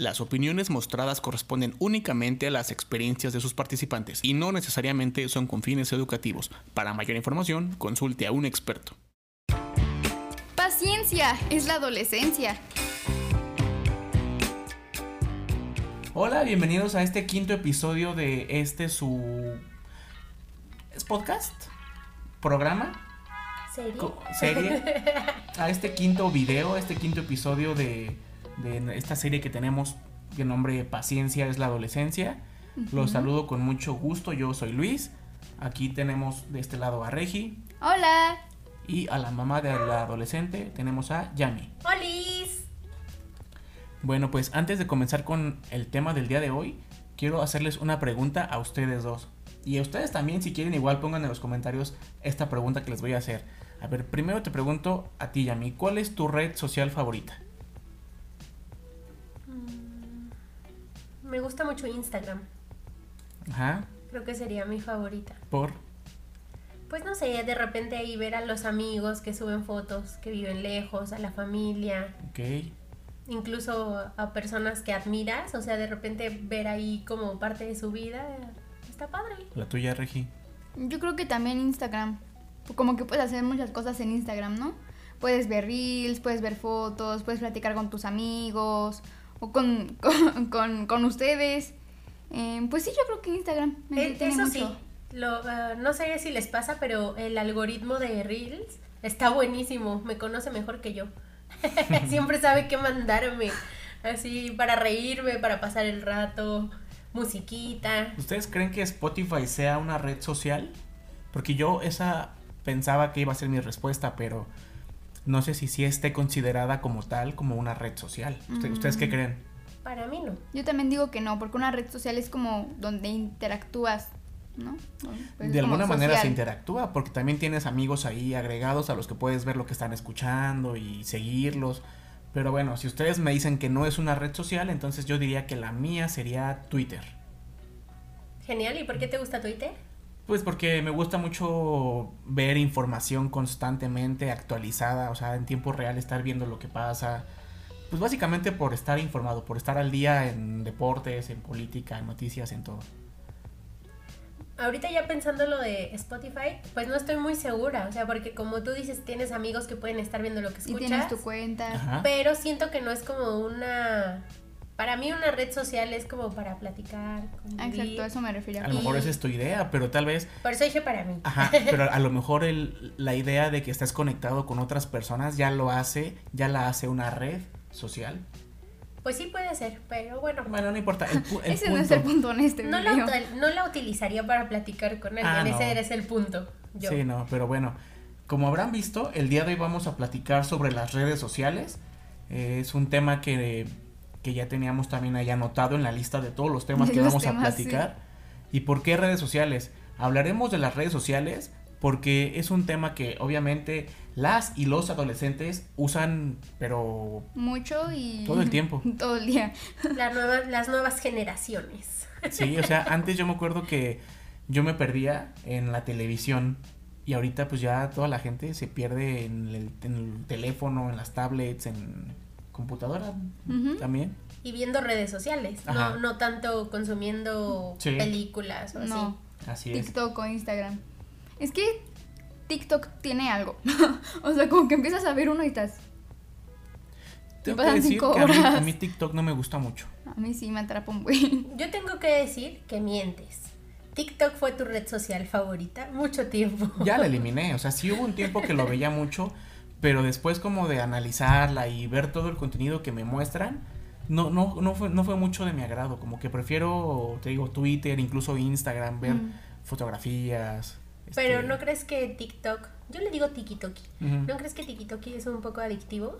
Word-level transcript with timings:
Las 0.00 0.22
opiniones 0.22 0.70
mostradas 0.70 1.20
corresponden 1.20 1.74
únicamente 1.78 2.46
a 2.46 2.50
las 2.50 2.70
experiencias 2.70 3.34
de 3.34 3.40
sus 3.42 3.52
participantes 3.52 4.20
y 4.22 4.32
no 4.32 4.50
necesariamente 4.50 5.28
son 5.28 5.46
con 5.46 5.62
fines 5.62 5.92
educativos. 5.92 6.50
Para 6.72 6.94
mayor 6.94 7.18
información, 7.18 7.74
consulte 7.76 8.26
a 8.26 8.32
un 8.32 8.46
experto. 8.46 8.96
Paciencia, 10.54 11.36
es 11.50 11.66
la 11.66 11.74
adolescencia. 11.74 12.58
Hola, 16.14 16.44
bienvenidos 16.44 16.94
a 16.94 17.02
este 17.02 17.26
quinto 17.26 17.52
episodio 17.52 18.14
de 18.14 18.46
este 18.62 18.88
su... 18.88 19.22
¿Es 20.94 21.04
podcast? 21.04 21.52
¿Programa? 22.40 23.06
¿Serie? 23.74 23.92
Co- 23.98 24.18
¿Serie? 24.32 24.82
A 25.58 25.68
este 25.68 25.92
quinto 25.92 26.30
video, 26.30 26.78
este 26.78 26.96
quinto 26.96 27.20
episodio 27.20 27.74
de, 27.74 28.16
de 28.62 28.96
esta 28.96 29.16
serie 29.16 29.40
que 29.40 29.50
tenemos 29.50 29.96
de 30.36 30.44
nombre 30.44 30.84
Paciencia 30.84 31.46
es 31.46 31.58
la 31.58 31.66
adolescencia. 31.66 32.38
Los 32.92 33.10
saludo 33.10 33.46
con 33.46 33.60
mucho 33.60 33.94
gusto, 33.94 34.32
yo 34.32 34.54
soy 34.54 34.72
Luis. 34.72 35.10
Aquí 35.58 35.88
tenemos 35.88 36.50
de 36.52 36.60
este 36.60 36.76
lado 36.76 37.04
a 37.04 37.10
Regi 37.10 37.58
Hola. 37.80 38.36
y 38.86 39.08
a 39.08 39.18
la 39.18 39.30
mamá 39.30 39.60
de 39.60 39.72
la 39.72 40.02
adolescente 40.02 40.70
tenemos 40.74 41.10
a 41.10 41.34
Yami. 41.34 41.72
¡Holis! 41.84 42.64
Bueno, 44.02 44.30
pues 44.30 44.50
antes 44.54 44.78
de 44.78 44.86
comenzar 44.86 45.24
con 45.24 45.58
el 45.70 45.86
tema 45.86 46.14
del 46.14 46.28
día 46.28 46.40
de 46.40 46.50
hoy, 46.50 46.80
quiero 47.16 47.42
hacerles 47.42 47.78
una 47.78 47.98
pregunta 47.98 48.44
a 48.44 48.58
ustedes 48.58 49.02
dos. 49.02 49.28
Y 49.64 49.76
a 49.76 49.82
ustedes 49.82 50.10
también, 50.10 50.40
si 50.42 50.54
quieren, 50.54 50.72
igual 50.72 51.00
pongan 51.00 51.22
en 51.22 51.28
los 51.28 51.40
comentarios 51.40 51.94
esta 52.22 52.48
pregunta 52.48 52.82
que 52.82 52.90
les 52.90 53.02
voy 53.02 53.12
a 53.12 53.18
hacer. 53.18 53.44
A 53.82 53.86
ver, 53.88 54.06
primero 54.06 54.42
te 54.42 54.50
pregunto 54.50 55.10
a 55.18 55.32
ti, 55.32 55.44
Yami, 55.44 55.72
¿cuál 55.72 55.98
es 55.98 56.14
tu 56.14 56.28
red 56.28 56.56
social 56.56 56.90
favorita? 56.90 57.38
Me 61.30 61.40
gusta 61.40 61.64
mucho 61.64 61.86
Instagram. 61.86 62.40
Ajá, 63.50 63.84
Creo 64.10 64.24
que 64.24 64.34
sería 64.34 64.64
mi 64.64 64.80
favorita. 64.80 65.34
por... 65.48 65.72
Pues 66.88 67.04
no 67.04 67.14
sé, 67.14 67.44
de 67.44 67.54
repente 67.54 67.96
ahí 67.96 68.16
ver 68.16 68.34
a 68.34 68.44
los 68.44 68.64
amigos 68.64 69.20
que 69.20 69.32
suben 69.32 69.62
fotos, 69.62 70.14
que 70.22 70.32
viven 70.32 70.64
lejos, 70.64 71.12
a 71.12 71.20
la 71.20 71.30
familia, 71.30 72.16
Ok, 72.30 72.40
incluso 73.28 74.10
a 74.16 74.32
personas 74.32 74.82
que 74.82 74.92
admiras. 74.92 75.54
O 75.54 75.62
sea, 75.62 75.76
de 75.76 75.86
repente 75.86 76.36
ver 76.42 76.66
ahí 76.66 77.04
como 77.06 77.38
parte 77.38 77.64
de 77.64 77.76
su 77.76 77.92
vida. 77.92 78.26
Está 78.88 79.06
padre. 79.06 79.36
la 79.54 79.68
tuya, 79.68 79.94
Regi. 79.94 80.26
Yo 80.76 80.98
creo 80.98 81.14
que 81.14 81.26
también 81.26 81.60
Instagram. 81.60 82.18
Como 82.74 82.96
que 82.96 83.04
puedes 83.04 83.24
hacer 83.24 83.44
muchas 83.44 83.70
cosas 83.70 84.00
en 84.00 84.10
Instagram, 84.10 84.58
¿no? 84.58 84.74
Puedes 85.20 85.48
ver 85.48 85.66
reels, 85.66 86.18
puedes 86.18 86.40
ver 86.40 86.56
fotos, 86.56 87.22
puedes 87.22 87.38
platicar 87.38 87.74
con 87.74 87.88
tus 87.88 88.04
amigos 88.04 89.00
o 89.40 89.50
con, 89.52 89.96
con, 90.00 90.46
con- 90.46 90.86
con 90.86 91.04
ustedes. 91.04 91.74
Eh, 92.32 92.64
pues 92.70 92.84
sí, 92.84 92.90
yo 92.96 93.02
creo 93.06 93.20
que 93.22 93.30
Instagram 93.30 93.76
me 93.88 94.06
Eh, 94.06 94.16
Eso 94.20 94.42
mucho. 94.42 94.52
sí, 94.52 94.66
lo, 95.16 95.40
ah, 95.44 95.74
no 95.76 95.92
sé 95.92 96.16
si 96.20 96.30
les 96.30 96.46
pasa, 96.46 96.76
pero 96.78 97.16
el 97.16 97.36
algoritmo 97.36 97.98
de 97.98 98.22
Reels 98.22 98.78
está 99.02 99.30
buenísimo. 99.30 100.00
Me 100.04 100.16
conoce 100.16 100.50
mejor 100.50 100.80
que 100.80 100.94
yo. 100.94 101.06
Siempre 102.08 102.40
sabe 102.40 102.68
qué 102.68 102.76
mandarme. 102.76 103.50
Así, 104.04 104.52
para 104.52 104.76
reírme, 104.76 105.34
para 105.38 105.60
pasar 105.60 105.84
el 105.86 106.00
rato, 106.02 106.70
musiquita. 107.12 108.14
¿Ustedes 108.16 108.46
creen 108.46 108.70
que 108.70 108.82
Spotify 108.82 109.46
sea 109.46 109.78
una 109.78 109.98
red 109.98 110.20
social? 110.20 110.70
Porque 111.32 111.54
yo 111.54 111.82
esa 111.82 112.30
pensaba 112.64 113.12
que 113.12 113.20
iba 113.20 113.32
a 113.32 113.34
ser 113.34 113.48
mi 113.48 113.60
respuesta, 113.60 114.16
pero 114.16 114.46
no 115.26 115.42
sé 115.42 115.54
si 115.54 115.68
sí 115.68 115.84
esté 115.84 116.12
considerada 116.12 116.80
como 116.80 117.02
tal, 117.02 117.34
como 117.34 117.56
una 117.56 117.74
red 117.74 117.96
social. 117.96 118.36
¿Usted- 118.50 118.70
¿Ustedes 118.72 118.96
qué 118.96 119.08
creen? 119.08 119.36
Para 119.82 120.06
mí 120.06 120.20
no. 120.24 120.34
Yo 120.52 120.64
también 120.64 120.90
digo 120.90 121.10
que 121.10 121.20
no, 121.20 121.38
porque 121.38 121.56
una 121.56 121.70
red 121.70 121.90
social 121.90 122.18
es 122.18 122.28
como 122.28 122.68
donde 122.78 123.08
interactúas, 123.08 124.08
¿no? 124.56 124.76
Pues 125.02 125.48
es 125.48 125.52
de 125.52 125.60
alguna 125.60 125.86
manera 125.86 126.20
se 126.20 126.26
interactúa, 126.28 126.92
porque 126.92 127.10
también 127.10 127.38
tienes 127.38 127.64
amigos 127.66 128.04
ahí 128.04 128.34
agregados 128.34 128.90
a 128.90 128.94
los 128.94 129.06
que 129.06 129.14
puedes 129.14 129.44
ver 129.44 129.56
lo 129.56 129.64
que 129.66 129.72
están 129.72 129.92
escuchando 129.92 130.76
y 130.76 131.04
seguirlos. 131.04 131.82
Pero 132.34 132.50
bueno, 132.52 132.76
si 132.76 132.86
ustedes 132.86 133.18
me 133.18 133.32
dicen 133.32 133.58
que 133.58 133.68
no 133.70 133.86
es 133.86 133.98
una 133.98 134.14
red 134.14 134.34
social, 134.34 134.70
entonces 134.70 135.04
yo 135.06 135.18
diría 135.18 135.46
que 135.46 135.56
la 135.56 135.72
mía 135.72 136.08
sería 136.08 136.62
Twitter. 136.68 137.02
Genial. 138.46 138.78
¿Y 138.78 138.84
por 138.84 138.98
qué 138.98 139.08
te 139.08 139.18
gusta 139.18 139.40
Twitter? 139.40 139.70
Pues 140.30 140.44
porque 140.44 140.80
me 140.80 140.92
gusta 140.92 141.18
mucho 141.18 142.12
ver 142.24 142.56
información 142.56 143.30
constantemente 143.30 144.30
actualizada, 144.30 145.10
o 145.10 145.16
sea, 145.16 145.34
en 145.34 145.44
tiempo 145.44 145.72
real 145.72 145.98
estar 145.98 146.22
viendo 146.22 146.46
lo 146.46 146.60
que 146.60 146.68
pasa. 146.68 147.24
Pues 147.88 147.98
básicamente 147.98 148.52
por 148.52 148.72
estar 148.72 149.00
informado, 149.00 149.44
por 149.44 149.56
estar 149.56 149.76
al 149.76 149.90
día 149.90 150.28
en 150.28 150.62
deportes, 150.62 151.30
en 151.30 151.40
política, 151.40 151.98
en 151.98 152.06
noticias, 152.06 152.52
en 152.52 152.62
todo. 152.62 152.78
Ahorita 154.56 154.88
ya 154.88 155.08
pensando 155.08 155.46
lo 155.46 155.58
de 155.58 155.92
Spotify, 155.96 156.60
pues 156.74 156.86
no 156.86 156.94
estoy 156.94 157.16
muy 157.16 157.34
segura. 157.34 157.88
O 157.88 157.92
sea, 157.92 158.06
porque 158.06 158.32
como 158.32 158.62
tú 158.62 158.70
dices, 158.70 159.04
tienes 159.04 159.32
amigos 159.32 159.66
que 159.66 159.74
pueden 159.74 159.98
estar 159.98 160.22
viendo 160.22 160.42
lo 160.42 160.50
que 160.50 160.58
Y 160.58 160.60
escuchas. 160.60 160.86
tienes 160.86 161.08
tu 161.08 161.18
cuenta. 161.20 161.72
Ajá. 161.74 162.00
Pero 162.04 162.36
siento 162.36 162.70
que 162.70 162.80
no 162.80 162.92
es 162.92 163.02
como 163.02 163.40
una... 163.40 164.22
Para 164.80 164.96
mí 164.96 165.12
una 165.12 165.30
red 165.30 165.52
social 165.52 165.92
es 165.92 166.06
como 166.06 166.32
para 166.32 166.56
platicar. 166.58 167.22
Ah, 167.24 167.36
convivir. 167.42 167.80
Exacto, 167.80 168.02
a 168.02 168.06
eso 168.06 168.20
me 168.22 168.32
refiero. 168.32 168.64
A 168.64 168.68
lo 168.68 168.74
mejor 168.76 168.96
Y- 168.96 168.98
esa 169.00 169.10
es 169.10 169.20
tu 169.20 169.28
idea, 169.28 169.70
pero 169.70 169.90
tal 169.90 170.06
vez 170.06 170.26
Por 170.42 170.52
eso 170.52 170.64
dije 170.64 170.80
para 170.80 171.04
mí. 171.04 171.20
Ajá, 171.22 171.50
pero 171.70 171.90
a 171.92 171.98
lo 171.98 172.08
mejor 172.10 172.44
el, 172.44 172.94
la 172.96 173.14
idea 173.14 173.50
de 173.50 173.62
que 173.62 173.70
estás 173.70 173.92
conectado 173.92 174.46
con 174.46 174.58
otras 174.58 174.86
personas 174.86 175.36
ya 175.36 175.50
lo 175.50 175.70
hace, 175.70 176.16
ya 176.32 176.48
la 176.48 176.68
hace 176.68 176.88
una 176.88 177.10
red 177.10 177.40
social. 177.70 178.18
Pues 179.02 179.16
sí 179.18 179.26
puede 179.26 179.54
ser, 179.54 179.80
pero 179.88 180.20
bueno. 180.20 180.44
Bueno, 180.48 180.70
no 180.72 180.76
importa. 180.78 181.06
El, 181.06 181.22
pu- 181.24 181.40
el 181.44 181.52
Ese 181.54 181.68
no 181.68 181.76
es 181.76 181.90
el 181.90 182.00
punto- 182.02 182.30
en 182.32 182.40
este 182.40 182.62
No 182.64 182.80
la, 182.80 182.92
no 183.36 183.48
la 183.50 183.68
utilizaría 183.68 184.26
para 184.26 184.48
platicar 184.48 184.98
con 184.98 185.10
alguien, 185.18 185.26
Ah, 185.26 185.44
no. 185.44 185.50
ese 185.60 185.78
es 185.78 185.90
el 185.90 186.04
punto. 186.04 186.50
Yo. 186.74 186.88
Sí, 186.90 187.04
no, 187.04 187.26
pero 187.28 187.46
bueno. 187.46 187.74
Como 188.26 188.46
habrán 188.46 188.72
visto, 188.72 189.10
el 189.12 189.28
día 189.28 189.44
de 189.44 189.52
hoy 189.54 189.58
vamos 189.58 189.86
a 189.86 189.96
platicar 189.96 190.44
sobre 190.44 190.70
las 190.72 190.92
redes 190.94 191.18
sociales. 191.18 191.78
Eh, 192.30 192.58
es 192.60 192.74
un 192.74 192.88
tema 192.88 193.20
que, 193.20 193.66
que 194.22 194.34
ya 194.34 194.48
teníamos 194.48 194.88
también 194.88 195.16
ahí 195.16 195.30
anotado 195.30 195.76
en 195.76 195.82
la 195.82 195.92
lista 195.92 196.20
de 196.20 196.30
todos 196.30 196.50
los 196.50 196.66
temas 196.66 196.88
De 196.88 196.94
que 196.94 197.00
los 197.00 197.08
vamos 197.08 197.26
a 197.26 197.38
platicar. 197.38 197.96
¿Y 198.52 198.60
por 198.60 198.82
qué 198.82 198.96
redes 198.96 199.20
sociales? 199.20 199.70
Hablaremos 199.98 200.50
de 200.50 200.58
las 200.58 200.74
redes 200.74 200.92
sociales 200.92 201.52
porque 201.80 202.38
es 202.38 202.50
un 202.50 202.66
tema 202.66 202.94
que 202.94 203.16
obviamente 203.20 203.86
las 204.14 204.52
y 204.58 204.66
los 204.66 204.90
adolescentes 204.90 205.66
usan, 205.76 206.36
pero 206.58 207.22
Mucho 207.34 207.90
y... 207.92 208.24
Todo 208.26 208.42
el 208.42 208.50
tiempo. 208.50 208.82
Todo 208.98 209.16
el 209.16 209.26
día. 209.26 209.52
La 209.96 210.12
nueva- 210.12 210.40
las 210.40 210.68
nuevas 210.68 211.00
generaciones. 211.00 212.06
Sí, 212.30 212.58
o 212.58 212.62
sea, 212.64 212.82
antes 212.90 213.16
yo 213.16 213.26
me 213.26 213.32
acuerdo 213.32 213.66
que 213.66 214.00
yo 214.48 214.62
me 214.62 214.74
perdía 214.74 215.32
en 215.46 215.72
la 215.72 215.84
televisión 215.84 216.58
y 217.06 217.14
ahorita 217.14 217.48
pues 217.48 217.60
ya 217.62 217.88
toda 217.90 218.08
la 218.08 218.18
gente 218.18 218.52
se 218.52 218.66
pierde 218.66 219.24
en 219.24 219.48
el, 219.48 219.70
en 219.82 219.94
el 219.94 220.24
teléfono, 220.26 220.90
en 220.90 220.96
las 220.98 221.14
tablets, 221.14 221.64
en 221.66 222.14
computadora 222.60 223.12
también. 223.78 224.14
Y 224.42 224.52
viendo 224.52 224.80
redes 224.80 225.10
sociales, 225.10 225.60
Ajá. 225.66 225.90
no, 225.90 226.00
no 226.00 226.16
tanto 226.16 226.70
consumiendo 226.70 227.74
Sí. 227.78 227.90
películas 227.92 228.74
o 228.74 228.78
así. 228.78 228.88
No, 228.88 229.18
Así 229.46 229.72
es. 229.72 229.86
TikTok 229.86 230.18
o 230.18 230.26
Instagram. 230.26 230.78
Es 231.38 231.50
que 231.52 231.82
TikTok 232.46 232.88
tiene 233.02 233.30
algo. 233.30 233.56
o 234.22 234.32
sea, 234.32 234.48
como 234.48 234.68
que 234.68 234.74
empiezas 234.76 235.04
a 235.04 235.12
ver 235.14 235.28
uno 235.28 235.42
y 235.44 235.48
estás... 235.48 235.74
Tengo 237.42 237.56
que 237.56 237.62
pasan 237.62 237.74
decir 237.76 237.92
cinco 237.92 238.12
que 238.14 238.20
a 238.20 238.26
mí, 238.26 238.36
horas. 238.38 238.54
a 238.56 238.60
mí 238.60 238.72
TikTok 238.74 239.14
no 239.14 239.22
me 239.22 239.32
gusta 239.32 239.58
mucho. 239.58 239.86
A 240.06 240.20
mí 240.20 240.34
sí 240.34 240.50
me 240.50 240.60
atrapa 240.60 240.90
un 240.92 241.02
buen. 241.04 241.46
Yo 241.56 241.70
tengo 241.70 241.98
que 241.98 242.08
decir 242.08 242.60
que 242.66 242.80
mientes. 242.80 243.40
TikTok 243.94 244.34
fue 244.34 244.52
tu 244.52 244.64
red 244.64 244.86
social 244.86 245.26
favorita 245.26 245.88
mucho 245.92 246.26
tiempo. 246.28 246.70
Ya 246.84 246.98
la 246.98 247.06
eliminé, 247.12 247.54
o 247.54 247.58
sea, 247.58 247.70
sí 247.70 247.90
hubo 247.92 248.02
un 248.02 248.14
tiempo 248.14 248.40
que 248.42 248.52
lo 248.52 248.66
veía 248.66 248.90
mucho, 248.90 249.32
pero 249.80 250.02
después 250.02 250.38
como 250.40 250.68
de 250.68 250.80
analizarla 250.80 251.68
y 251.68 251.86
ver 251.86 252.12
todo 252.12 252.28
el 252.28 252.36
contenido 252.36 252.82
que 252.82 252.92
me 252.92 253.04
muestran, 253.04 253.60
no, 254.08 254.28
no, 254.30 254.56
no, 254.60 254.74
fue, 254.74 254.88
no 254.88 255.04
fue 255.04 255.16
mucho 255.16 255.44
de 255.44 255.52
mi 255.52 255.62
agrado, 255.62 255.98
como 256.00 256.18
que 256.18 256.28
prefiero, 256.30 257.18
te 257.22 257.30
digo, 257.30 257.50
Twitter, 257.50 257.98
incluso 258.00 258.36
Instagram, 258.36 259.00
ver 259.00 259.14
Mm. 259.14 259.32
fotografías. 259.64 260.78
Pero 261.14 261.36
este, 261.40 261.48
¿no 261.48 261.58
crees 261.58 261.84
que 261.84 262.08
TikTok, 262.08 262.68
yo 262.90 263.00
le 263.00 263.10
digo 263.10 263.28
TikToki, 263.30 263.82
ujú. 264.00 264.14
¿no 264.26 264.36
crees 264.36 264.54
que 264.54 264.64
TikToki 264.64 265.14
es 265.14 265.26
un 265.26 265.40
poco 265.40 265.60
adictivo? 265.60 266.16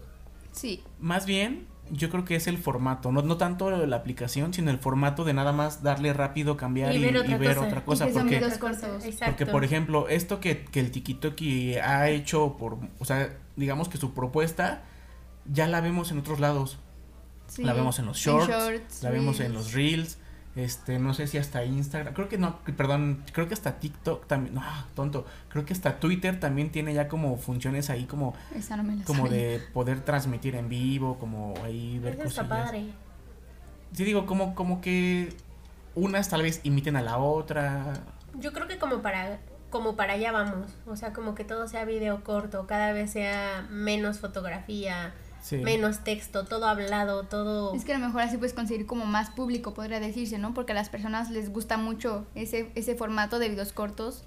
Sí. 0.53 0.83
Más 0.99 1.27
bien, 1.27 1.67
yo 1.91 2.11
creo 2.11 2.25
que 2.25 2.37
es 2.37 2.47
el 2.47 2.59
formato, 2.59 3.13
no, 3.13 3.23
no 3.23 3.37
tanto 3.37 3.71
la 3.71 3.97
aplicación, 3.97 4.55
sino 4.55 4.71
el 4.71 4.79
formato 4.79 5.25
de 5.25 5.33
nada 5.35 5.53
más 5.53 5.83
darle 5.83 6.13
rápido, 6.13 6.57
cambiar 6.57 6.95
y, 6.95 6.99
Y 6.99 7.01
ver 7.05 7.17
otra 7.19 7.35
y 7.35 7.39
ver 7.39 7.57
cosa. 7.57 7.67
otra 7.67 7.85
cosa. 7.85 8.05
Y 8.05 8.09
que 8.09 8.15
son 8.15 8.23
porque, 8.29 8.59
cortos. 8.59 9.05
Porque, 9.25 9.47
por 9.47 9.65
ejemplo, 9.65 10.09
esto 10.09 10.41
que, 10.41 10.65
que 10.65 10.81
el 10.81 10.91
TikToki 10.91 11.77
ha 11.77 12.09
hecho 12.09 12.57
por, 12.59 12.79
o 12.99 13.05
sea, 13.05 13.37
digamos 13.57 13.89
que 13.89 13.99
su 13.99 14.15
propuesta 14.15 14.83
ya 15.51 15.67
la 15.67 15.81
vemos 15.81 16.11
en 16.13 16.19
otros 16.19 16.41
lados. 16.41 16.79
sí. 17.47 17.65
La 17.65 17.73
vemos 17.73 17.99
en 17.99 18.07
los 18.07 18.17
shorts, 18.19 18.49
shorts, 18.49 19.03
la 19.03 19.11
vemos 19.11 19.41
en 19.41 19.53
los 19.53 19.73
reels, 19.73 20.19
este, 20.65 20.99
no 20.99 21.15
sé 21.15 21.27
si 21.27 21.39
hasta 21.39 21.65
Instagram, 21.65 22.15
creo 22.15 22.29
que 22.29 22.39
no, 22.39 22.59
perdón, 22.77 23.25
creo 23.33 23.49
que 23.49 23.55
hasta 23.55 23.79
TikTok 23.79 24.27
también, 24.27 24.55
no, 24.55 24.63
tonto, 24.95 25.27
creo 25.49 25.65
que 25.65 25.73
hasta 25.73 26.01
Twitter 26.01 26.39
también 26.41 26.71
tiene 26.71 26.95
ya 26.95 27.09
como 27.09 27.37
funciones 27.37 27.91
ahí 27.91 28.05
como, 28.05 28.35
Esa 28.55 28.77
no 28.77 28.85
me 28.85 28.97
la 28.97 29.05
como 29.05 29.27
sabía. 29.27 29.39
de 29.39 29.61
poder 29.73 30.01
transmitir 30.01 30.55
en 30.55 30.69
vivo, 30.69 31.19
como 31.19 31.55
ahí 31.65 31.99
ver 31.99 32.15
Eso 32.15 32.25
está 32.25 32.43
cosillas. 32.43 32.67
padre. 32.67 32.85
sí 33.93 34.05
digo, 34.05 34.27
como, 34.27 34.55
como 34.55 34.81
que 34.81 35.35
unas 35.95 36.29
tal 36.29 36.43
vez 36.43 36.61
imiten 36.63 36.97
a 36.97 37.03
la 37.03 37.19
otra. 37.19 37.95
Yo 38.39 38.53
creo 38.53 38.69
que 38.69 38.79
como 38.79 39.03
para 39.03 39.41
como 39.71 39.95
para 39.95 40.15
allá 40.15 40.33
vamos, 40.33 40.67
o 40.87 40.97
sea, 40.97 41.13
como 41.13 41.35
que 41.35 41.45
todo 41.45 41.69
sea 41.69 41.85
video 41.85 42.25
corto, 42.25 42.67
cada 42.67 42.93
vez 42.93 43.13
sea 43.13 43.67
menos 43.71 44.19
fotografía, 44.19 45.15
Sí. 45.43 45.57
menos 45.59 46.05
texto, 46.05 46.45
todo 46.45 46.67
hablado, 46.67 47.25
todo 47.25 47.75
Es 47.75 47.85
que 47.85 47.95
a 47.95 47.99
lo 47.99 48.07
mejor 48.07 48.23
así 48.23 48.37
puedes 48.37 48.53
conseguir 48.55 48.87
como 48.87 49.07
más 49.07 49.31
público, 49.31 49.75
podría 49.75 50.01
decirse, 50.01 50.39
¿no? 50.39 50.55
Porque 50.55 50.73
a 50.73 50.75
las 50.75 50.89
personas 50.89 51.31
les 51.31 51.53
gusta 51.53 51.77
mucho 51.77 52.27
ese, 52.35 52.71
ese 52.75 52.95
formato 52.95 53.39
de 53.39 53.49
videos 53.49 53.73
cortos 53.73 54.25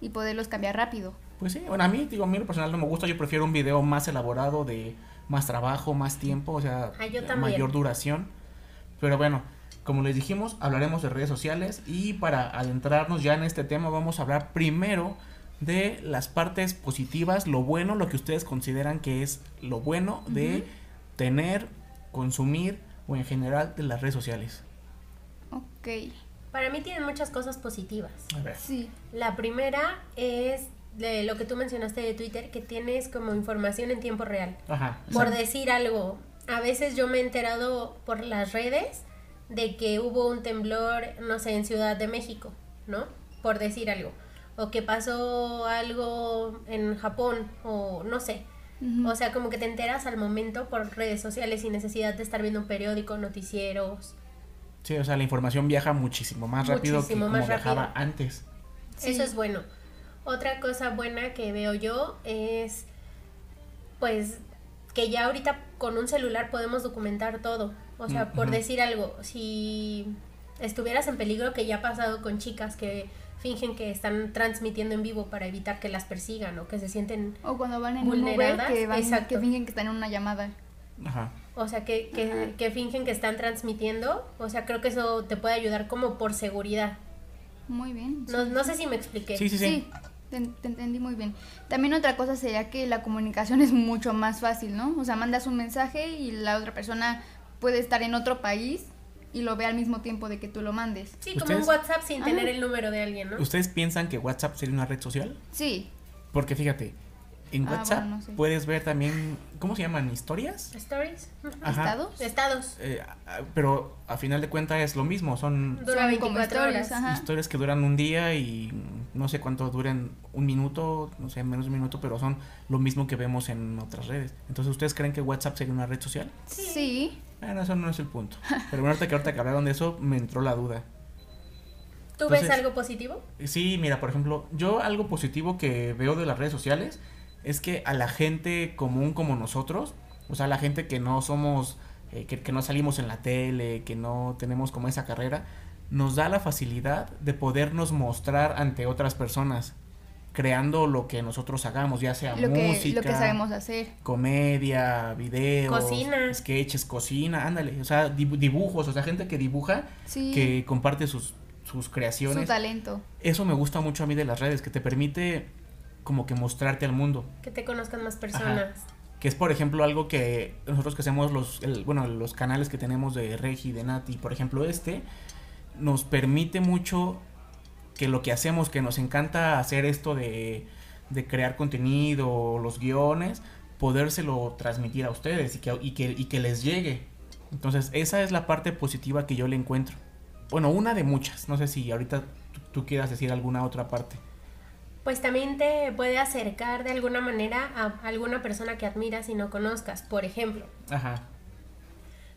y 0.00 0.08
poderlos 0.10 0.48
cambiar 0.48 0.76
rápido. 0.76 1.14
Pues 1.38 1.52
sí, 1.52 1.62
bueno, 1.68 1.84
a 1.84 1.88
mí, 1.88 2.06
digo, 2.10 2.24
a 2.24 2.26
mí 2.26 2.38
lo 2.38 2.46
personal 2.46 2.72
no 2.72 2.78
me 2.78 2.86
gusta, 2.86 3.06
yo 3.06 3.18
prefiero 3.18 3.44
un 3.44 3.52
video 3.52 3.82
más 3.82 4.08
elaborado, 4.08 4.64
de 4.64 4.96
más 5.28 5.46
trabajo, 5.46 5.94
más 5.94 6.18
tiempo, 6.18 6.52
o 6.52 6.60
sea, 6.60 6.92
Ah, 6.98 7.36
mayor 7.36 7.72
duración. 7.72 8.28
Pero 9.00 9.18
bueno, 9.18 9.42
como 9.82 10.02
les 10.02 10.14
dijimos, 10.14 10.56
hablaremos 10.60 11.02
de 11.02 11.10
redes 11.10 11.28
sociales 11.28 11.82
y 11.86 12.14
para 12.14 12.48
adentrarnos 12.58 13.22
ya 13.22 13.34
en 13.34 13.42
este 13.42 13.64
tema 13.64 13.90
vamos 13.90 14.18
a 14.18 14.22
hablar 14.22 14.52
primero 14.52 15.16
de 15.60 16.00
las 16.02 16.28
partes 16.28 16.74
positivas, 16.74 17.46
lo 17.46 17.62
bueno, 17.62 17.94
lo 17.94 18.08
que 18.08 18.16
ustedes 18.16 18.44
consideran 18.44 19.00
que 19.00 19.22
es 19.22 19.40
lo 19.62 19.80
bueno 19.80 20.22
de 20.28 20.64
tener, 21.16 21.66
consumir 22.12 22.78
o 23.06 23.16
en 23.16 23.24
general 23.24 23.74
de 23.76 23.82
las 23.84 24.00
redes 24.00 24.14
sociales. 24.14 24.62
Ok, 25.50 25.88
para 26.52 26.70
mí 26.70 26.80
tienen 26.80 27.04
muchas 27.04 27.30
cosas 27.30 27.58
positivas. 27.58 28.12
A 28.36 28.40
ver. 28.40 28.56
sí. 28.56 28.90
La 29.12 29.36
primera 29.36 30.02
es 30.16 30.68
de 30.96 31.24
lo 31.24 31.36
que 31.36 31.44
tú 31.44 31.56
mencionaste 31.56 32.00
de 32.00 32.14
Twitter, 32.14 32.50
que 32.50 32.60
tienes 32.60 33.08
como 33.08 33.34
información 33.34 33.90
en 33.90 34.00
tiempo 34.00 34.24
real. 34.24 34.56
Ajá. 34.68 34.98
Por 35.12 35.24
exacto. 35.24 35.38
decir 35.38 35.70
algo, 35.70 36.18
a 36.46 36.60
veces 36.60 36.96
yo 36.96 37.08
me 37.08 37.18
he 37.18 37.20
enterado 37.20 37.96
por 38.04 38.24
las 38.24 38.52
redes 38.52 39.02
de 39.48 39.76
que 39.76 40.00
hubo 40.00 40.28
un 40.28 40.42
temblor, 40.42 41.20
no 41.20 41.38
sé, 41.38 41.54
en 41.54 41.64
Ciudad 41.64 41.96
de 41.96 42.08
México, 42.08 42.52
¿no? 42.86 43.06
Por 43.42 43.58
decir 43.58 43.90
algo. 43.90 44.12
O 44.56 44.70
que 44.70 44.82
pasó 44.82 45.66
algo 45.66 46.60
en 46.66 46.96
Japón, 46.96 47.50
o 47.64 48.02
no 48.04 48.20
sé. 48.20 48.44
O 49.06 49.14
sea, 49.16 49.32
como 49.32 49.48
que 49.48 49.56
te 49.56 49.64
enteras 49.64 50.04
al 50.04 50.18
momento 50.18 50.68
por 50.68 50.94
redes 50.94 51.22
sociales 51.22 51.62
sin 51.62 51.72
necesidad 51.72 52.12
de 52.14 52.22
estar 52.22 52.42
viendo 52.42 52.60
un 52.60 52.66
periódico, 52.66 53.16
noticieros. 53.16 54.14
Sí, 54.82 54.98
o 54.98 55.04
sea, 55.04 55.16
la 55.16 55.22
información 55.22 55.68
viaja 55.68 55.94
muchísimo 55.94 56.46
más 56.48 56.66
rápido 56.68 56.96
Muchísimo 56.96 57.20
que 57.20 57.24
como 57.30 57.38
más 57.38 57.48
viajaba 57.48 57.86
rápido. 57.86 58.02
antes. 58.04 58.44
Sí. 58.98 59.12
Eso 59.12 59.22
es 59.22 59.34
bueno. 59.34 59.62
Otra 60.24 60.60
cosa 60.60 60.90
buena 60.90 61.32
que 61.32 61.52
veo 61.52 61.72
yo 61.72 62.18
es, 62.24 62.84
pues, 64.00 64.38
que 64.92 65.08
ya 65.08 65.26
ahorita 65.26 65.60
con 65.78 65.96
un 65.96 66.06
celular 66.06 66.50
podemos 66.50 66.82
documentar 66.82 67.38
todo. 67.40 67.72
O 67.96 68.08
sea, 68.10 68.26
Mm, 68.26 68.32
por 68.32 68.50
decir 68.50 68.82
algo, 68.82 69.16
si 69.22 70.06
estuvieras 70.58 71.06
en 71.08 71.16
peligro, 71.16 71.54
que 71.54 71.64
ya 71.64 71.76
ha 71.76 71.82
pasado 71.82 72.20
con 72.20 72.38
chicas 72.38 72.76
que 72.76 73.08
fingen 73.38 73.76
que 73.76 73.90
están 73.90 74.32
transmitiendo 74.32 74.94
en 74.94 75.02
vivo 75.02 75.26
para 75.26 75.46
evitar 75.46 75.80
que 75.80 75.88
las 75.88 76.04
persigan 76.04 76.58
o 76.58 76.66
que 76.66 76.78
se 76.78 76.88
sienten, 76.88 77.36
O 77.42 77.56
cuando 77.56 77.80
van 77.80 77.96
en 77.96 78.08
Uber 78.08 78.18
Vulneradas, 78.20 78.72
que, 78.72 78.86
van, 78.86 78.98
exacto. 78.98 79.34
que 79.34 79.40
fingen 79.40 79.64
que 79.64 79.70
están 79.70 79.86
en 79.86 79.96
una 79.96 80.08
llamada. 80.08 80.50
Ajá. 81.04 81.32
o 81.56 81.66
sea, 81.66 81.84
que, 81.84 82.10
que, 82.10 82.30
Ajá. 82.30 82.56
que 82.56 82.70
fingen 82.70 83.04
que 83.04 83.10
están 83.10 83.36
transmitiendo. 83.36 84.26
O 84.38 84.48
sea, 84.48 84.64
creo 84.64 84.80
que 84.80 84.88
eso 84.88 85.24
te 85.24 85.36
puede 85.36 85.54
ayudar 85.54 85.88
como 85.88 86.18
por 86.18 86.34
seguridad. 86.34 86.98
Muy 87.68 87.92
bien. 87.92 88.26
No, 88.28 88.44
no 88.44 88.64
sé 88.64 88.74
si 88.74 88.86
me 88.86 88.96
expliqué. 88.96 89.36
Sí, 89.36 89.48
sí, 89.48 89.58
sí. 89.58 89.64
Sí, 89.66 89.88
te, 90.30 90.40
te 90.40 90.68
entendí 90.68 90.98
muy 90.98 91.14
bien. 91.14 91.34
También 91.68 91.94
otra 91.94 92.16
cosa 92.16 92.36
sería 92.36 92.70
que 92.70 92.86
la 92.86 93.02
comunicación 93.02 93.60
es 93.60 93.72
mucho 93.72 94.12
más 94.12 94.40
fácil, 94.40 94.76
¿no? 94.76 94.94
O 94.98 95.04
sea, 95.04 95.16
mandas 95.16 95.46
un 95.46 95.56
mensaje 95.56 96.08
y 96.08 96.30
la 96.30 96.56
otra 96.56 96.74
persona 96.74 97.22
puede 97.60 97.78
estar 97.78 98.02
en 98.02 98.14
otro 98.14 98.40
país 98.40 98.84
y 99.34 99.42
lo 99.42 99.56
ve 99.56 99.66
al 99.66 99.74
mismo 99.74 100.00
tiempo 100.00 100.28
de 100.30 100.38
que 100.38 100.48
tú 100.48 100.62
lo 100.62 100.72
mandes. 100.72 101.10
Sí, 101.20 101.32
como 101.38 101.44
un 101.56 101.60
¿Ustedes? 101.60 101.68
WhatsApp 101.68 102.02
sin 102.06 102.22
Ajá. 102.22 102.30
tener 102.30 102.48
el 102.48 102.60
número 102.60 102.90
de 102.90 103.02
alguien, 103.02 103.28
¿no? 103.30 103.36
¿Ustedes 103.38 103.68
piensan 103.68 104.08
que 104.08 104.16
WhatsApp 104.16 104.54
sería 104.56 104.74
una 104.74 104.86
red 104.86 105.00
social? 105.02 105.36
Sí, 105.52 105.90
Porque 106.32 106.56
fíjate, 106.56 106.94
en 107.52 107.68
Ah, 107.68 107.72
WhatsApp 107.72 107.98
bueno, 108.00 108.16
no 108.16 108.22
sé. 108.22 108.32
puedes 108.32 108.66
ver 108.66 108.82
también, 108.82 109.36
¿cómo 109.60 109.76
se 109.76 109.82
llaman? 109.82 110.10
¿Historias? 110.12 110.74
Stories. 110.74 111.30
Ajá. 111.62 111.70
estados. 111.82 112.20
Estados. 112.20 112.76
Eh, 112.80 113.00
a- 113.26 113.42
pero 113.54 113.96
a 114.08 114.16
final 114.16 114.40
de 114.40 114.48
cuentas 114.48 114.80
es 114.80 114.96
lo 114.96 115.04
mismo, 115.04 115.36
son 115.36 115.76
Dura 115.84 116.00
Son 116.02 116.06
24 116.08 116.18
como 116.18 116.38
stories, 116.40 116.74
horas. 116.86 116.92
ajá. 116.92 117.12
historias 117.14 117.46
que 117.46 117.56
duran 117.58 117.84
un 117.84 117.96
día 117.96 118.34
y 118.34 118.72
no 119.14 119.28
sé 119.28 119.38
cuánto 119.38 119.70
duren, 119.70 120.10
un 120.32 120.44
minuto, 120.46 121.10
no 121.20 121.30
sé, 121.30 121.44
menos 121.44 121.66
de 121.66 121.70
un 121.70 121.76
minuto, 121.78 122.00
pero 122.00 122.18
son 122.18 122.36
lo 122.68 122.80
mismo 122.80 123.06
que 123.06 123.14
vemos 123.14 123.48
en 123.48 123.78
otras 123.78 124.08
redes. 124.08 124.34
Entonces, 124.48 124.72
¿ustedes 124.72 124.92
creen 124.94 125.12
que 125.12 125.20
WhatsApp 125.20 125.56
sería 125.56 125.72
una 125.72 125.86
red 125.86 126.00
social? 126.00 126.28
Sí. 126.46 127.16
Bueno, 127.40 127.62
eso 127.62 127.74
no 127.76 127.90
es 127.90 127.98
el 127.98 128.06
punto. 128.06 128.36
Pero 128.48 128.82
bueno, 128.82 128.88
ahorita 128.88 129.08
que 129.08 129.14
ahorita 129.14 129.32
que 129.34 129.40
hablaron 129.40 129.64
de 129.64 129.72
eso, 129.72 129.98
me 130.00 130.16
entró 130.16 130.40
la 130.40 130.54
duda. 130.54 130.84
¿Tú 132.16 132.28
ves 132.28 132.48
algo 132.50 132.74
positivo? 132.74 133.22
Sí, 133.44 133.76
mira, 133.80 134.00
por 134.00 134.10
ejemplo, 134.10 134.46
yo 134.52 134.80
algo 134.80 135.08
positivo 135.08 135.58
que 135.58 135.92
veo 135.94 136.14
de 136.14 136.26
las 136.26 136.38
redes 136.38 136.52
sociales 136.52 137.00
es 137.42 137.60
que 137.60 137.82
a 137.86 137.92
la 137.92 138.08
gente 138.08 138.74
común 138.76 139.12
como 139.14 139.36
nosotros, 139.36 139.94
o 140.28 140.34
sea, 140.34 140.46
la 140.46 140.58
gente 140.58 140.86
que 140.86 141.00
no 141.00 141.20
somos, 141.22 141.76
eh, 142.12 142.26
que, 142.26 142.40
que 142.40 142.52
no 142.52 142.62
salimos 142.62 142.98
en 142.98 143.08
la 143.08 143.20
tele, 143.22 143.82
que 143.84 143.96
no 143.96 144.36
tenemos 144.38 144.70
como 144.70 144.88
esa 144.88 145.04
carrera, 145.04 145.44
nos 145.90 146.14
da 146.14 146.28
la 146.28 146.40
facilidad 146.40 147.10
de 147.18 147.34
podernos 147.34 147.92
mostrar 147.92 148.54
ante 148.58 148.86
otras 148.86 149.14
personas, 149.14 149.74
creando 150.34 150.86
lo 150.86 151.06
que 151.08 151.22
nosotros 151.22 151.64
hagamos, 151.64 152.00
ya 152.02 152.14
sea 152.14 152.36
Lo 152.36 152.52
que, 152.52 152.66
música, 152.68 152.96
lo 152.96 153.02
que 153.02 153.12
sabemos 153.12 153.50
hacer. 153.52 153.86
comedia, 154.02 155.14
videos, 155.14 155.72
Cocina. 155.82 156.34
sketches, 156.34 156.84
cocina, 156.84 157.46
ándale, 157.46 157.80
o 157.80 157.84
sea, 157.84 158.14
dibu- 158.14 158.36
dibujos, 158.36 158.86
o 158.88 158.92
sea, 158.92 159.02
gente 159.02 159.26
que 159.28 159.38
dibuja, 159.38 159.84
Sí. 160.04 160.32
que 160.34 160.64
comparte 160.66 161.06
sus, 161.06 161.34
sus 161.64 161.86
su 161.86 161.90
creaciones 161.92 162.46
talento. 162.48 163.00
eso 163.20 163.44
me 163.46 163.54
gusta 163.54 163.80
mucho 163.80 164.04
a 164.04 164.06
mí 164.06 164.14
de 164.14 164.24
las 164.26 164.40
redes, 164.40 164.60
que 164.60 164.70
te 164.70 164.80
permite 164.80 165.46
como 166.02 166.26
que 166.26 166.34
mostrarte 166.34 166.84
al 166.84 166.92
mundo. 166.92 167.24
Que 167.40 167.50
te 167.50 167.64
conozcan 167.64 168.02
más 168.04 168.16
personas. 168.16 168.84
Que 169.20 169.28
es, 169.28 169.34
por 169.34 169.50
ejemplo, 169.50 169.84
algo 169.84 170.06
que 170.08 170.54
nosotros 170.66 170.94
que 170.94 171.00
hacemos 171.02 171.32
los, 171.32 171.62
el- 171.62 171.84
bueno, 171.84 172.06
los 172.08 172.34
canales 172.34 172.68
que 172.68 172.76
tenemos 172.76 173.14
de 173.14 173.36
Regi, 173.38 173.72
de 173.72 173.84
Nati, 173.84 174.18
por 174.18 174.32
ejemplo, 174.32 174.64
este, 174.64 175.02
nos 175.78 176.04
permite 176.04 176.60
mucho 176.60 177.20
que 177.96 178.08
lo 178.08 178.22
que 178.22 178.32
hacemos, 178.32 178.70
que 178.70 178.82
nos 178.82 178.98
encanta 178.98 179.58
hacer 179.58 179.84
esto 179.84 180.14
de, 180.14 180.66
de 181.10 181.26
crear 181.26 181.56
contenido, 181.56 182.58
los 182.58 182.78
guiones, 182.78 183.42
podérselo 183.78 184.54
transmitir 184.58 185.04
a 185.04 185.10
ustedes 185.10 185.56
y 185.56 185.58
que, 185.58 185.78
y, 185.80 185.90
que, 185.92 186.14
y 186.16 186.24
que 186.26 186.40
les 186.40 186.62
llegue. 186.62 187.06
Entonces, 187.52 187.90
esa 187.92 188.22
es 188.22 188.32
la 188.32 188.46
parte 188.46 188.72
positiva 188.72 189.26
que 189.26 189.36
yo 189.36 189.46
le 189.46 189.56
encuentro. 189.56 189.96
Bueno, 190.50 190.70
una 190.70 190.94
de 190.94 191.04
muchas. 191.04 191.48
No 191.48 191.56
sé 191.56 191.66
si 191.68 191.90
ahorita 191.90 192.22
tú, 192.52 192.60
tú 192.72 192.86
quieras 192.86 193.10
decir 193.10 193.30
alguna 193.32 193.64
otra 193.64 193.88
parte. 193.88 194.16
Pues 195.04 195.20
también 195.20 195.58
te 195.58 195.92
puede 195.92 196.18
acercar 196.18 196.82
de 196.82 196.90
alguna 196.90 197.20
manera 197.20 197.70
a 197.76 198.06
alguna 198.06 198.42
persona 198.42 198.78
que 198.78 198.86
admiras 198.86 199.28
y 199.28 199.34
no 199.34 199.50
conozcas. 199.50 200.02
Por 200.02 200.24
ejemplo, 200.24 200.64
Ajá. 200.90 201.22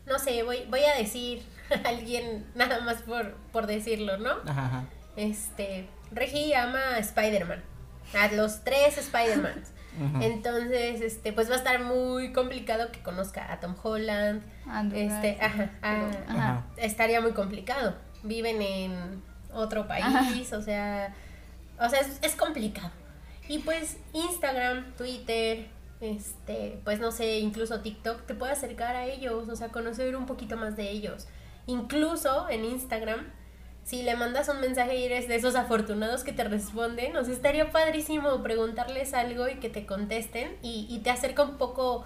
no 0.06 0.18
sé, 0.18 0.42
voy, 0.42 0.66
voy 0.68 0.80
a 0.80 0.96
decir 0.98 1.42
a 1.84 1.88
alguien 1.88 2.44
nada 2.54 2.80
más 2.80 3.02
por, 3.02 3.34
por 3.52 3.66
decirlo, 3.66 4.18
¿no? 4.18 4.32
Ajá, 4.46 4.66
ajá. 4.66 4.84
Este, 5.18 5.88
Regi 6.12 6.54
ama 6.54 6.94
a 6.94 6.98
Spider-Man. 6.98 7.62
A 8.18 8.28
los 8.34 8.64
tres 8.64 8.96
Spider-Mans. 8.98 9.72
Entonces, 10.20 11.00
este, 11.00 11.32
pues 11.32 11.50
va 11.50 11.54
a 11.54 11.58
estar 11.58 11.80
muy 11.82 12.32
complicado 12.32 12.92
que 12.92 13.00
conozca 13.02 13.52
a 13.52 13.58
Tom 13.60 13.74
Holland. 13.82 14.42
Andrew 14.66 15.00
Este, 15.00 15.34
Garfield, 15.34 15.70
ajá, 15.82 16.24
Ajá. 16.28 16.66
estaría 16.76 17.20
muy 17.20 17.32
complicado. 17.32 17.96
Viven 18.22 18.62
en 18.62 19.22
otro 19.52 19.88
país, 19.88 20.52
o 20.52 20.62
sea, 20.62 21.14
o 21.80 21.88
sea, 21.88 22.00
es, 22.00 22.18
es 22.22 22.36
complicado. 22.36 22.90
Y 23.48 23.58
pues 23.60 23.96
Instagram, 24.12 24.92
Twitter, 24.96 25.66
este, 26.00 26.80
pues 26.84 27.00
no 27.00 27.10
sé, 27.10 27.38
incluso 27.38 27.80
TikTok 27.80 28.24
te 28.26 28.34
puede 28.34 28.52
acercar 28.52 28.94
a 28.94 29.06
ellos, 29.06 29.48
o 29.48 29.56
sea, 29.56 29.68
conocer 29.70 30.14
un 30.16 30.26
poquito 30.26 30.56
más 30.56 30.76
de 30.76 30.90
ellos. 30.90 31.26
Incluso 31.66 32.48
en 32.50 32.64
Instagram, 32.64 33.26
si 33.88 34.02
le 34.02 34.16
mandas 34.16 34.50
un 34.50 34.60
mensaje 34.60 34.98
y 34.98 35.04
eres 35.04 35.28
de 35.28 35.36
esos 35.36 35.54
afortunados 35.54 36.22
que 36.22 36.32
te 36.34 36.44
responden, 36.44 37.16
o 37.16 37.24
sea, 37.24 37.32
estaría 37.32 37.70
padrísimo 37.70 38.42
preguntarles 38.42 39.14
algo 39.14 39.48
y 39.48 39.54
que 39.54 39.70
te 39.70 39.86
contesten 39.86 40.56
y, 40.62 40.86
y 40.90 40.98
te 40.98 41.08
acerca 41.08 41.42
un 41.42 41.56
poco 41.56 42.04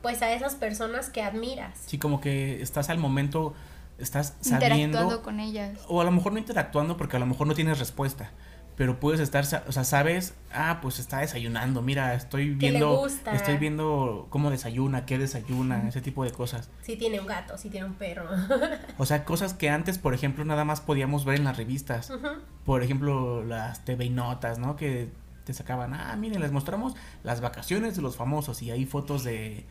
pues 0.00 0.22
a 0.22 0.32
esas 0.32 0.54
personas 0.54 1.10
que 1.10 1.22
admiras. 1.22 1.76
Sí, 1.86 1.98
como 1.98 2.20
que 2.20 2.62
estás 2.62 2.88
al 2.88 2.98
momento, 2.98 3.52
estás 3.98 4.36
Interactuando 4.44 4.98
sabiendo, 4.98 5.22
con 5.24 5.40
ellas. 5.40 5.76
o 5.88 6.00
a 6.00 6.04
lo 6.04 6.12
mejor 6.12 6.34
no 6.34 6.38
interactuando 6.38 6.96
porque 6.96 7.16
a 7.16 7.18
lo 7.18 7.26
mejor 7.26 7.48
no 7.48 7.54
tienes 7.54 7.80
respuesta, 7.80 8.30
pero 8.76 8.98
puedes 8.98 9.20
estar, 9.20 9.44
o 9.66 9.72
sea, 9.72 9.84
sabes, 9.84 10.34
ah, 10.52 10.80
pues 10.82 10.98
está 10.98 11.18
desayunando, 11.18 11.80
mira, 11.80 12.14
estoy 12.14 12.50
viendo, 12.50 12.96
gusta. 12.96 13.32
estoy 13.32 13.56
viendo 13.56 14.26
cómo 14.30 14.50
desayuna, 14.50 15.06
qué 15.06 15.16
desayuna, 15.18 15.88
ese 15.88 16.00
tipo 16.00 16.24
de 16.24 16.32
cosas. 16.32 16.70
Si 16.82 16.96
tiene 16.96 17.20
un 17.20 17.26
gato, 17.26 17.56
si 17.56 17.70
tiene 17.70 17.86
un 17.86 17.94
perro. 17.94 18.28
O 18.98 19.06
sea, 19.06 19.24
cosas 19.24 19.54
que 19.54 19.70
antes, 19.70 19.98
por 19.98 20.14
ejemplo, 20.14 20.44
nada 20.44 20.64
más 20.64 20.80
podíamos 20.80 21.24
ver 21.24 21.36
en 21.36 21.44
las 21.44 21.56
revistas. 21.56 22.12
Por 22.64 22.82
ejemplo, 22.82 23.44
las 23.44 23.84
TV 23.84 24.06
y 24.06 24.10
notas, 24.10 24.58
¿no? 24.58 24.76
Que 24.76 25.10
te 25.44 25.52
sacaban, 25.52 25.94
ah, 25.94 26.16
miren, 26.16 26.40
les 26.40 26.52
mostramos 26.52 26.94
las 27.22 27.40
vacaciones 27.40 27.96
de 27.96 28.02
los 28.02 28.16
famosos 28.16 28.62
y 28.62 28.70
hay 28.70 28.86
fotos 28.86 29.24
de, 29.24 29.64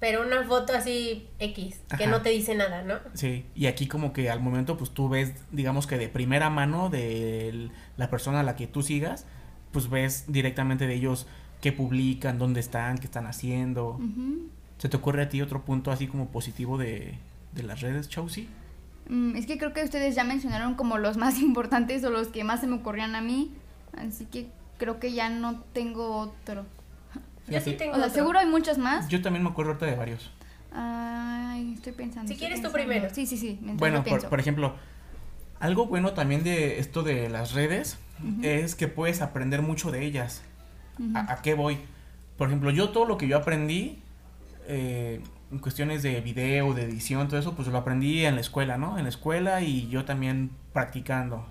pero 0.00 0.22
una 0.26 0.44
foto 0.44 0.72
así 0.74 1.28
X, 1.38 1.80
que 1.96 2.04
Ajá. 2.04 2.06
no 2.06 2.22
te 2.22 2.30
dice 2.30 2.54
nada, 2.54 2.82
¿no? 2.82 2.94
Sí, 3.14 3.44
y 3.54 3.66
aquí 3.66 3.86
como 3.86 4.12
que 4.12 4.30
al 4.30 4.40
momento 4.40 4.76
pues 4.76 4.90
tú 4.90 5.08
ves, 5.08 5.32
digamos 5.52 5.86
que 5.86 5.96
de 5.98 6.08
primera 6.08 6.50
mano 6.50 6.90
de 6.90 7.48
el- 7.48 7.70
la 7.96 8.10
persona 8.10 8.40
a 8.40 8.42
la 8.42 8.56
que 8.56 8.66
tú 8.66 8.82
sigas, 8.82 9.24
pues 9.72 9.88
ves 9.90 10.24
directamente 10.28 10.86
de 10.86 10.94
ellos 10.94 11.26
qué 11.60 11.72
publican, 11.72 12.38
dónde 12.38 12.60
están, 12.60 12.98
qué 12.98 13.06
están 13.06 13.26
haciendo. 13.26 13.98
¿Se 14.78 14.88
te 14.90 14.96
ocurre 14.98 15.22
a 15.22 15.28
ti 15.30 15.40
otro 15.40 15.64
punto 15.64 15.90
así 15.90 16.06
como 16.06 16.28
positivo 16.28 16.76
de, 16.76 17.14
de 17.52 17.62
las 17.62 17.80
redes, 17.80 18.08
Chelsea? 18.10 18.44
Mm, 19.08 19.36
es 19.36 19.46
que 19.46 19.56
creo 19.56 19.72
que 19.72 19.82
ustedes 19.82 20.14
ya 20.14 20.24
mencionaron 20.24 20.74
como 20.74 20.98
los 20.98 21.16
más 21.16 21.38
importantes 21.40 22.04
o 22.04 22.10
los 22.10 22.28
que 22.28 22.44
más 22.44 22.60
se 22.60 22.66
me 22.66 22.76
ocurrían 22.76 23.14
a 23.16 23.22
mí. 23.22 23.50
Así 23.96 24.26
que 24.26 24.48
creo 24.78 25.00
que 25.00 25.12
ya 25.14 25.30
no 25.30 25.62
tengo 25.72 26.16
otro. 26.18 26.66
Yo 27.48 27.60
sí 27.60 27.72
tengo 27.74 27.92
O 27.92 27.96
sea, 27.96 28.06
otro. 28.06 28.14
seguro 28.14 28.38
hay 28.38 28.46
muchos 28.46 28.78
más. 28.78 29.08
Yo 29.08 29.22
también 29.22 29.42
me 29.44 29.50
acuerdo 29.50 29.72
ahorita 29.72 29.86
de 29.86 29.96
varios. 29.96 30.30
Ay, 30.72 31.74
estoy 31.74 31.92
pensando. 31.92 32.28
Si 32.28 32.34
estoy 32.34 32.48
quieres 32.48 32.62
tú 32.62 32.72
pensando. 32.72 32.92
primero. 32.92 33.14
Sí, 33.14 33.26
sí, 33.26 33.36
sí. 33.36 33.58
Bueno, 33.62 34.04
por, 34.04 34.40
ejemplo, 34.40 34.74
algo 35.60 35.86
bueno 35.86 36.12
también 36.12 36.44
de 36.44 36.78
esto 36.80 37.02
de 37.02 37.28
las 37.28 37.52
redes 37.52 37.98
Ujú. 38.20 38.40
es 38.42 38.74
que 38.74 38.88
puedes 38.88 39.22
aprender 39.22 39.62
mucho 39.62 39.90
de 39.90 40.04
ellas. 40.04 40.42
Ujú. 40.98 41.16
¿A, 41.16 41.32
a 41.32 41.42
qué 41.42 41.54
voy? 41.54 41.78
Por 42.36 42.48
ejemplo, 42.48 42.70
yo 42.70 42.90
todo 42.90 43.06
lo 43.06 43.16
que 43.16 43.28
yo 43.28 43.36
aprendí 43.38 44.02
eh, 44.68 45.20
en 45.50 45.58
cuestiones 45.58 46.02
de 46.02 46.20
video, 46.20 46.74
de 46.74 46.82
edición, 46.82 47.28
todo 47.28 47.38
eso, 47.38 47.54
pues 47.54 47.68
lo 47.68 47.78
aprendí 47.78 48.26
en 48.26 48.34
la 48.34 48.40
escuela, 48.40 48.76
¿no? 48.76 48.98
En 48.98 49.04
la 49.04 49.08
escuela 49.10 49.62
y 49.62 49.88
yo 49.88 50.04
también 50.04 50.50
practicando. 50.72 51.46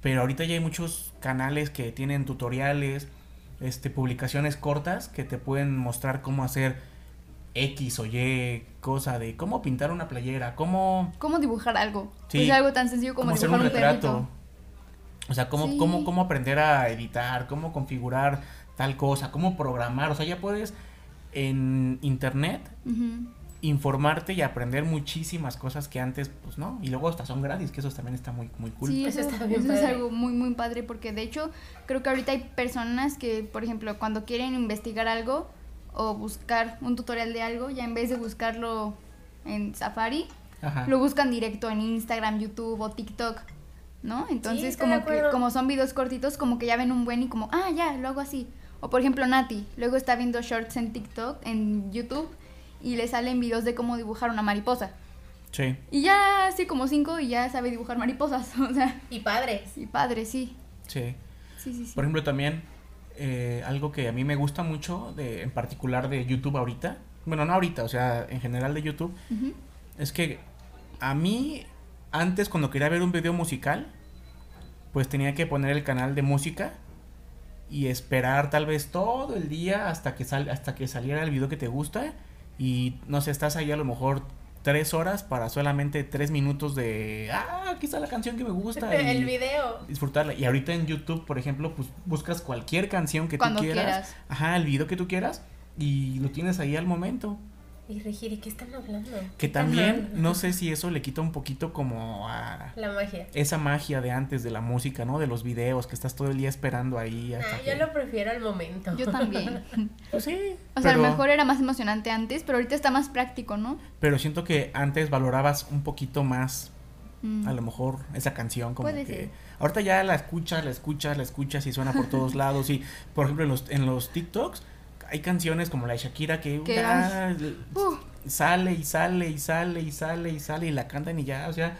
Pero 0.00 0.22
ahorita 0.22 0.44
ya 0.44 0.54
hay 0.54 0.60
muchos 0.60 1.12
canales 1.20 1.68
que 1.70 1.92
tienen 1.92 2.24
tutoriales, 2.24 3.08
este, 3.60 3.90
publicaciones 3.90 4.56
cortas 4.56 5.08
que 5.08 5.24
te 5.24 5.38
pueden 5.38 5.76
mostrar 5.76 6.22
cómo 6.22 6.44
hacer 6.44 6.78
X 7.54 7.98
o 7.98 8.06
Y 8.06 8.64
cosa 8.80 9.18
de 9.18 9.36
cómo 9.36 9.60
pintar 9.60 9.90
una 9.90 10.08
playera, 10.08 10.54
cómo 10.54 11.12
¿Cómo 11.18 11.38
dibujar 11.38 11.76
algo? 11.76 12.12
Sí. 12.28 12.38
Pues 12.38 12.50
algo 12.50 12.72
tan 12.72 12.88
sencillo 12.88 13.14
como 13.14 13.26
cómo 13.26 13.34
hacer 13.36 13.48
dibujar 13.48 13.60
un 13.60 13.66
un, 13.66 13.72
retrato. 13.72 14.00
perrito. 14.12 14.28
O 15.28 15.34
sea, 15.34 15.48
cómo, 15.48 15.66
Sí. 15.66 15.76
cómo, 15.78 16.04
cómo 16.04 16.22
aprender 16.22 16.58
a 16.58 16.88
editar, 16.88 17.46
cómo 17.46 17.72
configurar 17.72 18.40
tal 18.76 18.96
cosa, 18.96 19.30
cómo 19.30 19.56
programar. 19.56 20.10
O 20.10 20.14
sea, 20.14 20.24
ya 20.26 20.38
puedes 20.38 20.74
en 21.32 21.98
internet. 22.02 22.60
Informarte 23.62 24.32
y 24.32 24.42
aprender 24.42 24.84
muchísimas 24.84 25.56
cosas 25.56 25.88
que 25.88 26.00
antes, 26.00 26.30
pues 26.42 26.58
no. 26.58 26.78
Y 26.82 26.88
luego 26.88 27.08
hasta 27.08 27.26
son 27.26 27.42
gratis, 27.42 27.70
que 27.70 27.80
eso 27.80 27.90
también 27.90 28.14
está 28.14 28.32
muy, 28.32 28.50
muy 28.58 28.70
cool. 28.70 28.88
Sí, 28.88 29.04
Eso 29.04 29.20
eso, 29.20 29.30
está 29.30 29.46
bien 29.46 29.62
eso 29.62 29.72
es 29.72 29.84
algo 29.84 30.10
muy, 30.10 30.32
muy 30.32 30.54
padre 30.54 30.82
porque 30.82 31.12
de 31.12 31.22
hecho 31.22 31.50
creo 31.86 32.02
que 32.02 32.08
ahorita 32.08 32.32
hay 32.32 32.50
personas 32.54 33.18
que, 33.18 33.42
por 33.42 33.64
ejemplo, 33.64 33.98
cuando 33.98 34.24
quieren 34.24 34.54
investigar 34.54 35.08
algo 35.08 35.50
o 35.92 36.14
buscar 36.14 36.78
un 36.80 36.96
tutorial 36.96 37.32
de 37.32 37.42
algo, 37.42 37.70
ya 37.70 37.84
en 37.84 37.94
vez 37.94 38.08
de 38.08 38.16
buscarlo 38.16 38.94
en 39.44 39.74
Safari, 39.74 40.26
Ajá. 40.62 40.86
lo 40.86 40.98
buscan 40.98 41.30
directo 41.30 41.68
en 41.68 41.80
Instagram, 41.80 42.38
YouTube 42.38 42.80
o 42.80 42.90
TikTok, 42.90 43.40
¿no? 44.02 44.26
Entonces 44.30 44.76
como 44.76 45.04
que 45.04 45.22
como 45.30 45.50
son 45.50 45.66
videos 45.66 45.92
cortitos, 45.92 46.38
como 46.38 46.58
que 46.58 46.66
ya 46.66 46.76
ven 46.76 46.92
un 46.92 47.04
buen 47.04 47.22
y 47.22 47.28
como, 47.28 47.48
ah, 47.52 47.70
ya, 47.74 47.92
lo 47.94 48.08
hago 48.08 48.20
así. 48.20 48.48
O 48.80 48.88
por 48.88 49.00
ejemplo 49.00 49.26
Nati, 49.26 49.66
luego 49.76 49.96
está 49.96 50.16
viendo 50.16 50.40
shorts 50.40 50.76
en 50.78 50.92
TikTok, 50.94 51.44
en 51.44 51.92
YouTube 51.92 52.30
y 52.82 52.96
le 52.96 53.08
salen 53.08 53.40
videos 53.40 53.64
de 53.64 53.74
cómo 53.74 53.96
dibujar 53.96 54.30
una 54.30 54.42
mariposa. 54.42 54.90
Sí. 55.52 55.76
Y 55.90 56.02
ya 56.02 56.46
así 56.46 56.66
como 56.66 56.86
cinco 56.86 57.18
y 57.18 57.28
ya 57.28 57.48
sabe 57.50 57.70
dibujar 57.70 57.98
mariposas, 57.98 58.52
o 58.70 58.72
sea, 58.72 59.00
Y 59.10 59.20
padres. 59.20 59.76
y 59.76 59.86
padre, 59.86 60.24
sí. 60.24 60.56
Sí. 60.86 61.14
Sí, 61.58 61.74
sí, 61.74 61.86
sí. 61.86 61.92
Por 61.94 62.04
ejemplo, 62.04 62.22
también 62.22 62.62
eh, 63.16 63.62
algo 63.66 63.92
que 63.92 64.08
a 64.08 64.12
mí 64.12 64.24
me 64.24 64.36
gusta 64.36 64.62
mucho, 64.62 65.12
de, 65.16 65.42
en 65.42 65.50
particular 65.50 66.08
de 66.08 66.24
YouTube 66.24 66.56
ahorita, 66.56 66.98
bueno, 67.26 67.44
no 67.44 67.52
ahorita, 67.52 67.84
o 67.84 67.88
sea, 67.88 68.26
en 68.28 68.40
general 68.40 68.72
de 68.72 68.82
YouTube, 68.82 69.14
es 69.98 70.10
que 70.12 70.38
a 71.00 71.14
mí, 71.14 71.66
antes 72.12 72.48
cuando 72.48 72.70
quería 72.70 72.88
ver 72.88 73.02
un 73.02 73.12
video 73.12 73.34
musical, 73.34 73.92
pues 74.92 75.08
tenía 75.08 75.34
que 75.34 75.46
poner 75.46 75.72
el 75.76 75.84
canal 75.84 76.14
de 76.14 76.22
música 76.22 76.72
y 77.68 77.86
esperar 77.88 78.50
tal 78.50 78.66
vez 78.66 78.90
todo 78.90 79.36
el 79.36 79.48
día 79.48 79.88
hasta 79.90 80.14
que, 80.14 80.24
sal, 80.24 80.48
hasta 80.48 80.74
que 80.74 80.88
saliera 80.88 81.22
el 81.22 81.30
video 81.30 81.48
que 81.48 81.56
te 81.58 81.68
gusta 81.68 82.14
y 82.60 82.98
no 83.08 83.22
sé, 83.22 83.30
estás 83.30 83.56
ahí 83.56 83.72
a 83.72 83.76
lo 83.76 83.86
mejor 83.86 84.22
tres 84.62 84.92
horas 84.92 85.22
para 85.22 85.48
solamente 85.48 86.04
tres 86.04 86.30
minutos 86.30 86.74
de, 86.74 87.30
ah, 87.32 87.70
aquí 87.70 87.86
está 87.86 87.98
la 87.98 88.06
canción 88.06 88.36
que 88.36 88.44
me 88.44 88.50
gusta. 88.50 88.94
El 88.94 89.24
video. 89.24 89.78
disfrutarla. 89.88 90.34
Y 90.34 90.44
ahorita 90.44 90.74
en 90.74 90.84
YouTube, 90.86 91.24
por 91.24 91.38
ejemplo, 91.38 91.74
pues 91.74 91.88
buscas 92.04 92.42
cualquier 92.42 92.90
canción 92.90 93.28
que 93.28 93.38
Cuando 93.38 93.60
tú 93.60 93.64
quieras. 93.64 93.84
quieras. 93.84 94.16
Ajá, 94.28 94.56
el 94.56 94.66
video 94.66 94.86
que 94.86 94.96
tú 94.96 95.08
quieras. 95.08 95.42
Y 95.78 96.18
lo 96.20 96.28
tienes 96.28 96.60
ahí 96.60 96.76
al 96.76 96.84
momento. 96.84 97.38
Y 97.90 97.98
Regiri, 97.98 98.36
¿qué 98.36 98.48
están 98.48 98.72
hablando? 98.72 99.10
Que 99.36 99.48
también, 99.48 100.10
no 100.14 100.34
sé 100.34 100.52
si 100.52 100.70
eso 100.70 100.90
le 100.90 101.02
quita 101.02 101.20
un 101.22 101.32
poquito 101.32 101.72
como 101.72 102.28
a 102.28 102.72
La 102.76 102.92
magia. 102.92 103.26
esa 103.34 103.58
magia 103.58 104.00
de 104.00 104.12
antes 104.12 104.44
de 104.44 104.50
la 104.52 104.60
música, 104.60 105.04
¿no? 105.04 105.18
De 105.18 105.26
los 105.26 105.42
videos, 105.42 105.88
que 105.88 105.96
estás 105.96 106.14
todo 106.14 106.30
el 106.30 106.36
día 106.38 106.48
esperando 106.48 106.98
ahí. 106.98 107.34
Hasta 107.34 107.56
Ah, 107.56 107.58
que- 107.64 107.70
yo 107.70 107.76
lo 107.84 107.92
prefiero 107.92 108.30
al 108.30 108.40
momento. 108.40 108.96
Yo 108.96 109.10
también. 109.10 109.64
Pues 110.12 110.22
sí. 110.24 110.38
O 110.76 110.80
sea, 110.80 110.92
a 110.92 110.96
lo 110.96 111.02
mejor 111.02 111.30
era 111.30 111.44
más 111.44 111.58
emocionante 111.60 112.10
antes, 112.12 112.44
pero 112.44 112.58
ahorita 112.58 112.76
está 112.76 112.90
más 112.92 113.08
práctico, 113.08 113.56
¿no? 113.56 113.78
pero 113.98 114.18
siento 114.20 114.44
que 114.44 114.70
antes 114.72 115.10
valorabas 115.10 115.66
un 115.72 115.82
poquito 115.82 116.22
más 116.22 116.70
Mm. 117.22 117.46
a 117.48 117.52
lo 117.52 117.60
mejor 117.60 117.98
esa 118.14 118.32
canción 118.32 118.72
como 118.74 118.88
Puede 118.88 119.04
que 119.04 119.12
ser. 119.14 119.30
ahorita 119.58 119.82
ya 119.82 120.02
la 120.04 120.14
escuchas, 120.14 120.64
la 120.64 120.70
escuchas, 120.70 121.18
la 121.18 121.22
escuchas 121.22 121.66
y 121.66 121.72
suena 121.72 121.92
por 121.92 122.06
todos 122.06 122.34
lados 122.34 122.70
y 122.70 122.82
por 123.14 123.26
ejemplo 123.26 123.44
en 123.44 123.50
los 123.50 123.68
en 123.68 123.84
los 123.84 124.10
TikToks 124.10 124.62
hay 125.10 125.20
canciones 125.20 125.70
como 125.70 125.86
la 125.86 125.94
de 125.94 125.98
Shakira 125.98 126.40
que, 126.40 126.62
ah, 126.84 127.34
Uh, 127.74 127.96
sale 128.28 128.72
y 128.72 128.84
sale 128.84 129.28
y 129.28 129.38
sale 129.38 129.80
y 129.80 129.92
sale 129.92 130.30
y 130.30 130.40
sale 130.40 130.66
y 130.66 130.70
la 130.70 130.88
cantan 130.88 131.18
y 131.18 131.24
ya, 131.24 131.48
o 131.48 131.52
sea, 131.52 131.76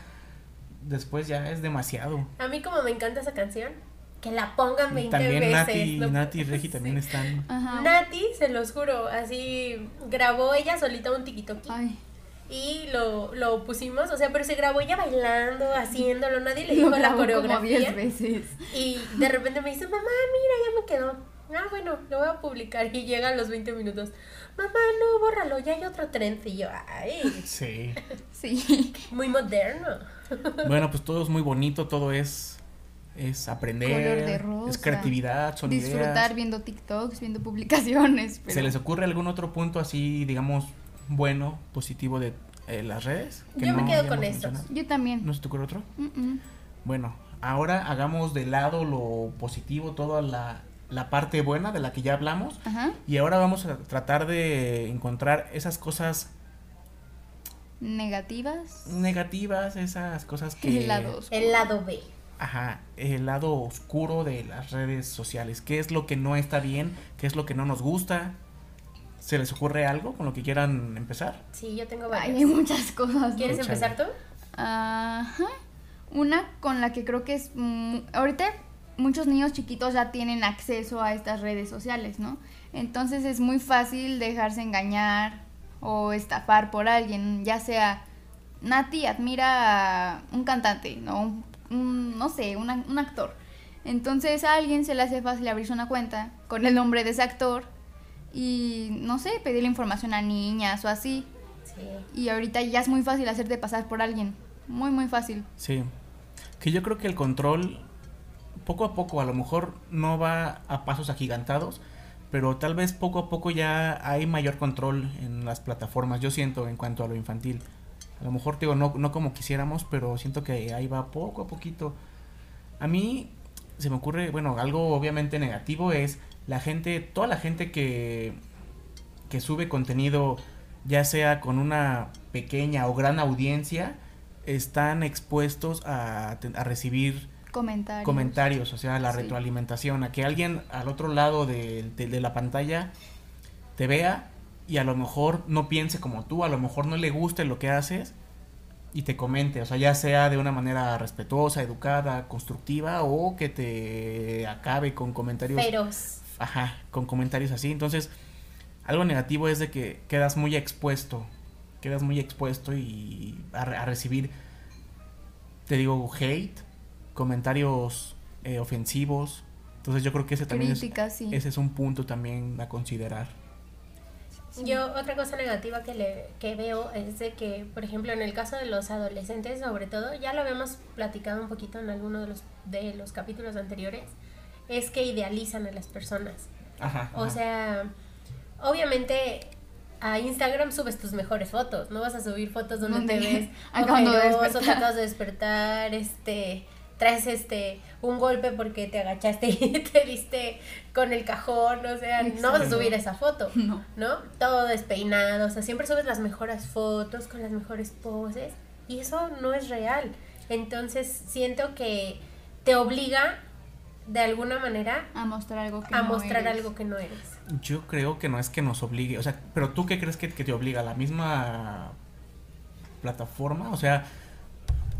después 0.82 1.28
ya 1.28 1.50
es 1.50 1.62
demasiado. 1.62 2.26
A 2.38 2.48
mí 2.48 2.62
como 2.62 2.82
me 2.82 2.90
encanta 2.90 3.20
esa 3.20 3.32
canción, 3.32 3.72
que 4.20 4.30
la 4.30 4.54
pongan 4.56 4.94
20 4.94 5.10
También 5.10 5.40
veces. 5.40 5.52
Nati, 5.52 5.98
no 5.98 6.08
Nati 6.08 6.40
y 6.40 6.44
Regi 6.44 6.68
también 6.70 6.98
están 6.98 7.44
ajá. 7.48 7.80
Nati, 7.80 8.22
se 8.38 8.48
los 8.48 8.72
juro, 8.72 9.08
así 9.08 9.88
grabó 10.10 10.54
ella 10.54 10.78
solita 10.78 11.10
un 11.12 11.24
tikitoki 11.24 11.68
Ay, 11.72 11.98
y 12.50 12.88
lo, 12.92 13.32
lo 13.34 13.64
pusimos, 13.64 14.10
o 14.10 14.16
sea, 14.16 14.30
pero 14.32 14.44
se 14.44 14.56
grabó 14.56 14.80
ella 14.80 14.96
bailando, 14.96 15.72
haciéndolo, 15.72 16.40
nadie 16.40 16.66
le 16.66 16.74
lo 16.74 16.86
dijo 16.86 16.90
la 16.98 17.10
como 17.10 17.18
coreografía. 17.20 17.78
10 17.78 17.94
veces. 17.94 18.42
Y 18.74 18.98
de 19.18 19.28
repente 19.28 19.62
me 19.62 19.70
dice, 19.70 19.86
mamá, 19.86 20.02
mira, 20.02 20.54
ya 20.66 20.80
me 20.80 20.86
quedó. 20.86 21.16
Ah, 21.54 21.66
bueno, 21.70 21.98
lo 22.08 22.18
voy 22.18 22.28
a 22.28 22.40
publicar. 22.40 22.94
Y 22.94 23.04
llegan 23.04 23.36
los 23.36 23.48
20 23.48 23.72
minutos. 23.72 24.10
Mamá, 24.56 24.70
no, 24.72 25.20
bórralo, 25.20 25.58
ya 25.58 25.74
hay 25.74 25.84
otro 25.84 26.08
trend. 26.08 26.46
Y 26.46 26.58
yo, 26.58 26.68
ay, 26.88 27.22
Sí. 27.44 27.94
Sí. 28.32 28.92
muy 29.10 29.28
moderno. 29.28 29.88
Bueno, 30.68 30.90
pues 30.92 31.02
todo 31.02 31.24
es 31.24 31.28
muy 31.28 31.42
bonito, 31.42 31.88
todo 31.88 32.12
es 32.12 32.60
es 33.16 33.48
aprender, 33.48 33.90
Color 33.90 34.26
de 34.26 34.38
rosa. 34.38 34.70
es 34.70 34.78
creatividad, 34.78 35.56
son 35.56 35.70
Disfrutar 35.70 36.12
ideas. 36.12 36.34
viendo 36.34 36.60
TikToks, 36.60 37.20
viendo 37.20 37.40
publicaciones. 37.40 38.38
Pero... 38.38 38.54
¿Se 38.54 38.62
les 38.62 38.76
ocurre 38.76 39.04
algún 39.04 39.26
otro 39.26 39.52
punto 39.52 39.80
así, 39.80 40.24
digamos, 40.24 40.64
bueno, 41.08 41.58
positivo 41.72 42.20
de 42.20 42.32
eh, 42.68 42.82
las 42.82 43.04
redes? 43.04 43.44
que 43.58 43.66
Yo 43.66 43.74
me 43.74 43.84
quedo 43.84 44.08
con 44.08 44.20
mencionado? 44.20 44.64
Yo 44.70 44.86
también. 44.86 45.26
¿No 45.26 45.34
se 45.34 45.40
te 45.40 45.48
ocurre 45.48 45.64
otro? 45.64 45.82
Mm, 45.98 46.04
mm. 46.14 46.40
Bueno, 46.84 47.14
ahora 47.40 47.90
hagamos 47.90 48.32
de 48.32 48.46
lado 48.46 48.84
lo 48.84 49.32
positivo, 49.38 49.92
toda 49.92 50.22
la, 50.22 50.62
la 50.90 51.10
parte 51.10 51.40
buena 51.40 51.72
de 51.72 51.80
la 51.80 51.92
que 51.92 52.02
ya 52.02 52.14
hablamos. 52.14 52.60
Ajá. 52.64 52.92
Y 53.06 53.16
ahora 53.18 53.38
vamos 53.38 53.66
a 53.66 53.78
tratar 53.78 54.26
de 54.26 54.88
encontrar 54.88 55.48
esas 55.52 55.78
cosas 55.78 56.30
Negativas. 57.80 58.86
negativas, 58.88 59.76
esas 59.76 60.24
cosas 60.26 60.54
que... 60.54 60.68
El 60.82 60.88
lado 60.88 61.18
oscuro. 61.18 61.40
El 61.40 61.52
lado 61.52 61.84
B. 61.84 61.98
Ajá, 62.38 62.80
el 62.96 63.26
lado 63.26 63.54
oscuro 63.54 64.24
de 64.24 64.44
las 64.44 64.70
redes 64.70 65.06
sociales. 65.06 65.60
¿Qué 65.60 65.78
es 65.78 65.90
lo 65.90 66.06
que 66.06 66.16
no 66.16 66.36
está 66.36 66.58
bien? 66.60 66.96
¿Qué 67.18 67.26
es 67.26 67.36
lo 67.36 67.44
que 67.44 67.54
no 67.54 67.66
nos 67.66 67.82
gusta? 67.82 68.32
¿Se 69.18 69.36
les 69.38 69.52
ocurre 69.52 69.86
algo 69.86 70.14
con 70.14 70.24
lo 70.24 70.32
que 70.32 70.42
quieran 70.42 70.96
empezar? 70.96 71.42
Sí, 71.52 71.76
yo 71.76 71.86
tengo 71.86 72.08
Ay, 72.10 72.36
hay 72.36 72.44
muchas 72.46 72.92
cosas. 72.92 73.34
¿Quieres 73.34 73.58
empezar 73.58 73.94
tú? 73.94 74.04
Ajá. 74.56 75.44
Una 76.12 76.50
con 76.60 76.80
la 76.80 76.92
que 76.94 77.04
creo 77.04 77.24
que 77.24 77.34
es... 77.34 77.50
mm, 77.54 77.98
ahorita 78.14 78.46
muchos 79.00 79.26
niños 79.26 79.52
chiquitos 79.52 79.94
ya 79.94 80.10
tienen 80.12 80.44
acceso 80.44 81.02
a 81.02 81.12
estas 81.14 81.40
redes 81.40 81.68
sociales, 81.68 82.18
¿no? 82.18 82.38
Entonces 82.72 83.24
es 83.24 83.40
muy 83.40 83.58
fácil 83.58 84.18
dejarse 84.18 84.62
engañar 84.62 85.42
o 85.80 86.12
estafar 86.12 86.70
por 86.70 86.88
alguien, 86.88 87.44
ya 87.44 87.58
sea 87.58 88.04
Nati 88.62 89.06
admira 89.06 90.16
a 90.18 90.22
un 90.32 90.44
cantante, 90.44 90.96
¿no? 90.96 91.20
Un, 91.22 91.44
un- 91.70 92.18
no 92.18 92.28
sé, 92.28 92.56
una- 92.56 92.84
un 92.88 92.98
actor. 92.98 93.34
Entonces 93.84 94.44
a 94.44 94.54
alguien 94.54 94.84
se 94.84 94.94
le 94.94 95.02
hace 95.02 95.22
fácil 95.22 95.48
abrirse 95.48 95.72
una 95.72 95.88
cuenta 95.88 96.30
con 96.48 96.66
el 96.66 96.74
nombre 96.74 97.02
de 97.02 97.10
ese 97.10 97.22
actor 97.22 97.64
y, 98.32 98.88
no 98.92 99.18
sé, 99.18 99.30
pedirle 99.42 99.68
información 99.68 100.12
a 100.14 100.20
niñas 100.22 100.84
o 100.84 100.88
así. 100.88 101.24
Sí. 101.64 102.20
Y 102.20 102.28
ahorita 102.28 102.60
ya 102.62 102.80
es 102.80 102.88
muy 102.88 103.02
fácil 103.02 103.28
hacerte 103.28 103.56
pasar 103.56 103.88
por 103.88 104.02
alguien. 104.02 104.34
Muy, 104.68 104.90
muy 104.90 105.08
fácil. 105.08 105.44
Sí. 105.56 105.82
Que 106.60 106.70
yo 106.70 106.82
creo 106.82 106.98
que 106.98 107.06
el 107.06 107.14
control, 107.14 107.80
poco 108.70 108.84
a 108.84 108.94
poco, 108.94 109.20
a 109.20 109.24
lo 109.24 109.34
mejor 109.34 109.74
no 109.90 110.16
va 110.16 110.60
a 110.68 110.84
pasos 110.84 111.10
agigantados, 111.10 111.80
pero 112.30 112.58
tal 112.58 112.76
vez 112.76 112.92
poco 112.92 113.18
a 113.18 113.28
poco 113.28 113.50
ya 113.50 113.98
hay 114.08 114.26
mayor 114.26 114.58
control 114.58 115.10
en 115.20 115.44
las 115.44 115.58
plataformas, 115.58 116.20
yo 116.20 116.30
siento, 116.30 116.68
en 116.68 116.76
cuanto 116.76 117.02
a 117.02 117.08
lo 117.08 117.16
infantil. 117.16 117.60
A 118.20 118.24
lo 118.24 118.30
mejor, 118.30 118.60
digo, 118.60 118.76
no, 118.76 118.94
no 118.96 119.10
como 119.10 119.32
quisiéramos, 119.32 119.82
pero 119.82 120.16
siento 120.18 120.44
que 120.44 120.72
ahí 120.72 120.86
va 120.86 121.10
poco 121.10 121.42
a 121.42 121.46
poquito. 121.48 121.94
A 122.78 122.86
mí 122.86 123.28
se 123.78 123.90
me 123.90 123.96
ocurre, 123.96 124.30
bueno, 124.30 124.56
algo 124.56 124.94
obviamente 124.94 125.40
negativo 125.40 125.90
es 125.90 126.20
la 126.46 126.60
gente, 126.60 127.00
toda 127.00 127.26
la 127.26 127.38
gente 127.38 127.72
que, 127.72 128.34
que 129.30 129.40
sube 129.40 129.68
contenido, 129.68 130.36
ya 130.84 131.02
sea 131.02 131.40
con 131.40 131.58
una 131.58 132.10
pequeña 132.30 132.86
o 132.86 132.94
gran 132.94 133.18
audiencia, 133.18 133.96
están 134.46 135.02
expuestos 135.02 135.84
a, 135.86 136.38
a 136.54 136.62
recibir 136.62 137.28
Comentarios. 137.52 138.04
comentarios, 138.04 138.72
o 138.72 138.78
sea, 138.78 138.98
la 138.98 139.12
Sí. 139.12 139.18
retroalimentación, 139.18 140.04
a 140.04 140.12
que 140.12 140.24
alguien 140.24 140.62
al 140.70 140.88
otro 140.88 141.08
lado 141.08 141.46
de, 141.46 141.82
de- 141.96 142.06
de 142.06 142.20
la 142.20 142.32
pantalla 142.34 142.92
te 143.76 143.86
vea 143.86 144.30
y 144.68 144.76
a 144.78 144.84
lo 144.84 144.94
mejor 144.96 145.42
no 145.48 145.68
piense 145.68 145.98
como 146.00 146.24
tú, 146.26 146.44
a 146.44 146.48
lo 146.48 146.58
mejor 146.58 146.86
no 146.86 146.96
le 146.96 147.10
guste 147.10 147.44
lo 147.44 147.58
que 147.58 147.70
haces 147.70 148.14
y 148.92 149.02
te 149.02 149.16
comente, 149.16 149.62
o 149.62 149.66
sea, 149.66 149.76
ya 149.76 149.94
sea 149.94 150.30
de 150.30 150.36
una 150.38 150.52
manera 150.52 150.96
respetuosa, 150.98 151.62
educada, 151.62 152.28
constructiva 152.28 153.02
o 153.02 153.36
que 153.36 153.48
te 153.48 154.46
acabe 154.46 154.94
con 154.94 155.12
comentarios 155.12 155.64
Feroz. 155.64 156.20
Ajá, 156.38 156.74
con 156.90 157.06
comentarios 157.06 157.50
así. 157.52 157.70
Entonces, 157.72 158.10
algo 158.84 159.04
negativo 159.04 159.48
es 159.48 159.58
de 159.58 159.70
que 159.70 160.00
quedas 160.08 160.36
muy 160.36 160.56
expuesto. 160.56 161.26
Quedas 161.80 162.02
muy 162.02 162.18
expuesto 162.20 162.72
y 162.74 163.38
a, 163.52 163.64
re- 163.64 163.76
a 163.76 163.84
recibir, 163.84 164.30
te 165.66 165.76
digo, 165.76 166.10
hate, 166.18 166.58
comentarios 167.20 168.16
eh, 168.44 168.60
ofensivos. 168.60 169.44
Entonces 169.76 170.02
yo 170.02 170.10
creo 170.10 170.24
que 170.24 170.36
ese 170.36 170.46
también 170.46 170.72
es, 170.72 170.78
sí. 170.78 171.28
ese 171.32 171.50
es 171.50 171.58
un 171.58 171.74
punto 171.74 172.06
también 172.06 172.58
a 172.62 172.66
considerar. 172.70 173.28
Yo 174.64 174.86
otra 174.94 175.16
cosa 175.16 175.36
negativa 175.36 175.82
que, 175.82 175.94
le, 175.94 176.28
que 176.38 176.54
veo 176.54 176.90
es 176.92 177.18
de 177.18 177.34
que, 177.34 177.66
por 177.74 177.84
ejemplo, 177.84 178.10
en 178.10 178.22
el 178.22 178.32
caso 178.32 178.56
de 178.56 178.64
los 178.64 178.90
adolescentes, 178.90 179.60
sobre 179.60 179.86
todo, 179.86 180.14
ya 180.14 180.32
lo 180.32 180.40
habíamos 180.40 180.78
platicado 180.94 181.42
un 181.42 181.50
poquito 181.50 181.78
en 181.78 181.90
alguno 181.90 182.22
de 182.22 182.28
los, 182.28 182.42
de 182.64 182.94
los 182.94 183.12
capítulos 183.12 183.54
anteriores, 183.56 184.04
es 184.68 184.90
que 184.90 185.02
idealizan 185.02 185.66
a 185.66 185.72
las 185.72 185.88
personas. 185.88 186.48
Ajá. 186.78 187.10
O 187.14 187.28
sea, 187.28 187.84
obviamente 188.62 189.40
a 190.00 190.18
Instagram 190.18 190.72
subes 190.72 190.98
tus 190.98 191.12
mejores 191.12 191.50
fotos, 191.50 191.90
no 191.90 192.00
vas 192.00 192.14
a 192.14 192.22
subir 192.22 192.50
fotos 192.50 192.80
donde 192.80 193.06
te 193.06 193.20
ves 193.20 193.50
acabando 193.74 194.10
de 194.10 194.34
ojeroso, 194.34 194.58
acabas 194.70 194.94
de 194.94 195.02
despertar, 195.02 195.94
este, 195.94 196.64
traes 197.00 197.26
este 197.26 197.80
un 198.02 198.18
golpe 198.20 198.52
porque 198.52 198.86
te 198.86 199.00
agachaste 199.00 199.48
y 199.48 199.72
te 199.92 200.04
diste 200.04 200.60
con 200.94 201.12
el 201.12 201.24
cajón, 201.24 201.84
o 201.84 201.98
sea, 201.98 202.22
no 202.22 202.52
vas 202.52 202.62
a 202.62 202.70
subir 202.70 202.94
esa 202.94 203.14
foto, 203.14 203.50
No. 203.56 203.84
¿no? 203.96 204.18
Todo 204.38 204.66
despeinado, 204.66 205.46
o 205.46 205.50
sea, 205.50 205.62
siempre 205.62 205.88
subes 205.88 206.04
las 206.04 206.20
mejores 206.20 206.66
fotos 206.66 207.26
con 207.26 207.42
las 207.42 207.50
mejores 207.50 207.90
poses 207.90 208.52
y 208.86 209.00
eso 209.00 209.30
no 209.40 209.52
es 209.54 209.68
real. 209.68 210.12
Entonces, 210.48 211.24
siento 211.26 211.74
que 211.74 212.20
te 212.64 212.76
obliga 212.76 213.38
de 214.06 214.20
alguna 214.20 214.58
manera 214.58 215.08
A 215.14 215.24
mostrar 215.24 215.60
algo 215.60 215.82
que 215.82 215.94
a 215.94 216.02
no 216.02 216.08
mostrar 216.08 216.42
eres. 216.42 216.56
algo 216.58 216.74
que 216.74 216.84
no 216.84 216.98
eres. 216.98 217.38
Yo 217.62 217.86
creo 217.86 218.18
que 218.18 218.28
no 218.28 218.38
es 218.38 218.50
que 218.50 218.60
nos 218.60 218.82
obligue, 218.82 219.18
o 219.18 219.22
sea, 219.22 219.40
pero 219.54 219.70
tú 219.70 219.86
qué 219.86 219.98
crees 219.98 220.16
que, 220.16 220.28
que 220.32 220.44
te 220.44 220.52
obliga? 220.52 220.82
¿La 220.82 220.94
misma 220.94 221.92
plataforma? 223.02 223.70
O 223.70 223.76
sea, 223.76 224.04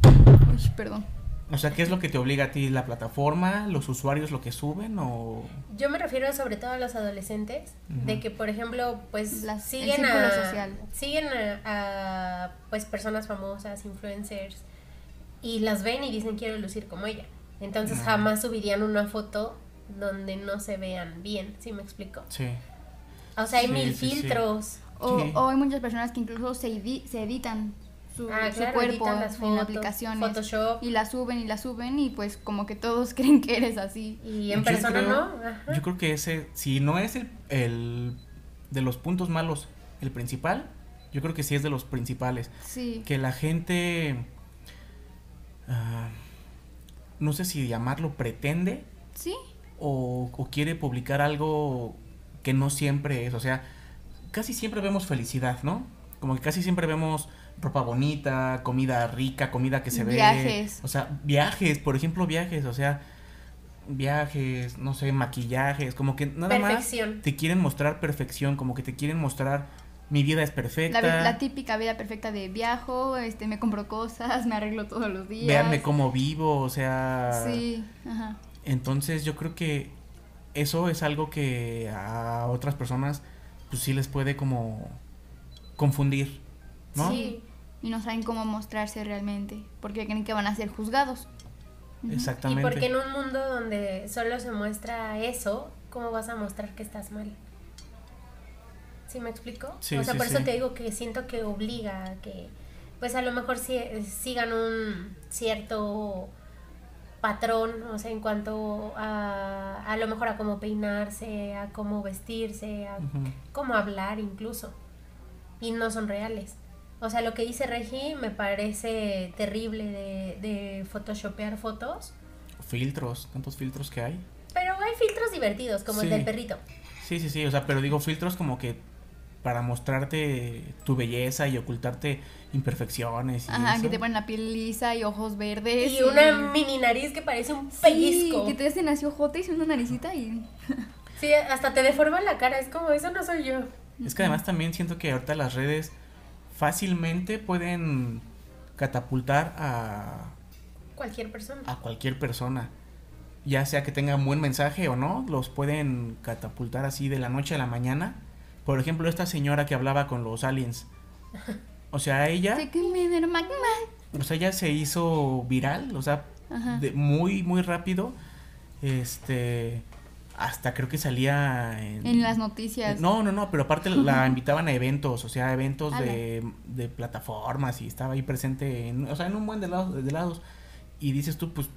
Uy, 0.04 0.70
perdón. 0.76 1.04
O 1.52 1.58
sea, 1.58 1.70
¿qué 1.72 1.82
es 1.82 1.90
lo 1.90 1.98
que 1.98 2.08
te 2.08 2.18
obliga 2.18 2.44
a 2.46 2.50
ti? 2.52 2.68
¿La 2.70 2.84
plataforma? 2.86 3.66
¿Los 3.66 3.88
usuarios 3.88 4.30
lo 4.30 4.40
que 4.40 4.52
suben? 4.52 4.98
¿O...? 4.98 5.42
Yo 5.76 5.90
me 5.90 5.98
refiero 5.98 6.32
sobre 6.32 6.56
todo 6.56 6.70
a 6.70 6.78
los 6.78 6.94
adolescentes, 6.94 7.72
de 7.88 8.20
que 8.20 8.30
por 8.30 8.48
ejemplo, 8.48 9.00
pues 9.10 9.42
Las- 9.42 9.64
siguen 9.64 10.04
a 10.04 10.30
social. 10.30 10.78
siguen 10.92 11.26
a, 11.28 12.44
a, 12.44 12.50
pues 12.70 12.84
personas 12.84 13.26
famosas, 13.26 13.84
influencers 13.84 14.56
y 15.42 15.60
las 15.60 15.82
ven 15.82 16.04
y 16.04 16.10
dicen 16.10 16.36
quiero 16.38 16.56
lucir 16.58 16.86
como 16.86 17.06
ella. 17.06 17.24
Entonces 17.60 17.98
jamás 17.98 18.40
subirían 18.42 18.82
una 18.82 19.06
foto 19.08 19.56
donde 19.98 20.36
no 20.36 20.60
se 20.60 20.76
vean 20.76 21.22
bien, 21.22 21.56
¿sí 21.58 21.72
me 21.72 21.82
explico? 21.82 22.22
Sí. 22.28 22.48
O 23.36 23.46
sea, 23.46 23.60
hay 23.60 23.66
Sí, 23.66 23.72
mil 23.72 23.94
sí, 23.94 24.10
sí. 24.10 24.16
filtros. 24.16 24.78
O, 24.98 25.18
Sí. 25.18 25.32
o 25.34 25.48
hay 25.48 25.56
muchas 25.56 25.80
personas 25.80 26.12
que 26.12 26.20
incluso 26.20 26.54
se, 26.54 26.68
edi- 26.68 27.04
se 27.06 27.22
editan 27.22 27.72
su, 28.16 28.28
Ah, 28.30 28.50
su 28.50 28.58
claro, 28.58 28.74
cuerpo 28.74 29.06
las 29.06 29.40
en 29.40 29.58
aplicaciones. 29.58 30.18
Photoshop. 30.20 30.82
Y 30.82 30.90
la 30.90 31.06
suben 31.06 31.38
y 31.38 31.44
la 31.46 31.56
suben 31.58 31.98
y 31.98 32.10
pues 32.10 32.36
como 32.36 32.66
que 32.66 32.74
todos 32.76 33.14
creen 33.14 33.40
que 33.40 33.56
eres 33.56 33.78
así. 33.78 34.18
Y 34.24 34.52
en 34.52 34.60
Yo 34.60 34.64
persona 34.64 35.00
creo- 35.00 35.08
no. 35.08 35.20
Ajá. 35.46 35.74
Yo 35.74 35.82
creo 35.82 35.96
que 35.98 36.12
ese, 36.12 36.48
si 36.54 36.80
no 36.80 36.98
es 36.98 37.16
el, 37.16 37.30
el 37.48 38.16
de 38.70 38.82
los 38.82 38.96
puntos 38.96 39.28
malos 39.28 39.68
el 40.00 40.10
principal, 40.10 40.66
yo 41.12 41.20
creo 41.22 41.34
que 41.34 41.42
sí 41.42 41.54
es 41.54 41.62
de 41.62 41.70
los 41.70 41.84
principales. 41.84 42.50
Sí. 42.64 43.02
Que 43.04 43.18
la 43.18 43.32
gente, 43.32 44.24
ah, 45.68 46.08
no 47.18 47.32
sé 47.32 47.44
si 47.44 47.66
llamarlo 47.68 48.14
pretende 48.14 48.84
Sí. 49.14 49.34
o, 49.78 50.30
o 50.36 50.50
quiere 50.50 50.74
publicar 50.74 51.20
algo 51.20 51.94
que 52.42 52.54
no 52.54 52.70
siempre 52.70 53.26
es. 53.26 53.34
O 53.34 53.40
sea, 53.40 53.62
casi 54.30 54.54
siempre 54.54 54.80
vemos 54.80 55.06
felicidad, 55.06 55.62
¿no? 55.62 55.84
Como 56.20 56.34
que 56.34 56.40
casi 56.40 56.62
siempre 56.62 56.86
vemos 56.86 57.28
ropa 57.60 57.82
bonita, 57.82 58.60
comida 58.62 59.06
rica, 59.08 59.50
comida 59.50 59.82
que 59.82 59.90
se 59.90 60.04
ve. 60.04 60.14
Viajes. 60.14 60.80
O 60.82 60.88
sea, 60.88 61.20
viajes, 61.24 61.78
por 61.78 61.96
ejemplo, 61.96 62.26
viajes, 62.26 62.64
o 62.64 62.72
sea, 62.72 63.02
viajes, 63.88 64.78
no 64.78 64.94
sé, 64.94 65.12
maquillajes, 65.12 65.94
como 65.94 66.16
que 66.16 66.26
nada 66.26 66.48
Perfección. 66.48 67.16
más 67.16 67.22
te 67.22 67.36
quieren 67.36 67.58
mostrar 67.58 68.00
perfección, 68.00 68.56
como 68.56 68.74
que 68.74 68.82
te 68.82 68.94
quieren 68.94 69.18
mostrar 69.18 69.66
mi 70.10 70.24
vida 70.24 70.42
es 70.42 70.50
perfecta. 70.50 71.00
La, 71.00 71.22
la 71.22 71.38
típica 71.38 71.76
vida 71.76 71.96
perfecta 71.96 72.32
de 72.32 72.48
viajo, 72.48 73.16
este, 73.16 73.46
me 73.46 73.58
compro 73.58 73.88
cosas, 73.88 74.44
me 74.46 74.56
arreglo 74.56 74.86
todos 74.86 75.08
los 75.08 75.28
días. 75.28 75.46
Véanme 75.46 75.82
cómo 75.82 76.10
vivo, 76.10 76.58
o 76.58 76.68
sea. 76.68 77.44
Sí, 77.46 77.84
ajá. 78.06 78.36
Entonces 78.64 79.24
yo 79.24 79.36
creo 79.36 79.54
que 79.54 79.90
eso 80.54 80.88
es 80.88 81.02
algo 81.02 81.30
que 81.30 81.88
a 81.90 82.46
otras 82.48 82.74
personas 82.74 83.22
pues 83.70 83.82
sí 83.82 83.92
les 83.92 84.08
puede 84.08 84.36
como 84.36 84.90
confundir, 85.76 86.40
¿no? 86.94 87.10
Sí. 87.10 87.42
Y 87.82 87.90
no 87.90 88.02
saben 88.02 88.22
cómo 88.22 88.44
mostrarse 88.44 89.02
realmente, 89.04 89.62
porque 89.80 90.04
creen 90.04 90.24
que 90.24 90.32
van 90.32 90.46
a 90.46 90.54
ser 90.54 90.68
juzgados. 90.68 91.28
Ujú. 92.02 92.12
Y 92.12 92.14
Exactamente. 92.14 92.62
porque 92.62 92.86
en 92.86 92.96
un 92.96 93.10
mundo 93.12 93.38
donde 93.48 94.08
solo 94.08 94.38
se 94.38 94.52
muestra 94.52 95.18
eso, 95.18 95.70
¿cómo 95.90 96.10
vas 96.10 96.28
a 96.28 96.36
mostrar 96.36 96.74
que 96.74 96.82
estás 96.82 97.10
mal? 97.10 97.34
¿Sí 99.08 99.18
me 99.18 99.30
explico? 99.30 99.76
Sí, 99.80 99.96
o 99.96 100.04
sea, 100.04 100.12
sí, 100.12 100.18
por 100.18 100.26
eso 100.26 100.38
sí. 100.38 100.44
te 100.44 100.52
digo 100.52 100.72
que 100.72 100.92
siento 100.92 101.26
que 101.26 101.42
obliga 101.42 102.04
a 102.04 102.14
que, 102.16 102.48
pues 103.00 103.14
a 103.14 103.22
lo 103.22 103.32
mejor 103.32 103.58
si, 103.58 103.78
sigan 104.04 104.52
un 104.52 105.16
cierto 105.30 106.28
patrón, 107.20 107.82
o 107.82 107.98
sea, 107.98 108.10
en 108.10 108.20
cuanto 108.20 108.92
a, 108.96 109.84
a 109.86 109.96
lo 109.96 110.06
mejor 110.06 110.28
a 110.28 110.36
cómo 110.36 110.60
peinarse, 110.60 111.54
a 111.54 111.70
cómo 111.72 112.02
vestirse, 112.02 112.88
a 112.88 112.98
cómo 113.52 113.74
hablar 113.74 114.20
incluso. 114.20 114.72
Y 115.60 115.72
no 115.72 115.90
son 115.90 116.08
reales. 116.08 116.54
O 117.00 117.08
sea, 117.08 117.22
lo 117.22 117.32
que 117.34 117.42
dice 117.42 117.66
Regi 117.66 118.14
me 118.20 118.30
parece 118.30 119.32
terrible 119.36 119.84
de, 119.84 120.38
de 120.40 120.84
photoshopear 120.84 121.56
fotos. 121.56 122.12
Filtros, 122.66 123.28
tantos 123.32 123.56
filtros 123.56 123.90
que 123.90 124.02
hay. 124.02 124.20
Pero 124.52 124.74
hay 124.74 124.92
filtros 124.98 125.32
divertidos, 125.32 125.82
como 125.82 126.02
el 126.02 126.10
del 126.10 126.24
perrito. 126.24 126.58
Sí, 127.06 127.18
sí, 127.18 127.30
sí, 127.30 127.44
o 127.46 127.50
sea, 127.50 127.66
pero 127.66 127.80
digo 127.80 127.98
filtros 128.00 128.36
como 128.36 128.58
que 128.58 128.76
para 129.42 129.62
mostrarte 129.62 130.62
tu 130.84 130.96
belleza 130.96 131.48
y 131.48 131.56
ocultarte 131.56 132.20
imperfecciones 132.52 133.48
y 133.48 133.50
Ajá, 133.50 133.74
eso. 133.74 133.82
que 133.82 133.88
te 133.88 133.98
ponen 133.98 134.12
la 134.12 134.26
piel 134.26 134.52
lisa 134.52 134.94
y 134.94 135.04
ojos 135.04 135.38
verdes. 135.38 135.92
Y 135.92 136.02
una 136.02 136.32
mini 136.52 136.78
nariz 136.78 137.12
que 137.12 137.22
parece 137.22 137.54
un 137.54 137.70
pellizco. 137.70 138.44
Sí, 138.44 138.52
que 138.52 138.54
te 138.54 138.66
hacen 138.66 138.88
así 138.88 139.06
ojotes 139.06 139.48
y 139.48 139.52
una 139.52 139.64
naricita 139.64 140.14
y... 140.14 140.46
Sí, 141.20 141.32
hasta 141.32 141.72
te 141.72 141.82
deforman 141.82 142.24
la 142.24 142.38
cara. 142.38 142.58
Es 142.58 142.68
como, 142.68 142.90
eso 142.90 143.10
no 143.10 143.24
soy 143.24 143.44
yo. 143.44 143.60
Es 144.04 144.14
que 144.14 144.22
además 144.22 144.44
también 144.44 144.72
siento 144.74 144.98
que 144.98 145.12
ahorita 145.12 145.34
las 145.34 145.54
redes 145.54 145.92
fácilmente 146.60 147.38
pueden 147.38 148.20
catapultar 148.76 149.54
a, 149.56 150.26
Cualquier 150.94 151.32
persona. 151.32 151.62
a 151.66 151.76
cualquier 151.76 152.18
persona. 152.18 152.68
Ya 153.46 153.64
sea 153.64 153.82
que 153.82 153.92
tenga 153.92 154.14
un 154.16 154.26
buen 154.26 154.42
mensaje 154.42 154.86
o 154.88 154.94
no, 154.96 155.24
los 155.26 155.48
pueden 155.48 156.18
catapultar 156.20 156.84
así 156.84 157.08
de 157.08 157.18
la 157.18 157.30
noche 157.30 157.54
a 157.54 157.58
la 157.58 157.64
mañana. 157.64 158.16
Por 158.66 158.78
ejemplo, 158.78 159.08
esta 159.08 159.24
señora 159.24 159.64
que 159.64 159.74
hablaba 159.74 160.06
con 160.06 160.22
los 160.22 160.44
aliens. 160.44 160.86
O 161.90 161.98
sea, 161.98 162.28
ella, 162.28 162.58
o 164.12 164.22
sea, 164.22 164.36
ella 164.36 164.52
se 164.52 164.70
hizo 164.70 165.46
viral, 165.48 165.96
o 165.96 166.02
sea, 166.02 166.26
de- 166.80 166.92
muy, 166.92 167.42
muy 167.42 167.62
rápido. 167.62 168.12
Este, 168.82 169.82
hasta 170.40 170.72
creo 170.72 170.88
que 170.88 170.96
salía 170.96 171.78
en, 171.86 172.06
En 172.06 172.22
las 172.22 172.38
noticias. 172.38 172.98
No, 172.98 173.22
no, 173.22 173.30
no, 173.30 173.50
pero 173.50 173.64
aparte 173.64 173.90
la 173.90 174.26
invitaban 174.26 174.68
a 174.68 174.72
eventos, 174.72 175.24
o 175.24 175.28
sea, 175.28 175.52
eventos 175.52 175.96
de, 175.98 176.42
de 176.66 176.88
plataformas 176.88 177.82
y 177.82 177.86
estaba 177.86 178.14
ahí 178.14 178.22
presente, 178.22 178.88
en, 178.88 179.06
o 179.06 179.14
sea, 179.14 179.26
en 179.26 179.36
un 179.36 179.44
buen 179.44 179.60
de 179.60 179.68
lados, 179.68 180.02
de 180.02 180.10
lados. 180.10 180.40
Y 180.98 181.12
dices 181.12 181.36
tú, 181.36 181.52
pues, 181.52 181.68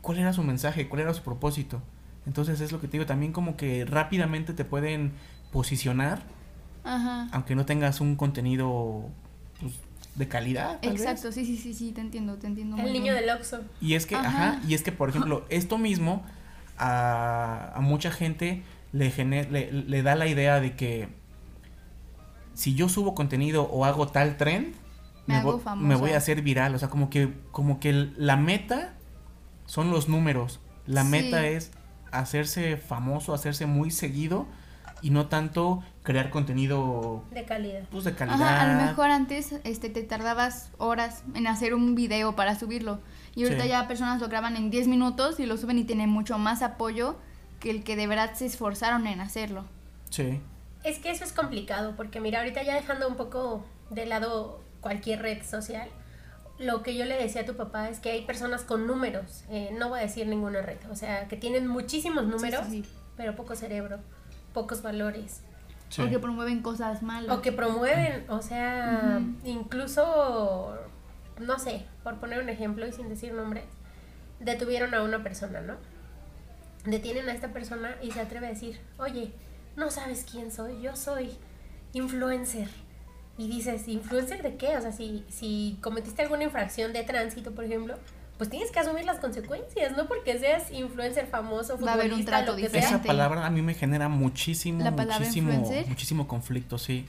¿cuál 0.00 0.18
era 0.18 0.32
su 0.32 0.42
mensaje? 0.42 0.88
¿Cuál 0.88 1.02
era 1.02 1.14
su 1.14 1.22
propósito? 1.22 1.80
Entonces 2.26 2.60
es 2.60 2.72
lo 2.72 2.80
que 2.80 2.88
te 2.88 2.92
digo, 2.92 3.06
también 3.06 3.32
como 3.32 3.56
que 3.56 3.84
rápidamente 3.84 4.52
te 4.52 4.64
pueden 4.64 5.12
posicionar, 5.52 6.22
Ajá. 6.82 7.28
aunque 7.30 7.54
no 7.54 7.66
tengas 7.66 8.00
un 8.00 8.16
contenido 8.16 9.08
pues, 9.60 9.74
de 10.16 10.26
calidad. 10.26 10.80
tal 10.80 10.90
vez. 10.92 11.02
Exacto, 11.02 11.30
sí, 11.30 11.44
sí, 11.46 11.56
sí, 11.56 11.72
sí, 11.72 11.92
te 11.92 12.00
entiendo, 12.00 12.34
te 12.34 12.48
entiendo. 12.48 12.76
muy 12.76 12.86
El 12.86 12.92
niño 12.94 13.12
bien. 13.12 13.26
del 13.26 13.30
Oxxo. 13.30 13.60
Y 13.80 13.94
es 13.94 14.06
que, 14.06 14.16
Ajá. 14.16 14.28
ajá, 14.54 14.60
y 14.66 14.74
es 14.74 14.82
que, 14.82 14.90
por 14.90 15.08
ejemplo, 15.08 15.44
esto 15.50 15.78
mismo 15.78 16.24
a, 16.82 17.72
a 17.74 17.80
mucha 17.80 18.10
gente 18.10 18.62
le, 18.92 19.10
gener- 19.12 19.48
le, 19.50 19.70
le 19.72 20.02
da 20.02 20.14
la 20.16 20.26
idea 20.26 20.60
de 20.60 20.74
que 20.76 21.08
si 22.54 22.74
yo 22.74 22.88
subo 22.88 23.14
contenido 23.14 23.64
o 23.64 23.84
hago 23.84 24.08
tal 24.08 24.36
trend, 24.36 24.74
Me 25.26 25.40
vo- 25.42 25.60
voy 25.98 26.10
a 26.12 26.16
hacer 26.18 26.42
viral. 26.42 26.74
O 26.74 26.78
sea, 26.78 26.88
como 26.88 27.08
que, 27.08 27.32
como 27.52 27.78
que 27.80 27.92
la 28.16 28.36
meta 28.36 28.94
son 29.66 29.90
los 29.90 30.08
números. 30.08 30.60
La 30.86 31.02
Sí. 31.04 31.08
meta 31.08 31.46
es 31.46 31.70
hacerse 32.10 32.76
famoso, 32.76 33.32
hacerse 33.32 33.64
muy 33.66 33.90
seguido 33.90 34.46
y 35.00 35.10
no 35.10 35.26
tanto 35.28 35.82
crear 36.02 36.30
contenido 36.30 37.24
De 37.32 37.44
calidad. 37.44 37.84
pues, 37.90 38.04
de 38.04 38.14
calidad. 38.14 38.42
Ajá, 38.42 38.62
a 38.62 38.74
lo 38.74 38.86
mejor 38.88 39.10
antes 39.10 39.54
este, 39.64 39.88
te 39.88 40.02
tardabas 40.02 40.70
horas 40.78 41.22
en 41.34 41.46
hacer 41.46 41.72
un 41.74 41.94
video 41.94 42.34
para 42.36 42.58
subirlo. 42.58 43.00
Y 43.34 43.44
ahorita 43.44 43.62
Sí. 43.62 43.68
ya 43.70 43.88
personas 43.88 44.20
lo 44.20 44.28
graban 44.28 44.56
en 44.56 44.70
10 44.70 44.88
minutos 44.88 45.40
y 45.40 45.46
lo 45.46 45.56
suben 45.56 45.78
y 45.78 45.84
tienen 45.84 46.10
mucho 46.10 46.38
más 46.38 46.62
apoyo 46.62 47.16
que 47.60 47.70
el 47.70 47.82
que 47.84 47.96
de 47.96 48.06
verdad 48.06 48.34
se 48.34 48.46
esforzaron 48.46 49.06
en 49.06 49.20
hacerlo. 49.20 49.64
Sí, 50.10 50.40
Es 50.84 50.98
que 50.98 51.10
eso 51.12 51.24
es 51.24 51.32
complicado, 51.32 51.94
porque 51.96 52.20
mira, 52.20 52.40
ahorita 52.40 52.62
ya 52.64 52.74
dejando 52.74 53.06
un 53.08 53.14
poco 53.16 53.64
de 53.90 54.04
lado 54.04 54.60
cualquier 54.80 55.22
red 55.22 55.42
social, 55.44 55.88
lo 56.58 56.82
que 56.82 56.96
yo 56.96 57.04
le 57.04 57.16
decía 57.16 57.42
a 57.42 57.44
tu 57.46 57.54
papá 57.56 57.88
es 57.88 58.00
que 58.00 58.10
hay 58.10 58.22
personas 58.26 58.62
con 58.64 58.86
números, 58.88 59.44
eh, 59.48 59.70
no 59.78 59.88
voy 59.90 60.00
a 60.00 60.02
decir 60.02 60.26
ninguna 60.26 60.60
red, 60.60 60.78
o 60.90 60.96
sea, 60.96 61.28
que 61.28 61.36
tienen 61.36 61.68
muchísimos 61.68 62.24
números, 62.26 62.66
Sí, 62.66 62.82
sí, 62.82 62.84
sí. 62.84 62.90
pero 63.16 63.36
poco 63.36 63.54
cerebro, 63.56 64.00
pocos 64.52 64.82
valores, 64.82 65.42
sí. 65.88 66.02
O 66.02 66.10
que 66.10 66.18
promueven 66.18 66.62
cosas 66.62 67.00
malas. 67.02 67.34
o 67.36 67.40
que 67.42 67.52
promueven, 67.52 68.24
o 68.28 68.42
sea, 68.42 69.20
incluso, 69.44 70.74
no 71.40 71.58
sé, 71.58 71.84
por 72.02 72.18
poner 72.20 72.42
un 72.42 72.48
ejemplo 72.48 72.86
y 72.86 72.92
sin 72.92 73.08
decir 73.08 73.32
nombres, 73.32 73.64
detuvieron 74.40 74.94
a 74.94 75.02
una 75.02 75.22
persona, 75.22 75.60
¿no? 75.60 75.76
Detienen 76.84 77.28
a 77.28 77.32
esta 77.32 77.48
persona 77.52 77.94
y 78.02 78.10
se 78.10 78.20
atreve 78.20 78.46
a 78.46 78.50
decir, 78.50 78.80
oye, 78.98 79.32
no 79.76 79.90
sabes 79.90 80.26
quién 80.30 80.50
soy, 80.50 80.80
yo 80.82 80.96
soy 80.96 81.30
influencer. 81.92 82.68
Y 83.38 83.48
dices, 83.48 83.88
¿influencer 83.88 84.42
de 84.42 84.56
qué? 84.56 84.76
O 84.76 84.80
sea, 84.80 84.92
si, 84.92 85.24
si 85.28 85.78
cometiste 85.80 86.22
alguna 86.22 86.44
infracción 86.44 86.92
de 86.92 87.02
tránsito, 87.02 87.52
por 87.52 87.64
ejemplo, 87.64 87.94
pues 88.36 88.50
tienes 88.50 88.70
que 88.72 88.80
asumir 88.80 89.04
las 89.04 89.18
consecuencias, 89.20 89.96
no 89.96 90.06
porque 90.06 90.38
seas 90.38 90.70
influencer 90.72 91.26
famoso, 91.28 91.78
Va 91.78 91.92
a 91.92 91.94
haber 91.94 92.06
un 92.06 92.10
futbolista, 92.10 92.30
trato 92.38 92.52
lo 92.52 92.56
que 92.58 92.62
Esa 92.64 92.70
sea. 92.72 92.80
diferente. 92.82 93.06
palabra 93.06 93.46
a 93.46 93.50
mí 93.50 93.62
me 93.62 93.74
genera 93.74 94.08
muchísimo, 94.08 94.82
¿La 94.82 94.90
palabra 94.94 95.20
muchísimo, 95.20 95.52
influencer? 95.52 95.86
muchísimo 95.88 96.28
conflicto, 96.28 96.78
sí. 96.78 97.06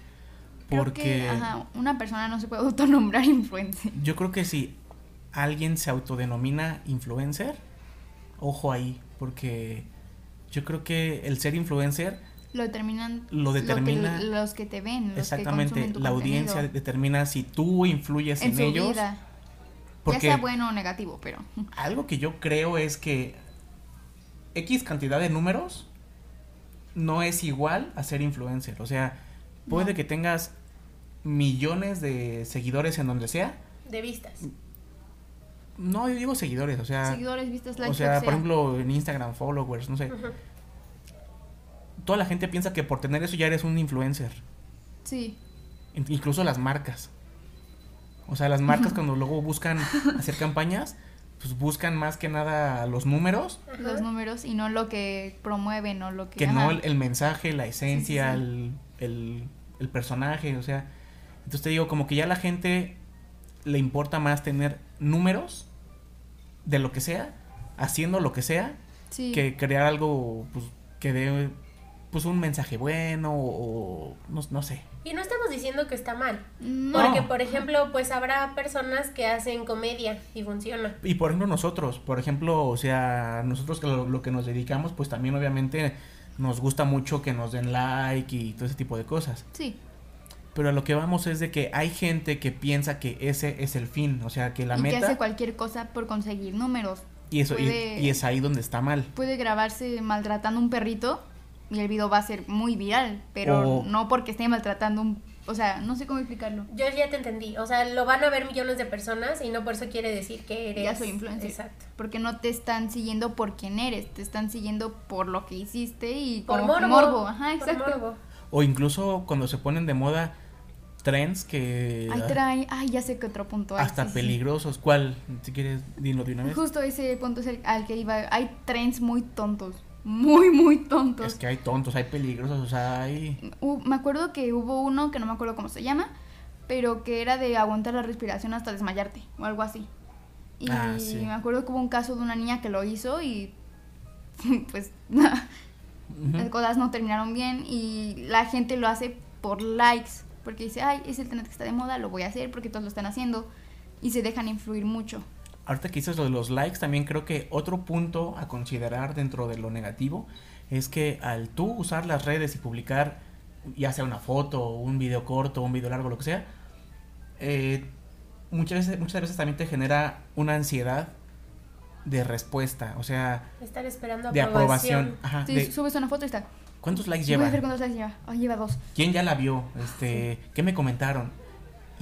Porque 0.69 1.01
que, 1.03 1.29
ajá, 1.29 1.67
una 1.75 1.97
persona 1.97 2.27
no 2.27 2.39
se 2.39 2.47
puede 2.47 2.61
autonombrar 2.65 3.23
influencer. 3.25 3.91
yo 4.03 4.15
creo 4.15 4.31
que 4.31 4.45
si 4.45 4.75
alguien 5.31 5.77
se 5.77 5.89
autodenomina 5.89 6.81
influencer, 6.85 7.55
ojo 8.39 8.71
ahí, 8.71 8.99
porque 9.19 9.83
yo 10.51 10.63
creo 10.65 10.83
que 10.83 11.25
el 11.27 11.39
ser 11.39 11.55
influencer, 11.55 12.19
Lo 12.53 12.61
determinan 12.63 13.25
Lo 13.31 13.51
que- 13.53 13.61
determina- 13.61 14.21
los 14.21 14.53
que 14.53 14.65
te 14.67 14.81
ven, 14.81 15.09
los 15.09 15.17
exactamente, 15.17 15.73
que 15.73 15.79
consumen 15.81 15.93
tu 15.93 15.99
la 16.01 16.09
audiencia 16.09 16.61
determina 16.67 17.25
si 17.25 17.41
tú 17.43 17.85
influyes 17.87 18.41
en, 18.43 18.51
en 18.51 18.55
su 18.57 18.61
ellos. 18.63 18.89
vida. 18.91 19.17
Porque 20.03 20.17
Ya 20.27 20.33
sea 20.33 20.37
bueno 20.37 20.69
o 20.69 20.71
negativo, 20.71 21.19
pero 21.21 21.39
algo 21.77 22.05
que 22.07 22.17
yo 22.19 22.39
creo 22.39 22.77
es 22.77 22.97
que 22.97 23.35
X 24.55 24.83
cantidad 24.83 25.19
de 25.19 25.29
números 25.29 25.87
no 26.93 27.23
es 27.23 27.43
igual 27.43 27.91
a 27.95 28.03
ser 28.03 28.21
influencer. 28.21 28.79
O 28.81 28.85
sea, 28.85 29.17
puede 29.69 29.91
No. 29.91 29.95
que 29.95 30.03
tengas 30.03 30.51
millones 31.23 32.01
de 32.01 32.45
seguidores 32.45 32.97
en 32.99 33.07
donde 33.07 33.27
sea. 33.27 33.57
De 33.89 34.01
vistas. 34.01 34.33
No, 35.77 36.07
yo 36.07 36.15
digo 36.15 36.35
seguidores, 36.35 36.79
o 36.79 36.85
sea, 36.85 37.11
seguidores, 37.11 37.49
vistas, 37.51 37.79
likes, 37.79 37.91
o 37.91 37.93
sea, 37.95 38.19
por 38.21 38.29
ejemplo, 38.33 38.79
en 38.79 38.91
Instagram, 38.91 39.33
followers, 39.33 39.89
no 39.89 39.97
sé. 39.97 40.11
Toda 42.05 42.17
la 42.17 42.25
gente 42.25 42.47
piensa 42.47 42.73
que 42.73 42.83
por 42.83 42.99
tener 43.01 43.23
eso 43.23 43.35
ya 43.35 43.47
eres 43.47 43.63
un 43.63 43.77
influencer. 43.77 44.31
Sí, 45.03 45.37
In- 45.95 46.05
Incluso 46.09 46.43
las 46.43 46.57
marcas. 46.57 47.09
O 48.27 48.35
sea, 48.35 48.49
las 48.49 48.61
marcas 48.61 48.93
cuando 48.93 49.15
luego 49.15 49.41
buscan 49.41 49.79
hacer 50.19 50.35
campañas, 50.35 50.95
pues 51.39 51.57
buscan 51.57 51.95
más 51.95 52.17
que 52.17 52.29
nada 52.29 52.85
los 52.87 53.05
números 53.05 53.59
Ajá. 53.71 53.81
los 53.81 54.01
números 54.01 54.45
y 54.45 54.53
no 54.53 54.69
lo 54.69 54.87
que 54.89 55.37
promueven 55.43 56.01
o 56.03 56.11
lo 56.11 56.29
que... 56.29 56.37
que 56.37 56.45
ajá. 56.45 56.53
no 56.53 56.71
el, 56.71 56.81
el 56.83 56.95
mensaje, 56.95 57.51
la 57.53 57.65
esencia, 57.65 58.33
sí. 58.33 58.39
El, 58.41 58.71
el- 58.99 59.47
el 59.79 59.89
personaje, 59.89 60.55
o 60.57 60.63
sea, 60.63 60.87
entonces 61.39 61.61
te 61.61 61.69
digo, 61.69 61.87
como 61.87 62.07
que 62.07 62.15
ya 62.15 62.23
a 62.25 62.27
la 62.27 62.35
gente 62.35 62.95
le 63.65 63.77
importa 63.79 64.19
más 64.19 64.43
tener 64.43 64.77
números 64.99 65.67
de 66.65 66.79
lo 66.79 66.91
que 66.91 67.01
sea, 67.01 67.33
haciendo 67.77 68.19
lo 68.19 68.31
que 68.33 68.41
sea, 68.41 68.75
Sí. 69.09 69.31
que 69.33 69.55
crear 69.57 69.83
algo 69.85 70.45
pues, 70.53 70.65
que 70.99 71.13
dé 71.13 71.49
pues 72.11 72.25
un 72.25 72.39
mensaje 72.39 72.77
bueno 72.77 73.33
o, 73.33 74.11
o 74.11 74.17
no, 74.29 74.41
no 74.51 74.61
sé. 74.61 74.81
Y 75.03 75.13
no 75.13 75.21
estamos 75.21 75.49
diciendo 75.49 75.87
que 75.87 75.95
está 75.95 76.13
mal. 76.13 76.45
No. 76.59 77.01
Porque, 77.01 77.23
por 77.23 77.41
ejemplo, 77.41 77.91
pues 77.91 78.11
habrá 78.11 78.53
personas 78.55 79.09
que 79.09 79.25
hacen 79.25 79.65
comedia 79.65 80.19
y 80.35 80.43
funciona. 80.43 80.95
Y 81.03 81.15
por 81.15 81.31
ejemplo 81.31 81.47
nosotros, 81.47 81.97
por 81.99 82.19
ejemplo, 82.19 82.67
o 82.67 82.77
sea, 82.77 83.41
nosotros 83.43 83.79
que 83.79 83.87
lo, 83.87 84.07
lo 84.07 84.21
que 84.21 84.29
nos 84.31 84.45
dedicamos, 84.45 84.91
pues 84.93 85.09
también 85.09 85.35
obviamente 85.35 85.95
nos 86.37 86.59
gusta 86.61 86.83
mucho 86.83 87.21
que 87.21 87.33
nos 87.33 87.51
den 87.51 87.71
like 87.71 88.35
y 88.35 88.53
todo 88.53 88.65
ese 88.65 88.75
tipo 88.75 88.97
de 88.97 89.05
cosas. 89.05 89.45
Sí. 89.53 89.75
Pero 90.53 90.69
a 90.69 90.71
lo 90.71 90.83
que 90.83 90.93
vamos 90.93 91.25
es 91.27 91.39
de 91.39 91.49
que 91.51 91.71
hay 91.73 91.89
gente 91.89 92.37
que 92.39 92.51
piensa 92.51 92.99
que 92.99 93.17
ese 93.21 93.63
es 93.63 93.75
el 93.75 93.87
fin, 93.87 94.21
o 94.23 94.29
sea, 94.29 94.53
que 94.53 94.65
la 94.65 94.75
y 94.75 94.77
que 94.77 94.83
meta 94.83 95.07
hace 95.07 95.17
cualquier 95.17 95.55
cosa 95.55 95.85
por 95.93 96.05
conseguir 96.07 96.53
números. 96.53 97.01
y 97.31 97.39
eso 97.39 97.55
y- 97.55 97.63
puede- 97.63 97.99
y, 97.99 98.09
es 98.09 98.23
ahí 98.23 98.39
donde 98.39 98.59
está 98.61 98.81
mal. 98.81 99.03
Puede 99.15 99.37
grabarse 99.37 100.01
maltratando 100.03 100.59
un 100.59 100.69
perrito 100.69 101.23
y 101.71 101.79
el 101.79 101.87
video 101.87 102.07
va 102.07 102.17
a 102.19 102.21
ser 102.21 102.43
muy 102.47 102.75
viral, 102.75 103.23
pero 103.33 103.79
O- 103.79 103.83
no 103.83 104.07
porque 104.07 104.29
esté 104.31 104.47
maltratando 104.47 105.01
un... 105.01 105.23
O 105.45 105.53
sea, 105.55 105.81
no 105.81 105.95
sé 105.95 106.07
cómo 106.07 106.19
explicarlo. 106.19 106.65
Yo 106.73 106.85
ya 106.95 107.09
te 107.09 107.17
entendí. 107.17 107.57
O 107.57 107.65
sea, 107.65 107.83
lo 107.85 108.05
van 108.05 108.23
a 108.23 108.29
ver 108.29 108.45
millones 108.45 108.77
de 108.77 108.85
personas 108.85 109.41
y 109.41 109.49
no 109.49 109.63
por 109.63 109.73
eso 109.73 109.87
quiere 109.89 110.13
decir 110.13 110.45
que 110.45 110.69
eres. 110.69 110.83
Ya 110.83 110.95
soy 110.95 111.09
influencer. 111.09 111.49
Exacto. 111.49 111.85
Porque 111.97 112.19
no 112.19 112.39
te 112.39 112.49
están 112.49 112.89
siguiendo 112.91 113.35
por 113.35 113.55
quién 113.57 113.79
eres, 113.79 114.07
te 114.13 114.21
están 114.21 114.49
siguiendo 114.49 114.93
por 114.93 115.27
lo 115.27 115.45
que 115.45 115.55
hiciste 115.55 116.11
y 116.11 116.41
Por 116.41 116.61
como 116.61 116.77
que 116.77 116.85
morbo. 116.85 117.27
Ajá, 117.27 117.55
por 117.59 117.69
exacto. 117.69 117.89
morbo. 117.99 118.15
O 118.51 118.63
incluso 118.63 119.23
cuando 119.27 119.47
se 119.47 119.57
ponen 119.57 119.85
de 119.85 119.93
moda 119.93 120.35
trends 121.03 121.43
que 121.43 122.09
Ahí 122.13 122.23
trae, 122.27 122.67
ay, 122.69 122.89
ya 122.89 123.01
sé 123.01 123.19
que 123.19 123.27
otro 123.27 123.47
punto 123.47 123.75
hay. 123.75 123.85
hasta 123.85 124.03
sí, 124.03 124.09
sí. 124.09 124.13
peligrosos. 124.13 124.77
¿Cuál? 124.77 125.15
Si 125.41 125.51
quieres, 125.51 125.81
dilo 125.97 126.23
de 126.23 126.33
una 126.33 126.43
vez. 126.43 126.55
Justo 126.55 126.81
ese 126.81 127.17
punto 127.17 127.41
es 127.41 127.47
el 127.47 127.59
al 127.65 127.85
que 127.85 127.97
iba. 127.97 128.27
Hay 128.31 128.49
trends 128.65 129.01
muy 129.01 129.21
tontos. 129.21 129.75
Muy, 130.03 130.49
muy 130.51 130.77
tontos. 130.85 131.27
Es 131.27 131.35
que 131.35 131.47
hay 131.47 131.57
tontos, 131.57 131.95
hay 131.95 132.03
peligrosos, 132.05 132.59
o 132.59 132.65
sea, 132.67 133.03
hay... 133.03 133.39
Me 133.85 133.95
acuerdo 133.95 134.33
que 134.33 134.51
hubo 134.53 134.81
uno 134.81 135.11
que 135.11 135.19
no 135.19 135.25
me 135.25 135.31
acuerdo 135.31 135.55
cómo 135.55 135.69
se 135.69 135.81
llama, 135.83 136.09
pero 136.67 137.03
que 137.03 137.21
era 137.21 137.37
de 137.37 137.55
aguantar 137.57 137.93
la 137.93 138.01
respiración 138.01 138.53
hasta 138.53 138.71
desmayarte 138.71 139.21
o 139.39 139.45
algo 139.45 139.61
así. 139.61 139.87
Y 140.59 140.69
Ah, 140.69 140.95
sí. 140.99 141.15
me 141.15 141.31
acuerdo 141.31 141.65
que 141.65 141.71
hubo 141.71 141.79
un 141.79 141.89
caso 141.89 142.15
de 142.15 142.21
una 142.21 142.35
niña 142.35 142.61
que 142.61 142.69
lo 142.69 142.83
hizo 142.83 143.21
y 143.21 143.53
pues 144.71 144.91
Ujú. 145.09 146.37
las 146.37 146.49
cosas 146.49 146.77
no 146.77 146.91
terminaron 146.91 147.33
bien 147.33 147.63
y 147.67 148.15
la 148.27 148.45
gente 148.45 148.77
lo 148.77 148.87
hace 148.87 149.17
por 149.41 149.61
likes, 149.61 150.11
porque 150.43 150.65
dice, 150.65 150.81
ay, 150.81 151.01
es 151.05 151.19
el 151.19 151.27
trend 151.29 151.43
que 151.45 151.51
está 151.51 151.63
de 151.63 151.71
moda, 151.71 151.97
lo 151.97 152.09
voy 152.09 152.23
a 152.23 152.27
hacer 152.27 152.51
porque 152.51 152.69
todos 152.69 152.83
lo 152.83 152.89
están 152.89 153.05
haciendo 153.05 153.49
y 154.01 154.11
se 154.11 154.21
dejan 154.21 154.47
influir 154.47 154.85
mucho. 154.85 155.23
Ahorita 155.65 155.87
que 155.89 155.95
dices 155.95 156.17
lo 156.17 156.25
de 156.25 156.29
los 156.29 156.49
likes, 156.49 156.79
también 156.79 157.05
creo 157.05 157.23
que 157.25 157.47
otro 157.49 157.85
punto 157.85 158.35
a 158.37 158.47
considerar 158.47 159.15
dentro 159.15 159.47
de 159.47 159.57
lo 159.57 159.69
negativo 159.71 160.27
es 160.69 160.89
que 160.89 161.19
al 161.21 161.49
tú 161.49 161.71
usar 161.71 162.05
las 162.05 162.25
redes 162.25 162.55
y 162.55 162.57
publicar 162.57 163.19
ya 163.77 163.93
sea 163.93 164.03
una 164.03 164.19
foto, 164.19 164.69
un 164.71 164.99
video 164.99 165.23
corto, 165.23 165.61
un 165.61 165.71
video 165.71 165.89
largo, 165.89 166.09
lo 166.09 166.17
que 166.17 166.25
sea, 166.25 166.45
eh, 167.39 167.85
muchas, 168.51 168.79
veces, 168.87 168.99
muchas 168.99 169.21
veces 169.21 169.37
también 169.37 169.55
te 169.57 169.65
genera 169.65 170.19
una 170.35 170.55
ansiedad 170.55 171.09
de 172.05 172.23
respuesta, 172.25 172.95
o 172.97 173.03
sea, 173.03 173.43
Estar 173.61 173.85
esperando 173.85 174.31
de 174.33 174.41
aprobación. 174.41 174.99
aprobación. 175.13 175.17
Ajá, 175.23 175.45
Si 175.45 175.55
de, 175.55 175.71
subes 175.71 175.95
una 175.95 176.09
foto 176.09 176.25
y 176.25 176.27
está. 176.27 176.43
¿Cuántos 176.81 177.07
likes 177.07 177.23
Voy 177.25 177.33
a 177.35 177.37
lleva? 177.37 177.49
ver 177.49 177.61
cuántos 177.61 177.79
likes 177.79 177.95
lleva. 177.95 178.13
Ay, 178.27 178.39
lleva 178.39 178.55
dos. 178.57 178.77
¿Quién 178.93 179.13
ya 179.13 179.23
la 179.23 179.35
vio? 179.35 179.63
Este, 179.81 180.39
¿Qué 180.53 180.63
me 180.63 180.73
comentaron? 180.73 181.31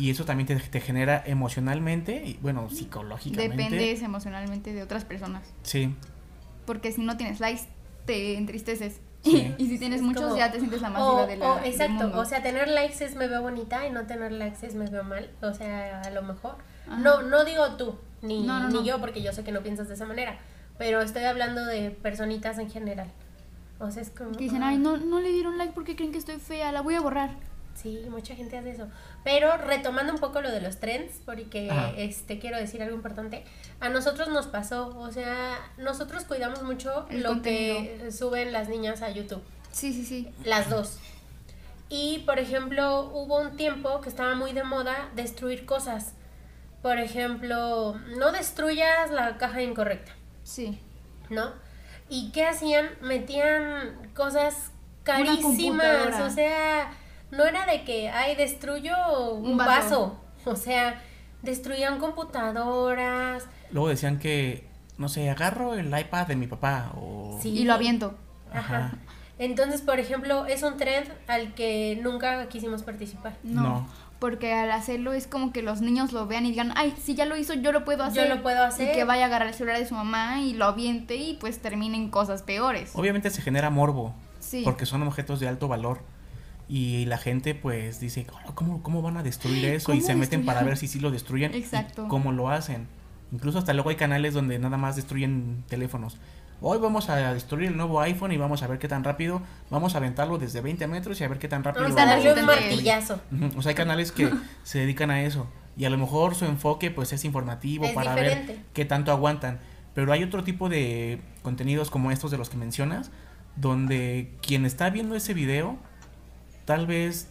Y 0.02 0.10
eso 0.10 0.26
también 0.26 0.48
te, 0.48 0.56
te 0.56 0.80
genera 0.82 1.24
emocionalmente 1.26 2.24
y, 2.26 2.40
bueno, 2.42 2.70
psicológicamente. 2.70 3.56
Dependes 3.64 4.02
emocionalmente 4.02 4.74
de 4.74 4.82
otras 4.84 5.06
personas. 5.06 5.44
Sí, 5.64 5.94
Porque 6.66 6.92
si 6.92 7.02
no 7.02 7.18
tienes 7.18 7.40
likes, 7.40 7.64
te 8.06 8.38
entristeces. 8.38 9.00
Sí. 9.24 9.54
y 9.60 9.68
si 9.68 9.78
tienes 9.78 10.00
Es 10.00 10.06
muchos, 10.06 10.24
como- 10.24 10.38
ya 10.38 10.52
te 10.52 10.58
sientes 10.60 10.82
la 10.82 10.90
más 10.90 11.02
o, 11.04 11.12
viva 11.12 11.28
de 11.28 11.38
la 11.38 11.52
o- 11.52 11.56
del 11.58 11.66
exacto, 11.66 11.94
mundo. 11.94 12.20
o 12.20 12.26
sea, 12.26 12.42
tener 12.42 12.68
likes 12.68 13.04
es 13.06 13.16
me 13.16 13.28
veo 13.28 13.42
bonita 13.44 13.86
y 13.86 13.92
no 13.92 14.08
tener 14.08 14.32
likes 14.32 14.66
es 14.66 14.74
me 14.76 14.88
veo 14.90 15.04
mal, 15.04 15.30
o 15.42 15.54
sea, 15.54 16.02
a 16.02 16.10
lo 16.10 16.24
mejor. 16.24 16.56
Ajá. 16.88 16.98
No 16.98 17.22
no 17.22 17.46
digo 17.46 17.76
tú, 17.78 17.96
ni, 18.24 18.42
No, 18.44 18.60
no, 18.62 18.68
ni 18.70 18.74
no. 18.76 18.84
yo, 18.84 19.00
porque 19.00 19.22
yo 19.22 19.32
sé 19.34 19.44
que 19.44 19.52
no 19.52 19.62
piensas 19.62 19.88
de 19.88 19.94
esa 19.94 20.06
manera, 20.06 20.40
pero 20.80 21.02
estoy 21.02 21.26
hablando 21.26 21.64
de 21.66 21.92
personitas 21.92 22.58
en 22.58 22.72
general. 22.72 23.12
O 23.80 23.92
sea, 23.92 24.02
es 24.02 24.10
como... 24.10 24.32
Que 24.32 24.46
dicen, 24.46 24.64
ah, 24.64 24.70
ay, 24.70 24.78
no, 24.80 24.98
no 24.98 25.20
le 25.20 25.32
dieron 25.32 25.58
like 25.60 25.74
porque 25.74 25.96
creen 25.96 26.12
que 26.12 26.18
estoy 26.20 26.38
fea, 26.38 26.72
la 26.72 26.82
voy 26.82 26.96
a 26.96 27.02
borrar. 27.02 27.32
Sí, 27.76 28.06
mucha 28.10 28.36
gente 28.36 28.58
hace 28.58 28.72
eso. 28.72 28.88
Pero 29.24 29.58
retomando 29.58 30.14
un 30.14 30.20
poco 30.20 30.42
lo 30.42 30.52
de 30.52 30.62
los 30.62 30.80
trends, 30.80 31.20
porque 31.26 31.70
Ajá. 31.72 31.92
este 31.98 32.38
quiero 32.40 32.58
decir 32.58 32.82
algo 32.84 32.96
importante. 32.96 33.44
A 33.80 33.90
nosotros 33.90 34.30
nos 34.30 34.48
pasó, 34.48 34.96
o 35.00 35.12
sea, 35.12 35.58
nosotros 35.78 36.26
cuidamos 36.26 36.62
mucho 36.64 37.06
El 37.10 37.24
lo 37.24 37.42
que 37.42 38.10
suben 38.12 38.52
las 38.52 38.70
niñas 38.70 39.02
a 39.02 39.10
YouTube, 39.10 39.42
Sí, 39.72 39.94
sí, 39.94 40.06
sí. 40.06 40.32
las 40.44 40.70
dos. 40.70 41.00
Y 41.90 42.20
por 42.20 42.40
ejemplo, 42.40 43.10
hubo 43.14 43.40
un 43.40 43.58
tiempo 43.58 44.00
que 44.02 44.10
estaba 44.10 44.36
muy 44.36 44.54
de 44.54 44.64
moda 44.64 45.10
destruir 45.16 45.66
cosas. 45.66 46.14
Por 46.82 46.98
ejemplo, 47.00 47.96
no 48.18 48.32
destruyas 48.32 49.12
la 49.12 49.38
caja 49.38 49.62
incorrecta. 49.62 50.14
Sí. 50.44 50.80
¿no? 51.30 51.52
¿Y 52.10 52.32
qué 52.32 52.46
hacían? 52.46 52.90
Metían 53.02 54.12
cosas 54.14 54.72
carísimas, 55.04 56.20
o 56.20 56.30
sea, 56.30 56.92
no 57.32 57.46
era 57.46 57.66
de 57.66 57.84
que, 57.84 58.10
ay, 58.10 58.36
destruyo 58.36 58.94
un, 59.34 59.52
Un 59.52 59.58
vaso. 59.58 59.72
vaso. 59.74 60.20
o 60.46 60.56
sea, 60.56 61.02
destruían 61.42 62.00
computadoras, 62.00 63.46
Luego 63.72 63.88
decían 63.90 64.20
que, 64.20 64.68
no 64.98 65.08
sé, 65.10 65.30
agarro 65.30 65.74
el 65.76 65.88
iPad 65.98 66.28
de 66.28 66.36
mi 66.36 66.48
papá 66.48 66.92
o... 66.96 67.40
Sí. 67.42 67.50
Y 67.50 67.64
lo 67.64 67.74
aviento. 67.74 68.16
Ajá. 68.54 68.78
Ajá. 68.78 68.92
Entonces, 69.40 69.82
por 69.82 70.00
ejemplo, 70.00 70.46
es 70.46 70.62
un 70.62 70.78
trend 70.78 71.08
al 71.28 71.54
que 71.56 71.98
nunca 72.04 72.48
quisimos 72.50 72.84
participar. 72.84 73.38
No, 73.44 73.62
No. 73.62 73.88
Porque 74.20 74.54
al 74.54 74.70
hacerlo 74.72 75.14
es 75.14 75.26
como 75.26 75.52
que 75.52 75.64
los 75.64 75.82
niños 75.82 76.12
lo 76.14 76.28
vean 76.28 76.46
y 76.46 76.52
digan, 76.52 76.74
ay, 76.76 76.94
si 77.02 77.16
ya 77.16 77.26
lo 77.26 77.36
hizo, 77.38 77.56
yo 77.56 77.72
lo 77.72 77.84
puedo 77.86 78.04
hacer. 78.04 78.28
Yo 78.30 78.36
lo 78.36 78.44
puedo 78.44 78.64
hacer. 78.64 78.90
Y 78.90 78.92
que 78.96 79.04
vaya 79.04 79.24
a 79.24 79.26
agarrar 79.26 79.48
el 79.48 79.56
celular 79.56 79.80
de 79.80 79.88
su 79.88 79.96
mamá 79.96 80.42
y 80.42 80.54
lo 80.54 80.66
aviente 80.66 81.16
y 81.16 81.38
pues 81.38 81.60
terminen 81.60 82.12
cosas 82.12 82.44
peores. 82.44 82.92
Obviamente 82.94 83.32
se 83.32 83.42
genera 83.42 83.72
morbo, 83.72 84.14
Sí. 84.40 84.62
porque 84.64 84.86
son 84.86 85.02
objetos 85.02 85.40
de 85.40 85.48
alto 85.48 85.68
valor. 85.68 86.02
Y 86.74 87.04
la 87.08 87.18
gente 87.18 87.54
pues 87.54 88.00
dice, 88.00 88.26
"Oh, 88.48 88.56
¿cómo, 88.56 88.82
cómo 88.82 89.02
van 89.02 89.18
a 89.18 89.24
destruir 89.24 89.66
eso? 89.66 89.92
Y 89.92 89.98
¿Cómo 89.98 90.08
se 90.08 90.16
meten 90.16 90.46
para 90.46 90.64
ver 90.64 90.78
si 90.78 90.88
sí 90.88 91.02
lo 91.02 91.12
destruyen 91.12 91.54
Exacto. 91.54 92.06
y 92.06 92.08
cómo 92.08 92.32
lo 92.32 92.50
hacen. 92.50 92.88
Incluso 93.34 93.60
hasta 93.60 93.74
luego 93.74 93.90
hay 93.90 93.98
canales 93.98 94.34
donde 94.34 94.58
nada 94.58 94.78
más 94.78 94.96
destruyen 94.96 95.66
teléfonos. 95.68 96.18
Hoy 96.62 96.78
vamos 96.78 97.10
a 97.10 97.34
destruir 97.34 97.68
el 97.72 97.76
nuevo 97.76 98.00
iPhone 98.00 98.32
y 98.32 98.38
vamos 98.38 98.64
a 98.64 98.68
ver 98.68 98.80
qué 98.80 98.88
tan 98.88 99.04
rápido. 99.04 99.42
Vamos 99.70 99.96
a 99.96 99.98
aventarlo 99.98 100.38
desde 100.38 100.62
20 100.62 100.88
metros 100.88 101.20
y 101.20 101.26
a 101.26 101.28
ver 101.28 101.40
qué 101.40 101.50
tan 101.50 101.62
rápido. 101.62 101.84
Vamos 101.84 102.00
a 102.00 102.06
darle 102.06 102.34
un 102.40 102.46
martillazo. 102.46 103.20
O 103.58 103.62
sea, 103.62 103.72
hay 103.72 103.76
canales 103.76 104.14
que 104.14 104.30
se 104.64 104.80
dedican 104.80 105.12
a 105.12 105.24
eso. 105.24 105.48
Y 105.76 105.84
a 105.84 105.90
lo 105.90 105.98
mejor 105.98 106.36
su 106.36 106.46
enfoque 106.46 106.90
pues 106.90 107.12
es 107.12 107.26
informativo 107.26 107.84
Es 107.86 107.92
para 107.94 108.16
diferente. 108.16 108.54
ver 108.54 108.62
qué 108.74 108.86
tanto 108.86 109.12
aguantan. 109.12 109.60
Pero 109.94 110.14
hay 110.14 110.24
otro 110.24 110.46
tipo 110.46 110.70
de 110.70 111.20
contenidos 111.42 111.90
como 111.92 112.12
estos 112.12 112.32
de 112.32 112.38
los 112.38 112.50
que 112.50 112.56
mencionas, 112.56 113.12
donde 113.58 114.32
quien 114.42 114.66
está 114.66 114.90
viendo 114.90 115.16
ese 115.16 115.34
video, 115.34 115.78
tal 116.72 116.88
vez 116.88 117.28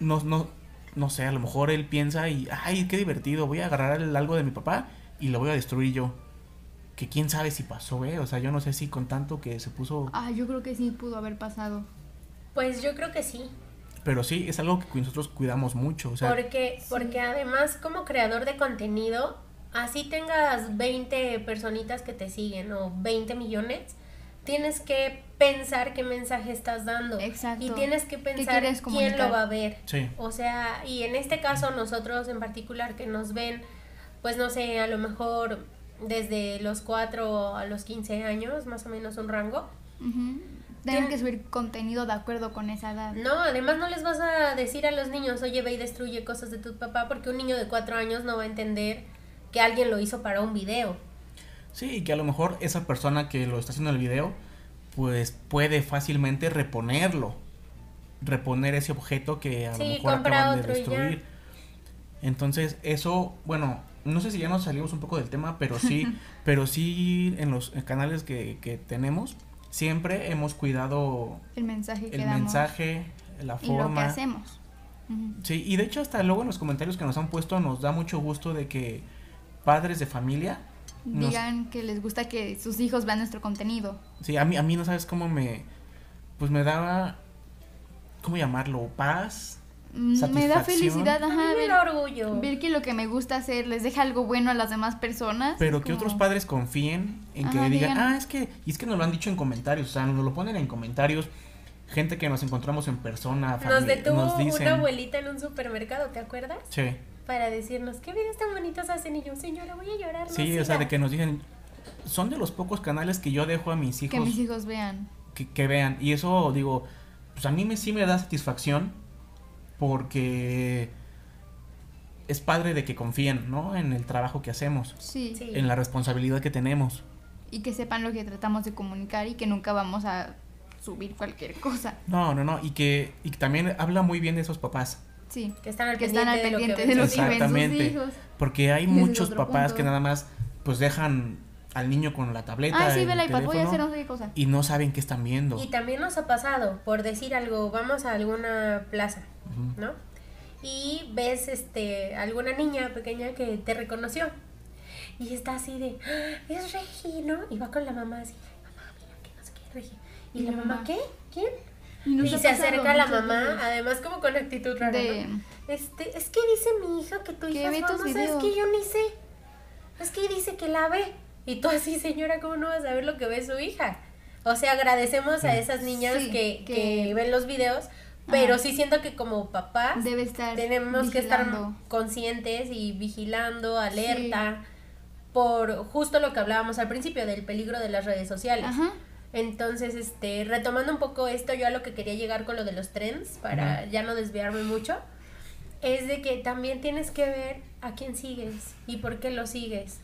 no, 0.00 0.20
no, 0.22 0.46
no 0.94 1.10
sé, 1.10 1.24
a 1.24 1.32
lo 1.32 1.40
mejor 1.40 1.70
él 1.70 1.84
piensa 1.86 2.28
y, 2.28 2.46
ay, 2.64 2.86
qué 2.86 2.96
divertido, 2.96 3.46
voy 3.48 3.60
a 3.60 3.66
agarrar 3.66 4.00
el- 4.00 4.14
algo 4.14 4.36
de 4.36 4.44
mi 4.44 4.52
papá 4.52 4.86
y 5.18 5.28
lo 5.28 5.40
voy 5.40 5.50
a 5.50 5.54
destruir 5.54 5.92
yo. 5.92 6.14
Que 6.94 7.08
quién 7.08 7.30
sabe 7.30 7.50
si 7.50 7.62
pasó, 7.64 8.04
¿eh? 8.04 8.18
O 8.20 8.26
sea, 8.26 8.38
yo 8.38 8.52
no 8.52 8.60
sé 8.60 8.72
si 8.72 8.86
con 8.88 9.06
tanto 9.06 9.40
que 9.40 9.58
se 9.58 9.70
puso... 9.70 10.08
Ah, 10.12 10.30
yo 10.30 10.46
creo 10.46 10.62
que 10.62 10.74
sí 10.76 10.90
pudo 10.92 11.16
haber 11.16 11.36
pasado. 11.36 11.82
Pues 12.54 12.80
yo 12.82 12.94
creo 12.94 13.10
que 13.12 13.22
sí. 13.24 13.42
Pero 14.04 14.22
sí, 14.24 14.46
es 14.48 14.58
algo 14.60 14.78
que 14.80 14.98
nosotros 15.00 15.28
cuidamos 15.28 15.74
mucho. 15.74 16.10
O 16.10 16.16
sea, 16.16 16.28
porque, 16.28 16.80
porque 16.88 17.20
además 17.20 17.76
como 17.82 18.04
creador 18.04 18.44
de 18.44 18.56
contenido, 18.56 19.36
así 19.72 20.04
tengas 20.04 20.76
20 20.76 21.40
personitas 21.40 22.02
que 22.02 22.12
te 22.12 22.30
siguen 22.30 22.72
o 22.72 22.92
20 22.96 23.34
millones, 23.34 23.96
tienes 24.48 24.80
que 24.80 25.22
pensar 25.36 25.92
qué 25.92 26.02
mensaje 26.02 26.52
estás 26.52 26.86
dando. 26.86 27.20
Exacto. 27.20 27.62
Y 27.62 27.70
tienes 27.72 28.06
que 28.06 28.16
pensar 28.16 28.64
quién 28.82 29.18
lo 29.18 29.30
va 29.30 29.42
a 29.42 29.46
ver. 29.46 29.76
sí. 29.84 30.08
O 30.16 30.32
sea, 30.32 30.82
y 30.86 31.02
en 31.02 31.16
este 31.16 31.42
caso 31.42 31.70
nosotros 31.72 32.28
en 32.28 32.40
particular 32.40 32.96
que 32.96 33.06
nos 33.06 33.34
ven, 33.34 33.60
pues 34.22 34.38
no 34.38 34.48
sé, 34.48 34.80
a 34.80 34.86
lo 34.86 34.96
mejor 34.96 35.66
desde 36.00 36.60
los 36.60 36.80
4 36.80 37.56
a 37.56 37.66
los 37.66 37.84
15 37.84 38.24
años, 38.24 38.64
más 38.64 38.86
o 38.86 38.88
menos 38.88 39.18
un 39.18 39.28
rango. 39.28 39.68
Tienen 40.82 41.08
que 41.08 41.18
subir 41.18 41.44
contenido 41.50 42.06
de 42.06 42.14
acuerdo 42.14 42.54
con 42.54 42.70
esa 42.70 42.92
edad. 42.92 43.12
No, 43.12 43.34
además 43.34 43.76
no 43.76 43.90
les 43.90 44.02
vas 44.02 44.18
a 44.18 44.54
decir 44.54 44.86
a 44.86 44.92
los 44.92 45.08
niños, 45.08 45.42
oye, 45.42 45.60
ve 45.60 45.74
y 45.74 45.76
destruye 45.76 46.24
cosas 46.24 46.50
de 46.50 46.56
tu 46.56 46.78
papá, 46.78 47.06
porque 47.06 47.28
un 47.28 47.36
niño 47.36 47.54
de 47.54 47.68
cuatro 47.68 47.96
años 47.96 48.24
no 48.24 48.38
va 48.38 48.44
a 48.44 48.46
entender 48.46 49.04
que 49.52 49.60
alguien 49.60 49.90
lo 49.90 49.98
hizo 49.98 50.22
para 50.22 50.40
un 50.40 50.54
video. 50.54 50.96
Sí, 51.72 51.96
y 51.96 52.00
que 52.02 52.12
a 52.12 52.16
lo 52.16 52.24
mejor 52.24 52.56
esa 52.60 52.86
persona 52.86 53.28
que 53.28 53.46
lo 53.46 53.58
está 53.58 53.72
haciendo 53.72 53.90
en 53.90 53.96
el 53.96 54.02
video, 54.02 54.32
pues 54.96 55.32
puede 55.48 55.82
fácilmente 55.82 56.50
reponerlo. 56.50 57.34
Reponer 58.20 58.74
ese 58.74 58.92
objeto 58.92 59.38
que 59.38 59.68
a 59.68 59.74
Sí, 59.74 59.82
lo 59.82 59.88
mejor 59.90 60.12
acaban 60.14 60.60
de 60.62 60.66
destruir. 60.66 61.22
Entonces, 62.20 62.76
eso, 62.82 63.34
bueno, 63.44 63.80
no 64.04 64.20
sé 64.20 64.30
si 64.32 64.38
ya 64.38 64.48
nos 64.48 64.64
salimos 64.64 64.92
un 64.92 64.98
poco 65.00 65.18
del 65.18 65.28
tema, 65.30 65.56
pero 65.58 65.78
sí, 65.78 66.06
pero 66.44 66.66
sí 66.66 67.34
en 67.38 67.50
los 67.52 67.70
canales 67.84 68.24
que, 68.24 68.58
que 68.60 68.76
tenemos, 68.76 69.36
siempre 69.70 70.32
hemos 70.32 70.54
cuidado 70.54 71.38
El 71.54 71.64
mensaje 71.64 72.10
que 72.10 72.16
el 72.16 72.22
damos. 72.24 72.40
mensaje, 72.40 73.06
la 73.42 73.44
y 73.44 73.46
lo 73.46 73.58
que 73.60 73.66
forma. 73.66 74.04
hacemos. 74.06 74.58
Sí, 75.42 75.62
y 75.66 75.76
de 75.76 75.84
hecho 75.84 76.00
hasta 76.02 76.22
luego 76.22 76.42
en 76.42 76.48
los 76.48 76.58
comentarios 76.58 76.98
que 76.98 77.04
nos 77.06 77.16
han 77.16 77.28
puesto 77.28 77.60
nos 77.60 77.80
da 77.80 77.92
mucho 77.92 78.18
gusto 78.18 78.52
de 78.52 78.68
que 78.68 79.02
padres 79.64 79.98
de 79.98 80.04
familia 80.06 80.58
nos 81.04 81.30
Digan 81.30 81.70
que 81.70 81.82
les 81.82 82.02
gusta 82.02 82.28
que 82.28 82.58
sus 82.58 82.80
hijos 82.80 83.04
vean 83.04 83.18
nuestro 83.18 83.40
contenido. 83.40 83.98
Sí, 84.22 84.36
a 84.36 84.44
mí, 84.44 84.56
a 84.56 84.62
mí 84.62 84.76
no 84.76 84.84
sabes 84.84 85.06
cómo 85.06 85.28
me. 85.28 85.64
Pues 86.38 86.50
me 86.50 86.62
daba. 86.64 87.16
¿Cómo 88.22 88.36
llamarlo? 88.36 88.88
Paz. 88.96 89.58
Mm, 89.94 90.22
Me 90.34 90.48
da 90.48 90.62
felicidad, 90.62 91.22
ajá, 91.22 91.34
me 91.48 91.54
ver, 91.54 91.68
da 91.70 91.82
orgullo. 91.82 92.38
ver 92.40 92.58
que 92.58 92.68
lo 92.68 92.82
que 92.82 92.92
me 92.92 93.06
gusta 93.06 93.36
hacer 93.36 93.66
les 93.66 93.82
deja 93.82 94.02
algo 94.02 94.24
bueno 94.24 94.50
a 94.50 94.54
las 94.54 94.68
demás 94.68 94.96
personas. 94.96 95.56
Pero 95.58 95.80
que 95.80 95.84
como- 95.92 95.96
otros 95.96 96.14
padres 96.14 96.44
confíen 96.44 97.20
en 97.34 97.48
que 97.50 97.58
Ajá, 97.58 97.68
digan, 97.70 97.90
digan. 97.94 97.98
ah, 97.98 98.16
es 98.18 98.26
que. 98.26 98.48
Y 98.66 98.70
es 98.70 98.76
que 98.78 98.84
nos 98.86 98.98
lo 98.98 99.04
han 99.04 99.12
dicho 99.12 99.30
en 99.30 99.36
comentarios, 99.36 99.88
o 99.88 99.92
sea, 99.92 100.04
nos 100.04 100.22
lo 100.24 100.34
ponen 100.34 100.56
en 100.56 100.66
comentarios. 100.66 101.26
Gente 101.88 102.18
que 102.18 102.28
nos 102.28 102.42
encontramos 102.42 102.86
en 102.86 102.98
persona, 102.98 103.52
Nos 103.52 103.62
familia, 103.64 103.96
detuvo 103.96 104.16
nos 104.16 104.36
dicen. 104.36 104.60
una 104.66 104.76
abuelita 104.76 105.20
en 105.20 105.28
un 105.28 105.40
supermercado, 105.40 106.10
¿te 106.10 106.18
acuerdas? 106.18 106.58
Sí, 106.68 106.82
Para 107.28 107.50
decirnos, 107.50 107.98
¿qué 107.98 108.12
videos 108.12 108.38
tan 108.38 108.52
bonitos 108.54 108.88
hacen? 108.88 109.14
Y 109.14 109.22
yo, 109.22 109.36
señora, 109.36 109.74
voy 109.76 109.86
a 109.90 109.98
llorar. 109.98 110.28
sí, 110.30 110.58
o 110.58 110.64
sea, 110.64 110.76
siga". 110.76 110.78
de 110.78 110.88
que 110.88 110.98
nos 110.98 111.10
dicen. 111.10 111.42
Son 112.06 112.30
de 112.30 112.38
los 112.38 112.50
pocos 112.50 112.80
canales 112.80 113.18
que 113.18 113.30
yo 113.32 113.44
dejo 113.44 113.70
a 113.70 113.76
mis 113.76 114.02
hijos 114.02 114.12
que 114.18 114.20
mis 114.24 114.38
hijos 114.38 114.64
vean. 114.64 115.08
que, 115.34 115.46
que 115.48 115.66
vean. 115.66 115.98
Y 116.00 116.12
eso, 116.12 116.50
digo, 116.52 116.84
pues 117.34 117.44
a 117.46 117.50
mí 117.50 117.64
me, 117.66 117.76
sí 117.76 117.92
me 117.92 118.04
da 118.06 118.18
satisfacción 118.18 118.92
porque 119.78 120.90
es 122.28 122.40
padre 122.40 122.72
de 122.74 122.84
que 122.84 122.94
confíen, 122.94 123.50
¿no? 123.50 123.76
En 123.76 123.92
el 123.92 124.04
trabajo 124.06 124.42
que 124.42 124.50
hacemos, 124.50 124.94
Sí. 124.98 125.34
Sí. 125.36 125.50
en 125.54 125.68
la 125.68 125.76
responsabilidad 125.76 126.40
que 126.40 126.50
tenemos. 126.50 127.04
Y 127.50 127.60
que 127.60 127.72
sepan 127.72 128.02
lo 128.04 128.12
que 128.12 128.24
tratamos 128.24 128.64
de 128.64 128.74
comunicar 128.74 129.26
y 129.26 129.34
que 129.34 129.46
nunca 129.46 129.72
vamos 129.72 130.04
a 130.04 130.34
subir 130.80 131.14
cualquier 131.14 131.54
cosa. 131.60 131.94
No, 132.06 132.34
no, 132.34 132.44
no. 132.44 132.58
Y 132.62 132.70
que, 132.70 133.12
y 133.22 133.30
que 133.30 133.38
también 133.38 133.74
habla 133.78 134.02
muy 134.02 134.18
bien 134.20 134.34
de 134.34 134.40
esos 134.42 134.58
papás. 134.58 135.02
Sí. 135.38 135.54
Que 135.62 135.70
están 135.70 135.88
al 135.88 135.98
Que 135.98 136.06
están 136.06 136.26
al 136.28 136.40
pendiente 136.40 136.74
pendiente 136.74 136.86
de 136.86 136.94
lo 136.94 137.02
que 137.02 137.06
ven 137.06 137.10
sus 137.10 137.32
Exactamente. 137.32 137.84
hijos. 137.84 138.10
Porque 138.38 138.72
hay 138.72 138.86
muchos 138.86 139.30
papás 139.30 139.66
punto. 139.72 139.76
que 139.76 139.82
nada 139.84 140.00
más 140.00 140.26
pues 140.64 140.78
dejan 140.78 141.38
al 141.74 141.88
niño 141.90 142.12
con 142.12 142.34
la 142.34 142.44
tableta. 142.44 142.76
Ah, 142.78 142.90
sí, 142.92 143.00
el 143.00 143.06
ve 143.06 143.12
el 143.12 143.24
iPad, 143.26 143.44
voy 143.44 143.58
a 143.58 143.64
hacer 143.64 143.78
no 143.78 143.88
sé 143.90 143.94
qué 143.96 144.06
cosa. 144.06 144.30
Y 144.34 144.46
no 144.46 144.62
saben 144.62 144.92
qué 144.92 145.00
están 145.00 145.22
viendo. 145.22 145.62
Y 145.62 145.68
también 145.68 146.00
nos 146.00 146.16
ha 146.18 146.26
pasado, 146.26 146.80
por 146.84 147.02
decir 147.02 147.34
algo, 147.34 147.70
vamos 147.70 148.04
a 148.04 148.12
alguna 148.12 148.86
plaza. 148.90 149.22
¿no? 149.76 149.92
Y 150.62 151.10
ves 151.14 151.46
este 151.48 152.16
alguna 152.16 152.52
niña 152.52 152.90
pequeña 152.94 153.32
que 153.32 153.58
te 153.58 153.74
reconoció. 153.74 154.26
Y 155.20 155.32
está 155.34 155.54
así 155.56 155.78
de, 155.78 155.98
"Ah, 156.04 156.38
es 156.48 156.72
Regi, 156.72 157.22
¿no? 157.22 157.38
Y 157.50 157.58
va 157.58 157.70
con 157.70 157.84
la 157.84 157.92
mamá 157.92 158.20
así, 158.20 158.34
mamá, 158.64 158.92
mira 158.98 159.14
que 159.22 159.30
no 159.38 159.44
sé 159.44 159.52
qué 159.52 159.60
es 159.68 159.74
Regi. 159.74 159.96
Y, 160.34 160.38
Y 160.40 160.42
la 160.42 160.50
la 160.50 160.56
mamá, 160.58 160.74
mamá, 160.74 160.84
¿qué? 160.86 160.98
¿Quién? 161.32 161.46
Y 162.06 162.20
ha 162.34 162.38
se 162.38 162.48
pasado 162.48 162.68
acerca 162.68 162.94
la 162.94 163.06
mamá, 163.06 163.58
además 163.62 163.98
como 164.02 164.20
con 164.20 164.36
actitud 164.36 164.76
rara, 164.78 164.92
de- 164.92 165.26
¿no? 165.26 165.40
Este, 165.68 166.16
es 166.16 166.30
que 166.30 166.40
dice 166.54 166.70
mi 166.80 167.00
hija 167.02 167.22
que 167.22 167.32
tu 167.34 167.48
hija 167.48 167.70
es 167.70 167.80
famosa, 167.80 168.24
es 168.24 168.30
que 168.32 168.54
yo 168.56 168.66
ni 168.66 168.82
sé. 168.84 169.00
Es 170.00 170.10
que 170.10 170.28
dice 170.28 170.56
que 170.56 170.68
la 170.68 170.88
ve. 170.88 171.12
Y 171.44 171.60
tú 171.60 171.68
así, 171.68 171.98
señora, 171.98 172.40
¿cómo 172.40 172.56
no 172.56 172.68
vas 172.68 172.84
a 172.84 172.94
ver 172.94 173.04
lo 173.04 173.16
que 173.18 173.26
ve 173.26 173.44
su 173.44 173.58
hija? 173.58 173.98
O 174.44 174.54
sea, 174.56 174.72
agradecemos 174.72 175.44
a 175.44 175.56
esas 175.58 175.82
niñas 175.82 176.14
Sí, 176.18 176.30
que, 176.30 176.64
que- 176.64 176.74
que 177.06 177.14
ven 177.14 177.30
los 177.30 177.46
videos, 177.46 177.86
pero 178.30 178.54
Ajá. 178.54 178.62
sí 178.62 178.74
siento 178.74 179.02
que 179.02 179.14
como 179.16 179.50
papás 179.50 180.04
Debe 180.04 180.22
estar 180.22 180.54
tenemos 180.56 181.10
que 181.10 181.18
estar 181.18 181.46
conscientes 181.88 182.68
y 182.70 182.92
vigilando, 182.92 183.78
alerta, 183.78 184.64
por 185.32 185.84
justo 185.88 186.20
lo 186.20 186.32
que 186.32 186.40
hablábamos 186.40 186.78
al 186.78 186.88
principio 186.88 187.26
del 187.26 187.44
peligro 187.44 187.78
de 187.78 187.88
las 187.88 188.04
redes 188.04 188.28
sociales. 188.28 188.64
Ajá. 188.66 188.92
Entonces, 189.32 189.94
este, 189.94 190.44
retomando 190.44 190.92
un 190.92 190.98
poco 190.98 191.28
esto, 191.28 191.54
yo 191.54 191.66
a 191.66 191.70
lo 191.70 191.82
que 191.82 191.92
quería 191.92 192.14
llegar 192.14 192.44
con 192.44 192.56
lo 192.56 192.64
de 192.64 192.72
los 192.72 192.88
trends, 192.90 193.38
para 193.42 193.84
ya 193.86 194.02
no 194.02 194.14
desviarme 194.14 194.62
mucho, 194.62 194.96
es 195.82 196.08
de 196.08 196.22
que 196.22 196.38
también 196.38 196.80
tienes 196.80 197.10
que 197.10 197.26
ver 197.26 197.56
a 197.80 197.94
quién 197.94 198.16
sigues 198.16 198.74
y 198.86 198.96
por 198.96 199.20
qué 199.20 199.30
lo 199.30 199.46
sigues, 199.46 200.00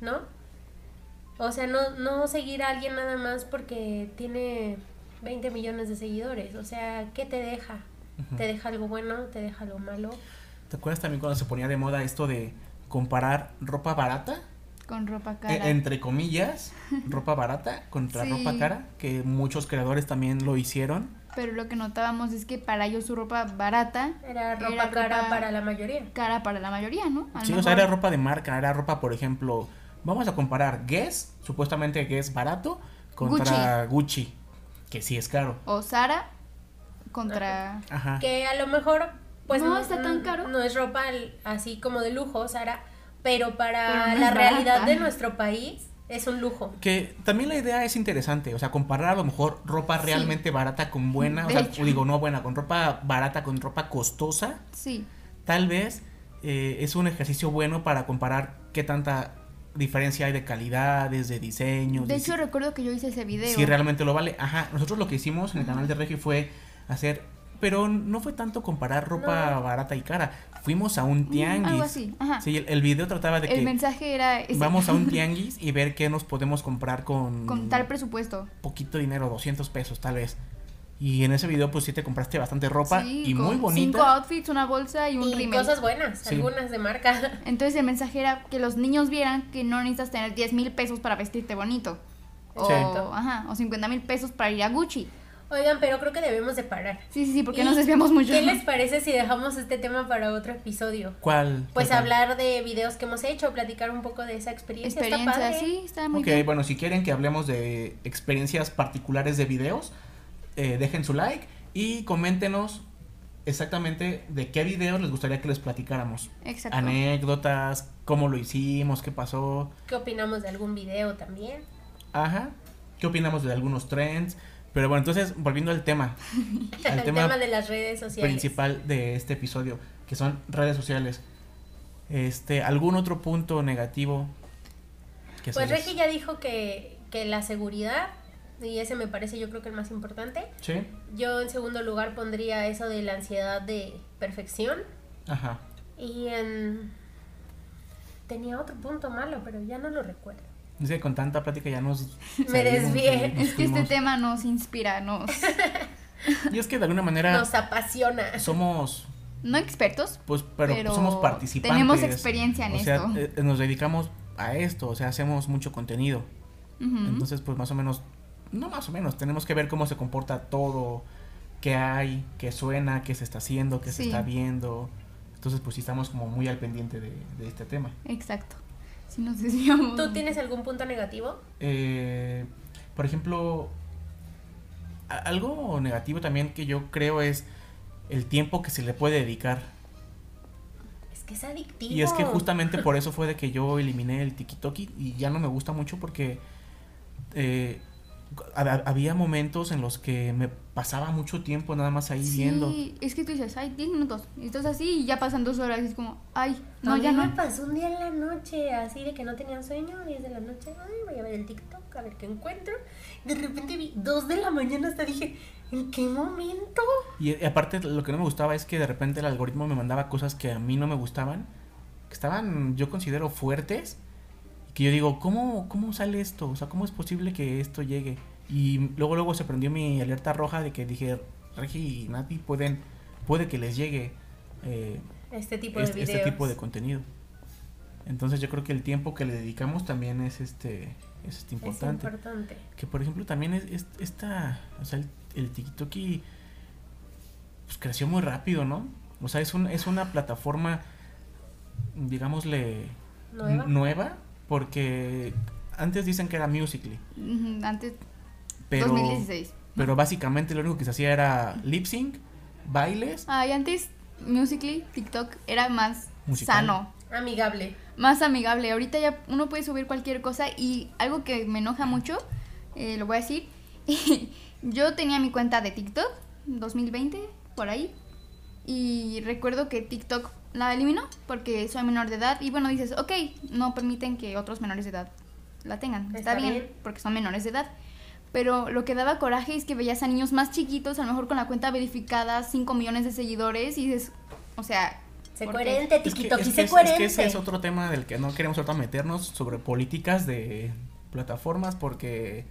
¿no? 0.00 0.20
O 1.38 1.52
sea, 1.52 1.66
no, 1.66 1.90
no 1.90 2.26
seguir 2.28 2.62
a 2.62 2.70
alguien 2.70 2.96
nada 2.96 3.16
más 3.16 3.44
porque 3.44 4.10
tiene 4.16 4.78
20 5.22 5.50
millones 5.50 5.88
de 5.88 5.96
seguidores. 5.96 6.54
O 6.54 6.64
sea, 6.64 7.10
¿qué 7.14 7.26
te 7.26 7.36
deja? 7.36 7.78
¿Te 8.36 8.44
deja 8.46 8.70
algo 8.70 8.88
bueno? 8.88 9.24
¿Te 9.24 9.40
deja 9.40 9.64
algo 9.64 9.78
malo? 9.78 10.10
¿Te 10.70 10.76
acuerdas 10.76 11.00
también 11.00 11.20
cuando 11.20 11.36
se 11.36 11.44
ponía 11.44 11.68
de 11.68 11.76
moda 11.76 12.02
esto 12.02 12.26
de 12.26 12.52
comparar 12.88 13.50
ropa 13.60 13.94
barata? 13.94 14.40
Con 14.86 15.06
ropa 15.06 15.32
E- 15.32 15.36
cara. 15.38 15.68
entre 15.68 15.98
comillas, 16.00 16.72
ropa 17.08 17.34
barata 17.34 17.82
contra 17.90 18.24
Sí. 18.24 18.30
ropa 18.30 18.56
cara, 18.58 18.86
que 18.98 19.22
muchos 19.24 19.66
creadores 19.66 20.06
también 20.06 20.44
lo 20.44 20.56
hicieron. 20.56 21.08
Pero 21.34 21.52
lo 21.52 21.68
que 21.68 21.76
notábamos 21.76 22.32
es 22.32 22.46
que 22.46 22.56
para 22.58 22.86
ellos 22.86 23.04
su 23.06 23.14
ropa 23.14 23.44
barata 23.44 24.12
Era 24.26 24.54
ropa 24.54 24.72
Era 24.72 24.90
cara 24.90 25.16
ropa- 25.22 25.28
para 25.28 25.50
la 25.52 25.60
mayoría. 25.60 26.10
cara 26.14 26.42
para 26.42 26.60
la 26.60 26.70
mayoría, 26.70 27.10
¿no? 27.10 27.28
A 27.34 27.44
Sí, 27.44 27.52
o 27.52 27.56
mejor- 27.56 27.64
sea, 27.64 27.72
era 27.72 27.86
ropa 27.86 28.10
de 28.10 28.16
marca, 28.16 28.56
era 28.56 28.72
ropa, 28.72 29.00
por 29.00 29.12
ejemplo, 29.12 29.68
vamos 30.04 30.28
a 30.28 30.34
comparar 30.34 30.86
Guess, 30.86 31.34
supuestamente 31.42 32.04
Guess 32.04 32.32
barato, 32.32 32.80
contra 33.14 33.84
Gucci, 33.86 34.32
que 34.88 35.02
sí 35.02 35.16
es 35.18 35.28
caro. 35.28 35.56
O 35.66 35.82
Sara 35.82 36.30
contra... 37.12 37.80
Ajá. 37.90 38.18
Que 38.18 38.46
a 38.46 38.54
lo 38.54 38.66
mejor, 38.66 39.06
pues 39.46 39.62
No 39.62 39.76
está 39.78 40.00
tan 40.02 40.20
caro. 40.22 40.48
No 40.48 40.60
es 40.62 40.74
ropa 40.74 41.02
así 41.44 41.80
como 41.80 42.00
de 42.00 42.12
lujo, 42.12 42.46
Sara, 42.48 42.80
pero 43.26 43.56
para 43.56 44.04
Pero 44.10 44.20
la 44.20 44.30
realidad 44.30 44.74
barata. 44.74 44.86
de 44.86 44.96
nuestro 45.00 45.36
país 45.36 45.82
es 46.08 46.28
un 46.28 46.40
lujo. 46.40 46.72
Que 46.80 47.16
también 47.24 47.48
la 47.48 47.56
idea 47.56 47.84
es 47.84 47.96
interesante, 47.96 48.54
o 48.54 48.58
sea, 48.60 48.70
comparar 48.70 49.08
a 49.10 49.14
lo 49.16 49.24
mejor 49.24 49.60
ropa 49.64 49.98
Sí. 49.98 50.06
realmente 50.06 50.52
barata 50.52 50.90
con 50.90 51.12
buena, 51.12 51.46
o 51.46 51.50
sea, 51.50 51.62
hecho. 51.62 51.84
digo, 51.84 52.04
no 52.04 52.20
buena, 52.20 52.44
con 52.44 52.54
ropa 52.54 53.00
barata 53.02 53.42
con 53.42 53.60
ropa 53.60 53.88
costosa, 53.88 54.60
Sí, 54.70 55.04
tal 55.44 55.66
vez 55.66 56.02
eh, 56.44 56.76
es 56.82 56.94
un 56.94 57.08
ejercicio 57.08 57.50
bueno 57.50 57.82
para 57.82 58.06
comparar 58.06 58.58
qué 58.72 58.84
tanta 58.84 59.34
diferencia 59.74 60.26
hay 60.26 60.32
de 60.32 60.44
calidades, 60.44 61.26
de 61.26 61.40
diseños. 61.40 62.06
de 62.06 62.14
de 62.14 62.20
hecho 62.20 62.32
si- 62.34 62.38
recuerdo 62.38 62.72
que 62.74 62.84
yo 62.84 62.92
hice 62.92 63.08
ese 63.08 63.24
video. 63.24 63.52
si 63.52 63.66
realmente 63.66 64.04
lo 64.04 64.14
vale. 64.14 64.36
Ajá, 64.38 64.68
nosotros 64.72 64.98
lo 65.00 65.08
que 65.08 65.16
hicimos 65.16 65.54
en 65.56 65.62
el 65.62 65.66
canal 65.66 65.88
de 65.88 65.94
Regi 65.94 66.14
fue 66.16 66.50
hacer, 66.86 67.22
pero 67.60 67.88
no 67.88 68.20
fue 68.20 68.32
tanto 68.32 68.62
comparar 68.62 69.08
ropa 69.08 69.50
No. 69.52 69.62
barata 69.62 69.96
y 69.96 70.02
cara. 70.02 70.32
Fuimos 70.62 70.98
a 70.98 71.04
un 71.04 71.20
Mm, 71.22 71.30
tianguis. 71.30 71.72
algo 71.72 71.82
así, 71.84 72.14
ajá. 72.18 72.40
Sí, 72.40 72.56
el, 72.56 72.66
el 72.68 72.82
video 72.82 73.06
trataba 73.06 73.40
de 73.40 73.48
El 73.48 73.54
que 73.54 73.62
mensaje 73.62 74.14
era 74.14 74.40
ese, 74.40 74.56
vamos 74.58 74.88
a 74.88 74.92
un 74.92 75.06
tianguis 75.08 75.56
y 75.60 75.72
ver 75.72 75.94
qué 75.94 76.08
nos 76.10 76.24
podemos 76.24 76.62
comprar 76.62 77.04
con, 77.04 77.46
con 77.46 77.68
tal 77.68 77.86
presupuesto. 77.86 78.48
poquito 78.62 78.98
dinero, 78.98 79.28
200 79.28 79.68
pesos 79.70 80.00
tal 80.00 80.14
vez. 80.16 80.36
Y 80.98 81.24
en 81.24 81.32
ese 81.32 81.46
video 81.46 81.70
pues 81.70 81.84
sí 81.84 81.92
te 81.92 82.02
compraste 82.02 82.38
bastante 82.38 82.68
ropa 82.70 83.02
Sí, 83.02 83.24
y 83.26 83.34
muy 83.34 83.56
bonita. 83.56 83.98
Cinco 83.98 84.02
outfits, 84.02 84.48
una 84.48 84.64
bolsa 84.64 85.10
y 85.10 85.18
un 85.18 85.38
Y 85.40 85.50
cosas 85.50 85.80
buenas, 85.82 86.20
Sí. 86.20 86.36
algunas 86.36 86.70
de 86.70 86.78
marca. 86.78 87.32
Entonces 87.44 87.76
el 87.76 87.84
mensaje 87.84 88.18
era 88.20 88.44
que 88.50 88.58
los 88.58 88.76
niños 88.76 89.10
vieran 89.10 89.42
que 89.52 89.62
no 89.62 89.76
necesitas 89.82 90.10
tener 90.10 90.34
10 90.34 90.54
mil 90.54 90.72
pesos 90.72 90.98
para 90.98 91.14
vestirte 91.14 91.54
bonito. 91.54 91.98
O, 92.54 92.66
Sí. 92.66 92.72
ajá, 93.12 93.44
o 93.50 93.54
50 93.54 93.88
mil 93.88 94.00
pesos 94.00 94.32
para 94.32 94.50
ir 94.50 94.62
a 94.62 94.70
Gucci. 94.70 95.06
Oigan, 95.48 95.78
pero 95.80 96.00
creo 96.00 96.12
que 96.12 96.20
debemos 96.20 96.56
de 96.56 96.64
parar. 96.64 96.98
Sí, 97.10 97.24
sí, 97.24 97.32
sí, 97.32 97.42
porque 97.44 97.60
¿Y 97.60 97.64
nos 97.64 97.76
desviamos 97.76 98.10
mucho. 98.10 98.32
¿Qué 98.32 98.42
les 98.42 98.64
parece 98.64 99.00
si 99.00 99.12
dejamos 99.12 99.56
este 99.56 99.78
tema 99.78 100.08
para 100.08 100.32
otro 100.32 100.52
episodio? 100.52 101.14
¿Cuál? 101.20 101.68
Pues 101.72 101.88
¿Cuál? 101.88 102.00
hablar 102.00 102.36
de 102.36 102.62
videos 102.62 102.94
que 102.96 103.04
hemos 103.04 103.22
hecho, 103.22 103.52
platicar 103.52 103.90
un 103.90 104.02
poco 104.02 104.24
de 104.24 104.36
esa 104.36 104.50
experiencia. 104.50 105.00
Está 105.00 105.16
Experiencia, 105.16 105.42
padre. 105.52 105.60
sí, 105.60 105.82
está 105.84 106.08
muy 106.08 106.20
Ok, 106.20 106.26
bien. 106.26 106.46
bueno, 106.46 106.64
si 106.64 106.74
quieren 106.76 107.04
que 107.04 107.12
hablemos 107.12 107.46
de 107.46 107.96
experiencias 108.02 108.70
particulares 108.70 109.36
de 109.36 109.44
videos, 109.44 109.92
eh, 110.56 110.78
dejen 110.78 111.04
su 111.04 111.14
like 111.14 111.46
y 111.74 112.02
coméntenos 112.04 112.82
exactamente 113.44 114.24
de 114.28 114.50
qué 114.50 114.64
videos 114.64 115.00
les 115.00 115.10
gustaría 115.12 115.40
que 115.40 115.46
les 115.46 115.60
platicáramos. 115.60 116.30
Exacto. 116.44 116.76
Anécdotas, 116.76 117.88
cómo 118.04 118.28
lo 118.28 118.36
hicimos, 118.36 119.02
qué 119.02 119.12
pasó. 119.12 119.70
¿Qué 119.86 119.94
opinamos 119.94 120.42
de 120.42 120.48
algún 120.48 120.74
video 120.74 121.14
también? 121.14 121.62
Ajá. 122.12 122.50
¿Qué 122.98 123.06
opinamos 123.06 123.44
de 123.44 123.52
algunos 123.52 123.88
trends? 123.88 124.36
Pero 124.76 124.90
bueno, 124.90 124.98
entonces, 124.98 125.32
volviendo 125.38 125.70
al 125.70 125.84
tema. 125.84 126.16
al 126.84 127.02
tema, 127.02 127.22
tema 127.22 127.38
de 127.38 127.48
las 127.48 127.70
redes 127.70 127.98
sociales. 127.98 128.30
principal 128.30 128.86
de 128.86 129.14
este 129.14 129.32
episodio, 129.32 129.78
que 130.06 130.16
son 130.16 130.38
redes 130.48 130.76
sociales. 130.76 131.22
Este, 132.10 132.62
¿algún 132.62 132.94
otro 132.94 133.22
punto 133.22 133.62
negativo? 133.62 134.28
Que 135.42 135.52
Pues 135.52 135.70
Regi 135.70 135.94
ya 135.94 136.06
dijo 136.08 136.38
que, 136.40 136.98
que 137.10 137.24
la 137.24 137.40
seguridad, 137.40 138.08
y 138.60 138.78
ese 138.80 138.96
me 138.96 139.06
parece 139.06 139.38
yo 139.38 139.48
creo 139.48 139.62
que 139.62 139.70
el 139.70 139.74
más 139.74 139.90
importante. 139.90 140.46
Sí. 140.60 140.86
Yo 141.14 141.40
en 141.40 141.48
segundo 141.48 141.80
lugar 141.80 142.14
pondría 142.14 142.66
eso 142.66 142.86
de 142.86 143.00
la 143.00 143.14
ansiedad 143.14 143.62
de 143.62 143.94
perfección. 144.18 144.80
Ajá. 145.26 145.58
Y 145.96 146.26
en... 146.26 146.92
Tenía 148.26 148.60
otro 148.60 148.76
punto 148.76 149.08
malo, 149.08 149.40
pero 149.42 149.58
ya 149.62 149.78
no 149.78 149.88
lo 149.88 150.02
recuerdo. 150.02 150.42
Que 150.84 151.00
con 151.00 151.14
tanta 151.14 151.42
plática 151.42 151.70
ya 151.70 151.80
nos... 151.80 152.18
Me 152.50 152.62
desvié. 152.64 153.28
nos 153.34 153.48
Es 153.48 153.54
que 153.54 153.64
este 153.64 153.84
tema 153.84 154.16
nos 154.16 154.44
inspira, 154.44 155.00
nos... 155.00 155.30
Y 156.52 156.58
es 156.58 156.66
que 156.66 156.78
de 156.78 156.84
alguna 156.84 157.02
manera 157.02 157.32
Nos 157.38 157.54
apasiona. 157.54 158.38
somos, 158.40 159.06
No 159.42 159.58
expertos, 159.58 160.18
pues, 160.26 160.42
pero, 160.56 160.74
Pero 160.74 160.94
somos 160.94 161.16
participantes. 161.16 161.72
tenemos 161.72 162.02
experiencia 162.02 162.66
en 162.66 162.72
o 162.74 162.78
sea, 162.80 162.96
esto. 162.96 163.12
eh, 163.16 163.42
nos 163.44 163.58
dedicamos 163.58 164.10
a 164.36 164.54
esto, 164.56 164.88
o 164.88 164.96
sea, 164.96 165.08
hacemos 165.08 165.46
mucho 165.48 165.72
contenido. 165.72 166.24
Entonces, 166.80 167.40
pues 167.42 167.56
más 167.56 167.70
o 167.70 167.74
menos, 167.74 168.02
no 168.52 168.68
más 168.68 168.88
o 168.88 168.92
menos, 168.92 169.16
tenemos 169.16 169.46
que 169.46 169.54
ver 169.54 169.68
cómo 169.68 169.86
se 169.86 169.96
comporta 169.96 170.42
todo, 170.50 171.04
qué 171.60 171.74
hay, 171.76 172.24
qué 172.38 172.50
suena, 172.52 173.02
qué 173.02 173.14
se 173.14 173.22
está 173.24 173.38
haciendo, 173.38 173.80
qué 173.80 173.92
se 173.92 174.04
está 174.04 174.22
viendo. 174.22 174.90
Entonces, 175.34 175.60
pues 175.60 175.74
sí 175.76 175.80
estamos 175.80 176.10
como 176.10 176.26
muy 176.26 176.48
al 176.48 176.58
pendiente 176.58 176.98
de, 177.00 177.12
de 177.38 177.46
este 177.46 177.64
tema. 177.66 177.92
Exacto. 178.06 178.56
Si 179.08 179.22
nos 179.22 179.40
desviamos. 179.40 179.96
¿Tú 179.96 180.12
tienes 180.12 180.38
algún 180.38 180.62
punto 180.62 180.84
negativo? 180.84 181.40
Eh, 181.60 182.44
por 182.94 183.06
ejemplo, 183.06 183.70
algo 185.08 185.80
negativo 185.80 186.20
también 186.20 186.52
que 186.52 186.66
yo 186.66 186.90
creo 186.90 187.20
es 187.20 187.44
el 188.08 188.26
tiempo 188.26 188.62
que 188.62 188.70
se 188.70 188.82
le 188.82 188.94
puede 188.94 189.20
dedicar. 189.20 189.62
Es 191.12 191.20
que 191.20 191.34
es 191.34 191.44
adictivo. 191.44 191.94
Y 191.94 192.02
es 192.02 192.12
que 192.12 192.24
justamente 192.24 192.78
por 192.78 192.96
eso 192.96 193.12
fue 193.12 193.26
de 193.26 193.36
que 193.36 193.50
yo 193.50 193.78
eliminé 193.78 194.22
el 194.22 194.34
TikTok 194.34 194.78
y 194.78 195.14
ya 195.16 195.30
no 195.30 195.38
me 195.38 195.48
gusta 195.48 195.72
mucho 195.72 195.98
porque 195.98 196.38
eh, 197.34 197.80
había 198.54 199.14
momentos 199.14 199.72
en 199.72 199.80
los 199.80 199.98
que 199.98 200.32
me 200.32 200.48
pasaba 200.48 201.10
mucho 201.10 201.42
tiempo 201.42 201.74
nada 201.74 201.90
más 201.90 202.10
ahí 202.10 202.24
sí, 202.24 202.38
viendo. 202.38 202.74
es 203.00 203.14
que 203.14 203.24
tú 203.24 203.32
dices, 203.32 203.56
ay, 203.56 203.72
10 203.76 203.88
minutos. 203.90 204.28
Y 204.36 204.46
estás 204.46 204.66
así 204.66 205.00
y 205.00 205.06
ya 205.06 205.18
pasan 205.18 205.44
dos 205.44 205.58
horas. 205.58 205.80
Y 205.80 205.86
es 205.86 205.94
como, 205.94 206.20
ay, 206.34 206.56
no, 206.82 206.94
a 206.94 206.98
ya 206.98 207.12
mí 207.12 207.16
no. 207.16 207.26
me 207.26 207.30
pasó 207.30 207.64
un 207.64 207.74
día 207.74 207.86
en 207.88 207.94
la 207.94 208.10
noche, 208.10 208.72
así 208.74 209.02
de 209.04 209.14
que 209.14 209.24
no 209.24 209.34
tenía 209.36 209.62
sueño, 209.62 210.04
10 210.04 210.22
de 210.22 210.28
la 210.28 210.40
noche, 210.40 210.74
ay, 210.78 210.92
voy 211.08 211.18
a 211.18 211.22
ver 211.22 211.34
el 211.34 211.46
TikTok, 211.46 211.96
a 211.96 212.02
ver 212.02 212.16
qué 212.16 212.26
encuentro. 212.26 212.74
De 213.24 213.34
repente 213.34 213.76
vi 213.76 213.92
2 213.96 214.28
de 214.28 214.36
la 214.36 214.50
mañana, 214.50 214.88
hasta 214.88 215.04
dije, 215.04 215.36
¿en 215.72 215.90
qué 215.90 216.02
momento? 216.02 216.82
Y, 217.18 217.30
y 217.36 217.44
aparte 217.44 217.80
lo 217.80 218.02
que 218.02 218.12
no 218.12 218.18
me 218.18 218.24
gustaba 218.24 218.54
es 218.54 218.64
que 218.66 218.78
de 218.78 218.86
repente 218.86 219.20
el 219.20 219.26
algoritmo 219.26 219.66
me 219.66 219.74
mandaba 219.74 220.08
cosas 220.08 220.34
que 220.34 220.52
a 220.52 220.58
mí 220.58 220.76
no 220.76 220.86
me 220.86 220.94
gustaban, 220.94 221.46
que 222.08 222.14
estaban 222.14 222.76
yo 222.76 222.90
considero 222.90 223.30
fuertes, 223.30 223.98
que 224.76 224.84
yo 224.84 224.90
digo, 224.90 225.18
¿cómo, 225.20 225.70
cómo 225.70 225.94
sale 225.94 226.20
esto? 226.20 226.50
O 226.50 226.54
sea, 226.54 226.68
¿cómo 226.68 226.84
es 226.84 226.90
posible 226.90 227.32
que 227.32 227.60
esto 227.60 227.80
llegue? 227.82 228.18
Y 228.50 228.90
luego 228.98 229.14
luego 229.14 229.32
se 229.32 229.44
prendió 229.44 229.70
mi 229.70 230.02
alerta 230.02 230.34
roja 230.34 230.60
de 230.60 230.70
que 230.70 230.84
dije, 230.84 231.18
Regi 231.56 232.02
y 232.04 232.08
Nati 232.10 232.36
pueden, 232.36 232.80
puede 233.26 233.48
que 233.48 233.56
les 233.56 233.74
llegue 233.74 234.12
eh, 234.64 235.00
Este 235.32 235.56
tipo 235.56 235.78
de 235.78 235.86
este 235.86 236.00
videos. 236.04 236.24
tipo 236.24 236.46
de 236.46 236.56
contenido. 236.56 237.00
Entonces 238.04 238.38
yo 238.40 238.50
creo 238.50 238.64
que 238.64 238.72
el 238.72 238.82
tiempo 238.82 239.14
que 239.14 239.24
le 239.24 239.32
dedicamos 239.32 239.86
también 239.86 240.20
es 240.20 240.42
este 240.42 240.94
es 241.26 241.38
este 241.38 241.56
Es 241.56 241.62
importante. 241.62 242.06
Que 242.76 242.86
por 242.86 243.00
ejemplo 243.00 243.24
también 243.24 243.54
es, 243.54 243.64
es- 243.64 243.86
esta, 243.98 244.60
o 244.80 244.84
sea, 244.84 244.98
el, 244.98 245.08
el 245.36 245.50
TikTok 245.50 245.96
y, 245.96 246.22
pues 247.64 247.78
creció 247.78 248.06
muy 248.06 248.20
rápido, 248.20 248.66
¿no? 248.66 248.86
O 249.22 249.28
sea, 249.28 249.40
es, 249.40 249.54
un, 249.54 249.68
es 249.68 249.86
una 249.86 250.12
plataforma, 250.12 250.82
digámosle, 251.96 252.86
nueva, 253.66 254.18
porque 254.48 255.34
antes 255.76 256.04
dicen 256.04 256.28
que 256.28 256.36
era 256.36 256.46
Musically, 256.46 256.98
Ujú, 257.16 257.64
Antes, 257.64 257.94
pero, 258.68 258.88
2016. 258.88 259.52
pero 259.74 259.96
básicamente 259.96 260.54
lo 260.54 260.60
único 260.60 260.78
que 260.78 260.84
se 260.84 260.90
hacía 260.90 261.12
era 261.12 261.56
lip 261.64 261.86
sync, 261.86 262.16
bailes, 262.66 263.24
Ay, 263.28 263.52
antes 263.52 263.90
Musically, 264.26 264.84
TikTok 264.94 265.36
era 265.46 265.68
más 265.68 266.08
Musical. 266.26 266.56
sano, 266.56 266.92
Amigable. 267.12 267.76
más 267.96 268.22
amigable. 268.22 268.70
Ahorita 268.72 268.98
ya 268.98 269.22
uno 269.28 269.48
puede 269.48 269.62
subir 269.62 269.86
cualquier 269.86 270.22
cosa 270.22 270.46
y 270.56 270.90
algo 270.98 271.22
que 271.24 271.44
me 271.44 271.58
enoja 271.58 271.84
mucho, 271.86 272.16
eh, 272.74 272.96
lo 272.96 273.06
voy 273.06 273.18
a 273.18 273.20
decir. 273.20 273.48
Yo 274.62 274.94
tenía 274.94 275.20
mi 275.20 275.30
cuenta 275.30 275.60
de 275.60 275.70
TikTok, 275.70 276.08
2020, 276.46 277.20
por 277.54 277.68
ahí. 277.68 277.94
Y 278.64 279.20
recuerdo 279.24 279.68
que 279.68 279.82
TikTok 279.82 280.30
la 280.56 280.72
eliminó 280.74 281.02
porque 281.26 281.68
soy 281.68 281.82
menor 281.84 282.08
de 282.08 282.16
edad. 282.16 282.40
Y 282.40 282.50
bueno, 282.50 282.68
dices, 282.68 282.92
ok, 282.98 283.12
no 283.50 283.74
permiten 283.74 284.16
que 284.16 284.36
otros 284.36 284.60
menores 284.60 284.84
de 284.84 284.90
edad 284.90 285.08
la 285.64 285.78
tengan. 285.78 286.06
Está, 286.06 286.18
Está 286.18 286.34
bien, 286.34 286.52
bien. 286.54 286.70
porque 286.82 287.00
son 287.00 287.12
menores 287.14 287.44
de 287.44 287.50
edad. 287.50 287.66
Pero 288.32 288.68
lo 288.70 288.84
que 288.84 288.94
daba 288.94 289.18
coraje 289.18 289.54
es 289.54 289.64
que 289.64 289.74
veías 289.74 290.02
a 290.02 290.08
niños 290.08 290.32
más 290.32 290.50
chiquitos, 290.50 290.98
a 290.98 291.02
lo 291.02 291.08
mejor 291.08 291.26
con 291.28 291.36
la 291.36 291.46
cuenta 291.46 291.70
verificada, 291.70 292.42
5 292.42 292.74
millones 292.74 293.04
de 293.04 293.12
seguidores. 293.12 293.78
Y 293.78 293.86
dices, 293.88 294.12
o 294.56 294.62
sea, 294.62 295.00
Sé 295.34 295.44
coherente, 295.46 295.96
Es 295.96 296.02
que, 296.14 296.20
TikTok, 296.22 296.40
es 296.40 296.46
sé 296.46 296.50
es- 296.52 296.58
es 296.60 296.70
coherente. 296.70 296.96
que 296.98 297.04
ese 297.04 297.26
es 297.26 297.34
otro 297.34 297.60
tema 297.60 297.90
del 297.90 298.06
que 298.06 298.18
no 298.18 298.32
queremos 298.34 298.56
ahorita 298.56 298.72
meternos 298.72 299.26
sobre 299.26 299.58
políticas 299.58 300.26
de 300.26 300.72
plataformas 301.12 301.76
porque 301.76 302.46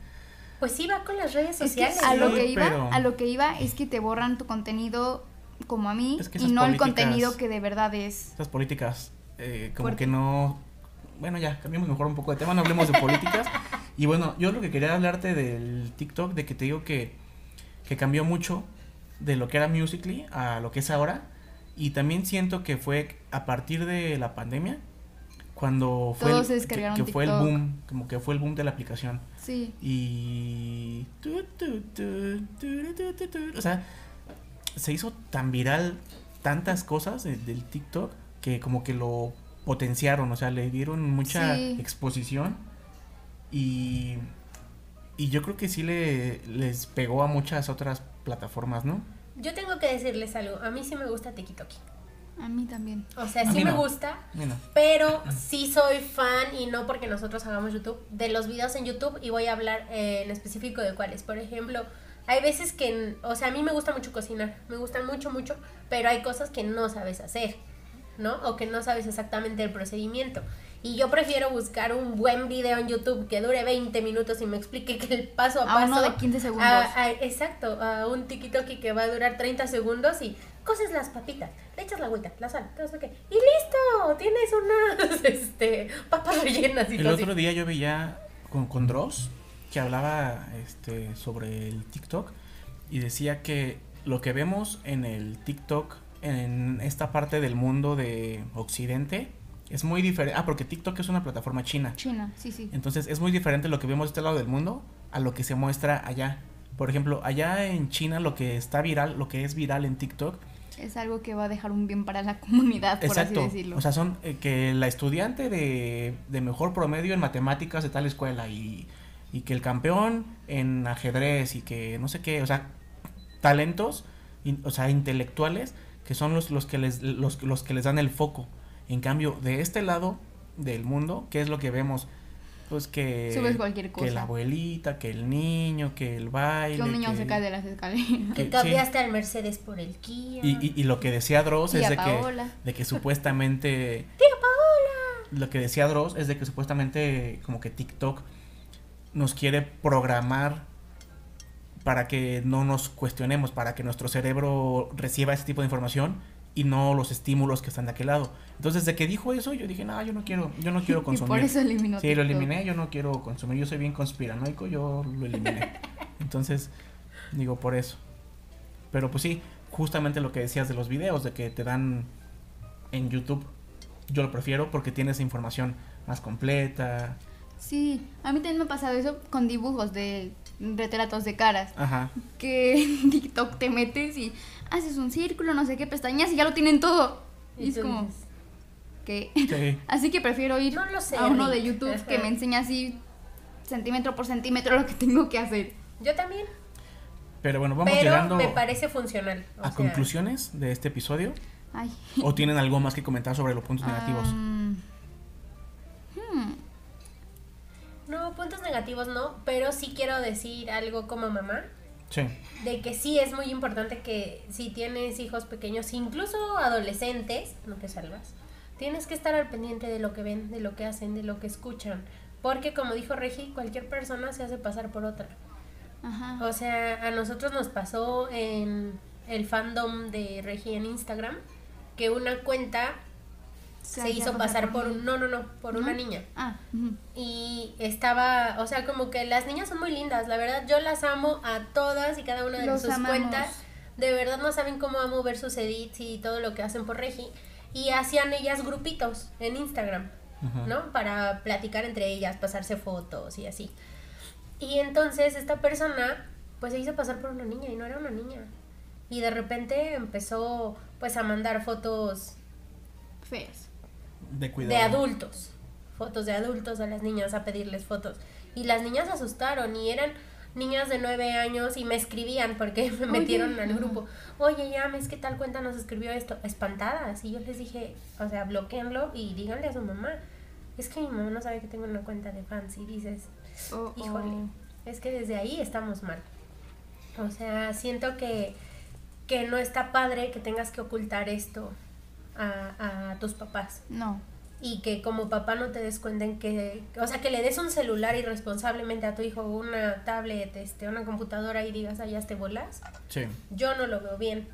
Pues 0.60 0.72
sí, 0.72 0.86
va 0.88 1.04
con 1.04 1.18
las 1.18 1.34
redes 1.34 1.60
Es 1.62 1.74
que 1.74 1.88
sociales. 1.92 2.04
a 2.04 2.14
lo 2.16 2.30
Sí, 2.30 2.36
que 2.36 2.46
iba, 2.46 2.64
pero- 2.64 2.90
a 2.92 3.00
lo 3.00 3.18
que 3.18 3.26
iba 3.28 3.60
es 3.60 3.74
que 3.74 3.86
te 3.88 4.00
borran 4.00 4.38
tu 4.38 4.46
contenido 4.46 5.26
como 5.68 5.90
a 5.90 5.94
mí 5.94 6.18
Es 6.20 6.30
que 6.30 6.40
y 6.40 6.48
no 6.52 6.66
el 6.66 6.78
contenido 6.78 7.38
que 7.38 7.48
de 7.48 7.60
verdad 7.60 7.94
es. 7.96 8.34
esas 8.34 8.48
políticas 8.48 9.12
eh, 9.38 9.72
como 9.76 9.86
Fuerte. 9.88 10.06
que 10.06 10.08
no 10.08 10.60
bueno 11.20 11.38
ya 11.38 11.60
cambiamos 11.62 11.88
mejor 11.90 12.08
un 12.08 12.16
poco 12.16 12.32
de 12.32 12.38
tema 12.38 12.54
no 12.54 12.62
hablemos 12.62 12.92
de 12.92 13.00
políticas 13.00 13.48
y 13.98 14.06
bueno 14.06 14.36
yo 14.38 14.52
lo 14.52 14.62
que 14.62 14.70
quería 14.72 14.94
hablarte 14.96 15.34
del 15.34 15.92
TikTok 15.96 16.34
de 16.34 16.46
que 16.46 16.56
te 16.56 16.66
digo 16.66 16.84
que 16.84 17.16
que 17.88 17.96
cambió 17.98 18.24
mucho 18.26 18.64
de 19.20 19.36
lo 19.38 19.48
que 19.48 19.58
era 19.58 19.68
Musically 19.68 20.26
a 20.32 20.60
lo 20.60 20.72
que 20.72 20.80
es 20.80 20.90
ahora 20.92 21.24
y 21.78 21.92
también 21.92 22.26
siento 22.26 22.64
que 22.64 22.78
fue 22.78 23.18
a 23.32 23.46
partir 23.46 23.86
de 23.86 24.18
la 24.18 24.36
pandemia 24.36 24.78
cuando 25.54 26.16
fue 26.20 26.32
Todos 26.32 26.50
el, 26.50 26.68
que, 26.68 26.92
que 26.96 27.06
fue 27.06 27.24
el 27.24 27.32
boom 27.32 27.82
como 27.88 28.08
que 28.10 28.20
fue 28.20 28.34
el 28.34 28.40
boom 28.42 28.56
de 28.56 28.64
la 28.66 28.72
aplicación 28.72 29.22
Sí. 29.38 29.74
y 29.82 31.06
o 33.58 33.62
sea 33.62 33.84
se 34.76 34.92
hizo 34.94 35.14
tan 35.30 35.52
viral 35.52 35.98
tantas 36.42 36.84
cosas 36.84 37.24
de- 37.24 37.38
del 37.38 37.64
TikTok 37.64 38.12
que 38.42 38.60
como 38.60 38.84
que 38.84 38.94
lo 38.94 39.34
potenciaron 39.66 40.32
o 40.32 40.36
sea 40.36 40.52
le 40.52 40.70
dieron 40.70 41.02
mucha 41.10 41.56
Sí. 41.56 41.78
exposición 41.80 42.56
y 43.52 44.18
y 45.18 45.30
yo 45.30 45.42
creo 45.42 45.56
que 45.58 45.70
sí 45.70 45.82
le 45.84 46.40
les 46.48 46.86
pegó 46.88 47.24
a 47.24 47.28
muchas 47.28 47.70
otras 47.70 48.02
plataformas 48.24 48.84
no 48.86 49.02
Yo 49.38 49.54
tengo 49.54 49.80
que 49.80 49.92
decirles 49.92 50.36
algo. 50.36 50.58
A 50.64 50.72
mí 50.72 50.84
sí 50.86 50.96
me 50.96 51.06
gusta 51.08 51.32
TikTok. 51.34 51.68
A 52.42 52.48
mí 52.50 52.66
también. 52.66 53.06
O 53.18 53.28
sea, 53.28 53.44
sí 53.52 53.64
me 53.66 53.72
no. 53.72 53.78
gusta. 53.78 54.18
Bueno, 54.34 54.56
Pero 54.74 55.22
sí 55.38 55.72
soy 55.72 56.00
fan, 56.00 56.56
y 56.58 56.68
no 56.68 56.86
porque 56.88 57.08
nosotros 57.08 57.46
hagamos 57.46 57.74
YouTube, 57.74 58.00
de 58.12 58.30
los 58.30 58.48
videos 58.48 58.74
en 58.76 58.86
YouTube 58.86 59.20
y 59.22 59.30
voy 59.32 59.48
a 59.48 59.52
hablar 59.54 59.88
eh, 59.90 60.24
en 60.24 60.32
específico 60.32 60.82
de 60.82 60.96
cuáles. 60.96 61.24
Por 61.24 61.38
ejemplo, 61.38 61.86
hay 62.28 62.42
veces 62.42 62.72
que, 62.74 63.16
o 63.24 63.36
sea, 63.36 63.50
a 63.50 63.52
mí 63.52 63.62
me 63.64 63.72
gusta 63.72 63.94
mucho 63.94 64.12
cocinar, 64.12 64.58
me 64.68 64.78
gusta 64.78 65.02
mucho, 65.04 65.30
mucho, 65.32 65.56
pero 65.90 66.10
hay 66.10 66.22
cosas 66.22 66.50
que 66.50 66.64
no 66.64 66.90
sabes 66.90 67.20
hacer, 67.22 67.56
¿no? 68.18 68.36
O 68.44 68.56
que 68.56 68.66
no 68.66 68.82
sabes 68.84 69.06
exactamente 69.08 69.64
el 69.64 69.72
procedimiento. 69.72 70.42
Y 70.84 70.96
yo 70.98 71.10
prefiero 71.10 71.50
buscar 71.50 71.94
un 71.96 72.16
buen 72.16 72.48
video 72.48 72.78
en 72.78 72.88
YouTube 72.88 73.28
que 73.28 73.42
dure 73.42 73.64
20 73.64 74.02
minutos 74.04 74.40
y 74.42 74.46
me 74.46 74.56
explique 74.58 75.00
que 75.00 75.14
el 75.16 75.28
paso 75.30 75.62
a 75.62 75.64
A 75.64 75.66
paso. 75.82 75.94
uno 75.94 76.02
de 76.04 76.14
15 76.14 76.40
segundos. 76.40 76.64
a- 76.68 77.04
a- 77.04 77.12
exacto, 77.12 77.82
a 77.82 78.06
un 78.08 78.28
TikTok 78.28 78.66
que 78.80 78.94
va 78.94 79.04
a 79.04 79.08
durar 79.08 79.36
30 79.38 79.66
segundos 79.66 80.22
y 80.22 80.38
coces 80.64 80.92
las 80.92 81.10
papitas, 81.10 81.50
le 81.76 81.84
echas 81.84 82.00
la 82.00 82.06
agüita, 82.06 82.32
la 82.40 82.50
sal, 82.50 82.70
no 82.78 82.88
sé 82.88 83.00
qué, 83.00 83.08
y 83.30 83.34
listo, 83.34 84.16
tienes 84.18 84.50
unas 84.54 85.24
este, 85.26 85.88
papas 86.10 86.42
rellenas 86.44 86.90
y 86.92 86.98
el 86.98 87.04
todo 87.04 87.14
así. 87.16 87.24
otro 87.24 87.36
día 87.36 87.52
yo 87.52 87.66
veía 87.66 88.20
con, 88.52 88.68
con 88.68 88.86
Dross 88.88 89.30
que 89.76 89.82
hablaba 89.82 90.48
este 90.64 91.14
sobre 91.18 91.68
el 91.68 91.84
TikTok 91.84 92.32
y 92.90 93.00
decía 93.00 93.42
que 93.42 93.78
lo 94.06 94.22
que 94.22 94.32
vemos 94.32 94.80
en 94.86 95.04
el 95.04 95.38
TikTok 95.40 95.98
en 96.22 96.80
esta 96.82 97.12
parte 97.12 97.42
del 97.42 97.56
mundo 97.56 97.98
de 97.98 98.46
Occidente 98.54 99.34
es 99.70 99.84
muy 99.84 100.02
diferente. 100.02 100.40
Ah, 100.40 100.46
porque 100.46 100.64
TikTok 100.64 100.98
es 100.98 101.10
una 101.10 101.24
plataforma 101.24 101.66
china. 101.66 101.92
China, 101.98 102.32
sí, 102.38 102.54
sí. 102.54 102.70
Entonces 102.72 103.08
es 103.08 103.20
muy 103.20 103.34
diferente 103.34 103.68
lo 103.68 103.78
que 103.80 103.86
vemos 103.86 104.08
de 104.08 104.12
este 104.12 104.22
lado 104.22 104.38
del 104.38 104.48
mundo 104.48 104.82
a 105.12 105.20
lo 105.20 105.34
que 105.34 105.44
se 105.44 105.56
muestra 105.56 106.02
allá. 106.08 106.40
Por 106.78 106.90
ejemplo, 106.90 107.20
allá 107.26 107.66
en 107.66 107.90
China 107.90 108.22
lo 108.22 108.34
que 108.34 108.56
está 108.56 108.82
viral, 108.82 109.20
lo 109.20 109.28
que 109.28 109.44
es 109.44 109.56
viral 109.56 109.84
en 109.84 109.98
TikTok, 109.98 110.38
Es 110.78 110.96
algo 110.96 111.22
que 111.22 111.36
va 111.36 111.46
a 111.46 111.50
dejar 111.50 111.74
un 111.74 111.86
bien 111.86 112.06
para 112.06 112.24
la 112.24 112.40
comunidad, 112.40 113.02
por 113.02 113.10
exacto. 113.10 113.42
así 113.42 113.50
decirlo. 113.50 113.76
O 113.76 113.82
sea, 113.82 113.92
son 113.92 114.18
eh, 114.24 114.38
que 114.40 114.74
la 114.74 114.88
estudiante 114.88 115.50
de, 115.50 116.16
de 116.30 116.40
mejor 116.40 116.72
promedio 116.72 117.14
en 117.14 117.20
matemáticas 117.20 117.84
de 117.84 117.90
tal 117.90 118.06
escuela 118.06 118.48
y, 118.48 118.88
y 119.36 119.42
que 119.42 119.54
el 119.54 119.62
campeón 119.62 120.26
en 120.48 120.88
ajedrez 120.88 121.56
y 121.56 121.62
que 121.62 122.00
no 122.00 122.08
sé 122.08 122.22
qué, 122.22 122.42
o 122.42 122.48
sea, 122.48 122.68
talentos, 123.42 124.06
in- 124.44 124.62
o 124.64 124.72
sea, 124.72 124.90
intelectuales 124.90 125.74
que 126.06 126.14
son 126.16 126.34
los, 126.34 126.52
los 126.52 126.66
que 126.66 126.78
les 126.78 127.02
los, 127.02 127.42
los 127.44 127.64
que 127.64 127.74
les 127.74 127.84
dan 127.84 127.98
el 128.00 128.10
foco. 128.10 128.48
En 128.88 129.02
cambio, 129.02 129.38
de 129.42 129.62
este 129.62 129.82
lado 129.82 130.18
del 130.58 130.84
mundo, 130.84 131.28
¿qué 131.32 131.42
es 131.42 131.50
lo 131.50 131.58
que 131.60 131.72
vemos? 131.72 132.08
Pues 132.70 132.88
que, 132.88 133.32
Subes 133.36 133.58
cualquier 133.58 133.92
que 133.92 134.02
la 134.02 134.08
cosa. 134.08 134.22
abuelita, 134.24 134.98
que 135.00 135.10
el 135.10 135.30
niño, 135.30 135.94
que 135.96 136.16
el 136.16 136.30
baile. 136.30 136.78
que 136.78 136.82
un 136.84 136.92
niño 136.94 137.12
que- 137.12 137.18
se 137.18 137.28
cae 137.28 137.42
de 137.42 137.50
las 137.52 137.66
escaleras. 137.66 138.08
que- 138.30 138.34
Que 138.36 138.44
sí. 138.46 138.50
cambiaste 138.50 138.98
al 139.00 139.12
Mercedes 139.12 139.58
por 139.58 139.80
el 139.80 139.96
Kia. 139.96 140.42
Y, 140.44 140.58
y, 140.62 140.74
y 140.76 140.84
lo 140.84 141.00
que 141.00 141.12
decía 141.12 141.44
Dross 141.44 141.72
Tía 141.72 141.82
es 141.82 141.90
de 141.90 141.98
que, 141.98 142.04
Paola. 142.04 142.50
de 142.64 142.74
que 142.74 142.86
supuestamente... 142.86 144.06
¡Tía 144.18 144.28
Paola! 144.42 145.30
Lo 145.40 145.50
que 145.50 145.60
decía 145.60 145.88
Dross 145.88 146.16
es 146.16 146.28
de 146.28 146.38
que 146.38 146.46
supuestamente 146.46 147.40
como 147.44 147.60
que 147.60 147.70
TikTok 147.70 148.22
nos 149.16 149.34
quiere 149.34 149.64
programar 149.64 150.66
para 151.84 152.08
que 152.08 152.42
no 152.46 152.64
nos 152.64 152.90
cuestionemos, 152.90 153.52
para 153.52 153.74
que 153.74 153.84
nuestro 153.84 154.08
cerebro 154.08 154.92
reciba 154.96 155.34
ese 155.34 155.46
tipo 155.46 155.62
de 155.62 155.66
información 155.66 156.18
y 156.54 156.64
no 156.64 156.94
los 156.94 157.12
estímulos 157.12 157.62
que 157.62 157.70
están 157.70 157.86
de 157.86 157.92
aquel 157.92 158.08
lado. 158.08 158.32
Entonces, 158.58 158.86
de 158.86 158.96
que 158.96 159.08
dijo 159.08 159.34
eso, 159.34 159.54
yo 159.54 159.68
dije, 159.68 159.84
no, 159.84 160.02
yo 160.04 160.14
no 160.14 160.24
quiero, 160.24 160.52
yo 160.60 160.72
no 160.72 160.82
quiero 160.84 161.02
Y 161.04 161.04
consumir. 161.04 161.28
por 161.28 161.40
eso 161.40 161.60
eliminó 161.60 162.00
Sí, 162.00 162.14
lo 162.16 162.22
eliminé, 162.22 162.64
yo 162.66 162.74
no 162.76 162.90
quiero 162.90 163.24
consumir, 163.24 163.58
yo 163.58 163.66
soy 163.66 163.78
bien 163.78 163.94
conspiranoico, 163.94 164.68
yo 164.68 165.04
lo 165.04 165.26
eliminé. 165.26 165.74
Entonces, 166.20 166.70
digo, 167.32 167.58
por 167.58 167.76
eso. 167.76 167.98
Pero 168.92 169.12
pues 169.12 169.22
sí, 169.24 169.42
justamente 169.72 170.22
lo 170.22 170.32
que 170.32 170.40
decías 170.40 170.68
de 170.70 170.74
los 170.74 170.88
videos, 170.88 171.24
de 171.24 171.32
que 171.32 171.50
te 171.50 171.64
dan 171.64 172.06
en 172.92 173.10
YouTube, 173.10 173.46
yo 174.10 174.24
lo 174.24 174.32
prefiero 174.32 174.72
porque 174.72 174.92
tienes 174.92 175.20
información 175.20 175.76
más 176.08 176.22
completa. 176.22 177.18
Sí, 177.66 178.00
a 178.22 178.32
mí 178.32 178.40
también 178.42 178.60
me 178.60 178.66
ha 178.66 178.68
pasado 178.68 178.96
eso 178.96 179.20
con 179.32 179.48
dibujos 179.48 179.92
de 179.92 180.32
retratos 180.60 181.24
de 181.24 181.36
caras. 181.36 181.74
Ajá. 181.76 182.12
Que 182.38 182.84
en 183.02 183.10
TikTok 183.10 183.58
te 183.58 183.72
metes 183.72 184.16
y 184.18 184.34
haces 184.70 184.98
un 184.98 185.12
círculo, 185.12 185.56
no 185.56 185.66
sé 185.66 185.76
qué, 185.76 185.88
pestañas 185.88 186.32
y 186.32 186.36
ya 186.36 186.44
lo 186.44 186.54
tienen 186.54 186.80
todo. 186.80 187.24
Y, 187.58 187.70
es 187.70 187.80
como, 187.80 188.08
que 189.04 189.32
Sí. 189.34 189.80
Así 189.88 190.12
que 190.12 190.22
prefiero 190.22 190.60
ir 190.60 190.76
No 190.76 190.86
lo 190.86 191.02
sé, 191.02 191.18
a 191.18 191.26
uno 191.26 191.50
de. 191.50 191.64
YouTube 191.64 192.06
que 192.06 192.20
me 192.20 192.28
enseña 192.28 192.60
así 192.60 193.00
centímetro 193.64 194.14
por 194.14 194.28
centímetro 194.28 194.78
lo 194.78 194.86
que 194.86 194.94
tengo 194.94 195.28
que 195.30 195.40
hacer. 195.40 195.74
Yo 196.02 196.14
también. 196.14 196.46
Pero 197.42 197.60
bueno, 197.60 197.76
vamos 197.76 197.92
pero 197.92 198.12
llegando 198.12 198.36
me 198.36 198.48
parece 198.50 198.90
funcional. 198.90 199.44
o 199.58 199.62
a 199.62 199.68
sea, 199.70 199.76
conclusiones 199.76 200.60
de 200.60 200.72
este 200.72 200.90
episodio. 200.90 201.34
Ay. 201.74 201.92
¿O 202.22 202.36
tienen 202.36 202.58
algo 202.58 202.80
más 202.80 202.94
que 202.94 203.02
comentar 203.02 203.36
sobre 203.36 203.56
los 203.56 203.64
puntos 203.64 203.88
negativos? 203.88 204.28
Um, 204.30 204.36
hmm, 204.36 204.65
No, 208.16 208.34
puntos 208.34 208.62
negativos 208.62 209.08
no, 209.08 209.36
pero 209.44 209.74
sí 209.74 209.94
quiero 209.94 210.22
decir 210.22 210.72
algo 210.72 211.06
como 211.06 211.30
mamá. 211.30 211.64
Sí. 212.10 212.28
De 212.64 212.82
que 212.82 212.94
sí 212.94 213.20
es 213.20 213.34
muy 213.34 213.48
importante 213.48 214.00
que 214.00 214.46
si 214.50 214.70
tienes 214.70 215.20
hijos 215.20 215.44
pequeños, 215.44 215.92
incluso 215.92 216.58
adolescentes, 216.58 217.56
no 217.66 217.76
te 217.76 217.90
salvas, 217.90 218.34
tienes 218.78 219.06
que 219.06 219.16
estar 219.16 219.36
al 219.36 219.50
pendiente 219.50 219.88
de 219.88 220.00
lo 220.00 220.14
que 220.14 220.24
ven, 220.24 220.50
de 220.50 220.62
lo 220.62 220.78
que 220.78 220.86
hacen, 220.86 221.14
de 221.14 221.24
lo 221.24 221.42
que 221.42 221.48
escuchan. 221.48 222.06
Porque 222.42 222.74
como 222.74 222.94
dijo 222.94 223.16
Regi, 223.16 223.52
cualquier 223.54 223.90
persona 223.90 224.32
se 224.32 224.44
hace 224.44 224.58
pasar 224.58 224.92
por 224.92 225.04
otra. 225.04 225.28
ajá. 226.04 226.40
O 226.46 226.54
sea, 226.54 227.06
a 227.06 227.12
nosotros 227.12 227.52
nos 227.52 227.68
pasó 227.68 228.30
en 228.32 228.98
el 229.28 229.46
fandom 229.46 230.12
de 230.12 230.42
Regi 230.42 230.76
en 230.76 230.86
Instagram 230.86 231.36
que 231.98 232.12
una 232.12 232.44
cuenta 232.44 232.94
se, 233.86 234.10
hizo 234.10 234.38
pasar 234.38 234.72
por 234.72 234.88
un... 234.88 235.06
No, 235.06 235.18
no, 235.18 235.28
no, 235.28 235.46
por 235.62 235.78
una 235.78 235.94
niña. 235.94 236.24
Ah. 236.36 236.56
Y 237.16 237.76
estaba, 237.80 238.58
o 238.60 238.68
sea, 238.68 238.86
como 238.86 239.10
que 239.10 239.26
las 239.26 239.46
niñas 239.46 239.70
son 239.70 239.80
muy 239.80 239.92
lindas, 239.92 240.28
la 240.28 240.38
verdad, 240.38 240.66
yo 240.68 240.80
las 240.80 241.04
amo 241.04 241.40
a 241.44 241.68
todas 241.74 242.18
y 242.18 242.24
cada 242.24 242.46
una 242.46 242.60
de 242.60 242.66
Los 242.66 242.82
sus 242.82 242.92
amamos. 242.92 243.10
cuentas. 243.10 243.64
De 243.98 244.12
verdad 244.12 244.38
no 244.40 244.52
saben 244.52 244.80
cómo 244.80 245.00
amo 245.00 245.24
ver 245.24 245.38
sus 245.38 245.56
edits 245.58 246.00
y 246.00 246.18
todo 246.18 246.40
lo 246.40 246.54
que 246.54 246.64
hacen 246.64 246.86
por 246.86 246.98
Regi. 246.98 247.28
Y 247.74 247.90
hacían 247.90 248.34
ellas 248.34 248.66
grupitos 248.66 249.30
en 249.40 249.58
Instagram. 249.58 250.10
¿no? 250.68 250.92
Para 250.92 251.42
platicar 251.44 251.86
entre 251.86 252.08
ellas, 252.08 252.38
pasarse 252.38 252.78
fotos 252.78 253.40
y 253.40 253.48
así. 253.48 253.72
Y 254.60 254.80
entonces 254.80 255.36
esta 255.36 255.58
persona, 255.62 256.30
pues 256.60 256.74
se 256.74 256.80
hizo 256.80 256.96
pasar 256.96 257.20
por 257.20 257.32
una 257.32 257.46
niña 257.46 257.70
y 257.70 257.76
no 257.76 257.86
era 257.86 257.98
una 257.98 258.12
niña. 258.12 258.46
Y 259.10 259.22
de 259.22 259.32
repente 259.32 259.96
empezó, 259.96 260.76
pues, 261.00 261.18
a 261.18 261.24
mandar 261.24 261.64
fotos 261.64 262.36
Feas. 263.30 263.65
De 264.32 264.78
adultos, 264.78 265.52
fotos 265.98 266.26
de 266.26 266.34
adultos 266.34 266.80
a 266.80 266.88
las 266.88 267.04
niñas 267.04 267.34
a 267.34 267.46
pedirles 267.46 267.86
fotos. 267.86 268.18
Y 268.54 268.64
las 268.64 268.82
niñas 268.82 269.08
se 269.08 269.14
asustaron 269.14 269.76
y 269.76 269.92
eran 269.92 270.12
niñas 270.56 270.88
de 270.90 271.00
nueve 271.00 271.34
años 271.34 271.78
y 271.78 271.86
me 271.86 271.96
escribían 271.96 272.58
porque 272.58 272.92
me 273.00 273.06
Oye, 273.06 273.20
metieron 273.20 273.60
al 273.60 273.74
grupo. 273.74 274.06
Oye, 274.38 274.70
ya, 274.70 274.86
es 274.98 275.08
que 275.08 275.18
tal 275.18 275.38
cuenta 275.38 275.62
nos 275.62 275.76
escribió 275.76 276.12
esto. 276.12 276.38
Espantadas. 276.44 277.24
Y 277.24 277.32
yo 277.32 277.40
les 277.40 277.58
dije, 277.58 277.96
o 278.20 278.30
sea, 278.30 278.46
bloqueenlo 278.46 279.12
y 279.14 279.34
díganle 279.34 279.68
a 279.68 279.74
su 279.74 279.82
mamá. 279.82 280.14
Es 280.78 280.90
que 280.90 281.02
mi 281.02 281.08
mamá 281.08 281.30
no 281.30 281.42
sabe 281.42 281.62
que 281.62 281.68
tengo 281.68 281.86
una 281.86 282.02
cuenta 282.02 282.32
de 282.32 282.44
fans 282.44 282.78
y 282.78 282.86
dices, 282.86 283.30
Oh, 283.72 283.94
híjole, 283.96 284.32
oh. 284.32 284.50
es 284.86 285.00
que 285.00 285.12
desde 285.12 285.36
ahí 285.36 285.60
estamos 285.62 286.04
mal. 286.04 286.20
O 287.18 287.30
sea, 287.30 287.74
siento 287.74 288.18
que, 288.18 288.54
que 289.28 289.48
no 289.48 289.58
está 289.58 289.92
padre 289.92 290.32
que 290.32 290.40
tengas 290.40 290.72
que 290.72 290.82
ocultar 290.82 291.30
esto 291.30 291.72
a, 292.38 293.12
a 293.12 293.20
tus 293.20 293.34
papás. 293.34 293.82
No. 293.90 294.20
y 294.62 294.82
que 294.82 295.02
como 295.02 295.30
papá 295.30 295.54
no 295.56 295.68
te 295.68 295.80
des 295.80 296.00
cuenta 296.00 296.24
en 296.26 296.40
que, 296.40 296.82
o 297.00 297.06
sea, 297.06 297.20
que 297.22 297.30
le 297.30 297.42
des 297.44 297.58
un 297.60 297.70
celular 297.70 298.16
irresponsablemente 298.16 299.06
a 299.06 299.14
tu 299.14 299.22
hijo, 299.22 299.44
una 299.44 300.04
tablet, 300.06 300.56
este, 300.56 300.88
una 300.88 301.04
computadora 301.04 301.66
y 301.66 301.72
digas, 301.72 302.00
allá 302.00 302.20
te 302.22 302.34
bolas, 302.36 302.82
Sí. 303.10 303.26
yo 303.52 303.76
no 303.76 303.86
lo 303.86 304.00
veo 304.02 304.18
bien. 304.18 304.48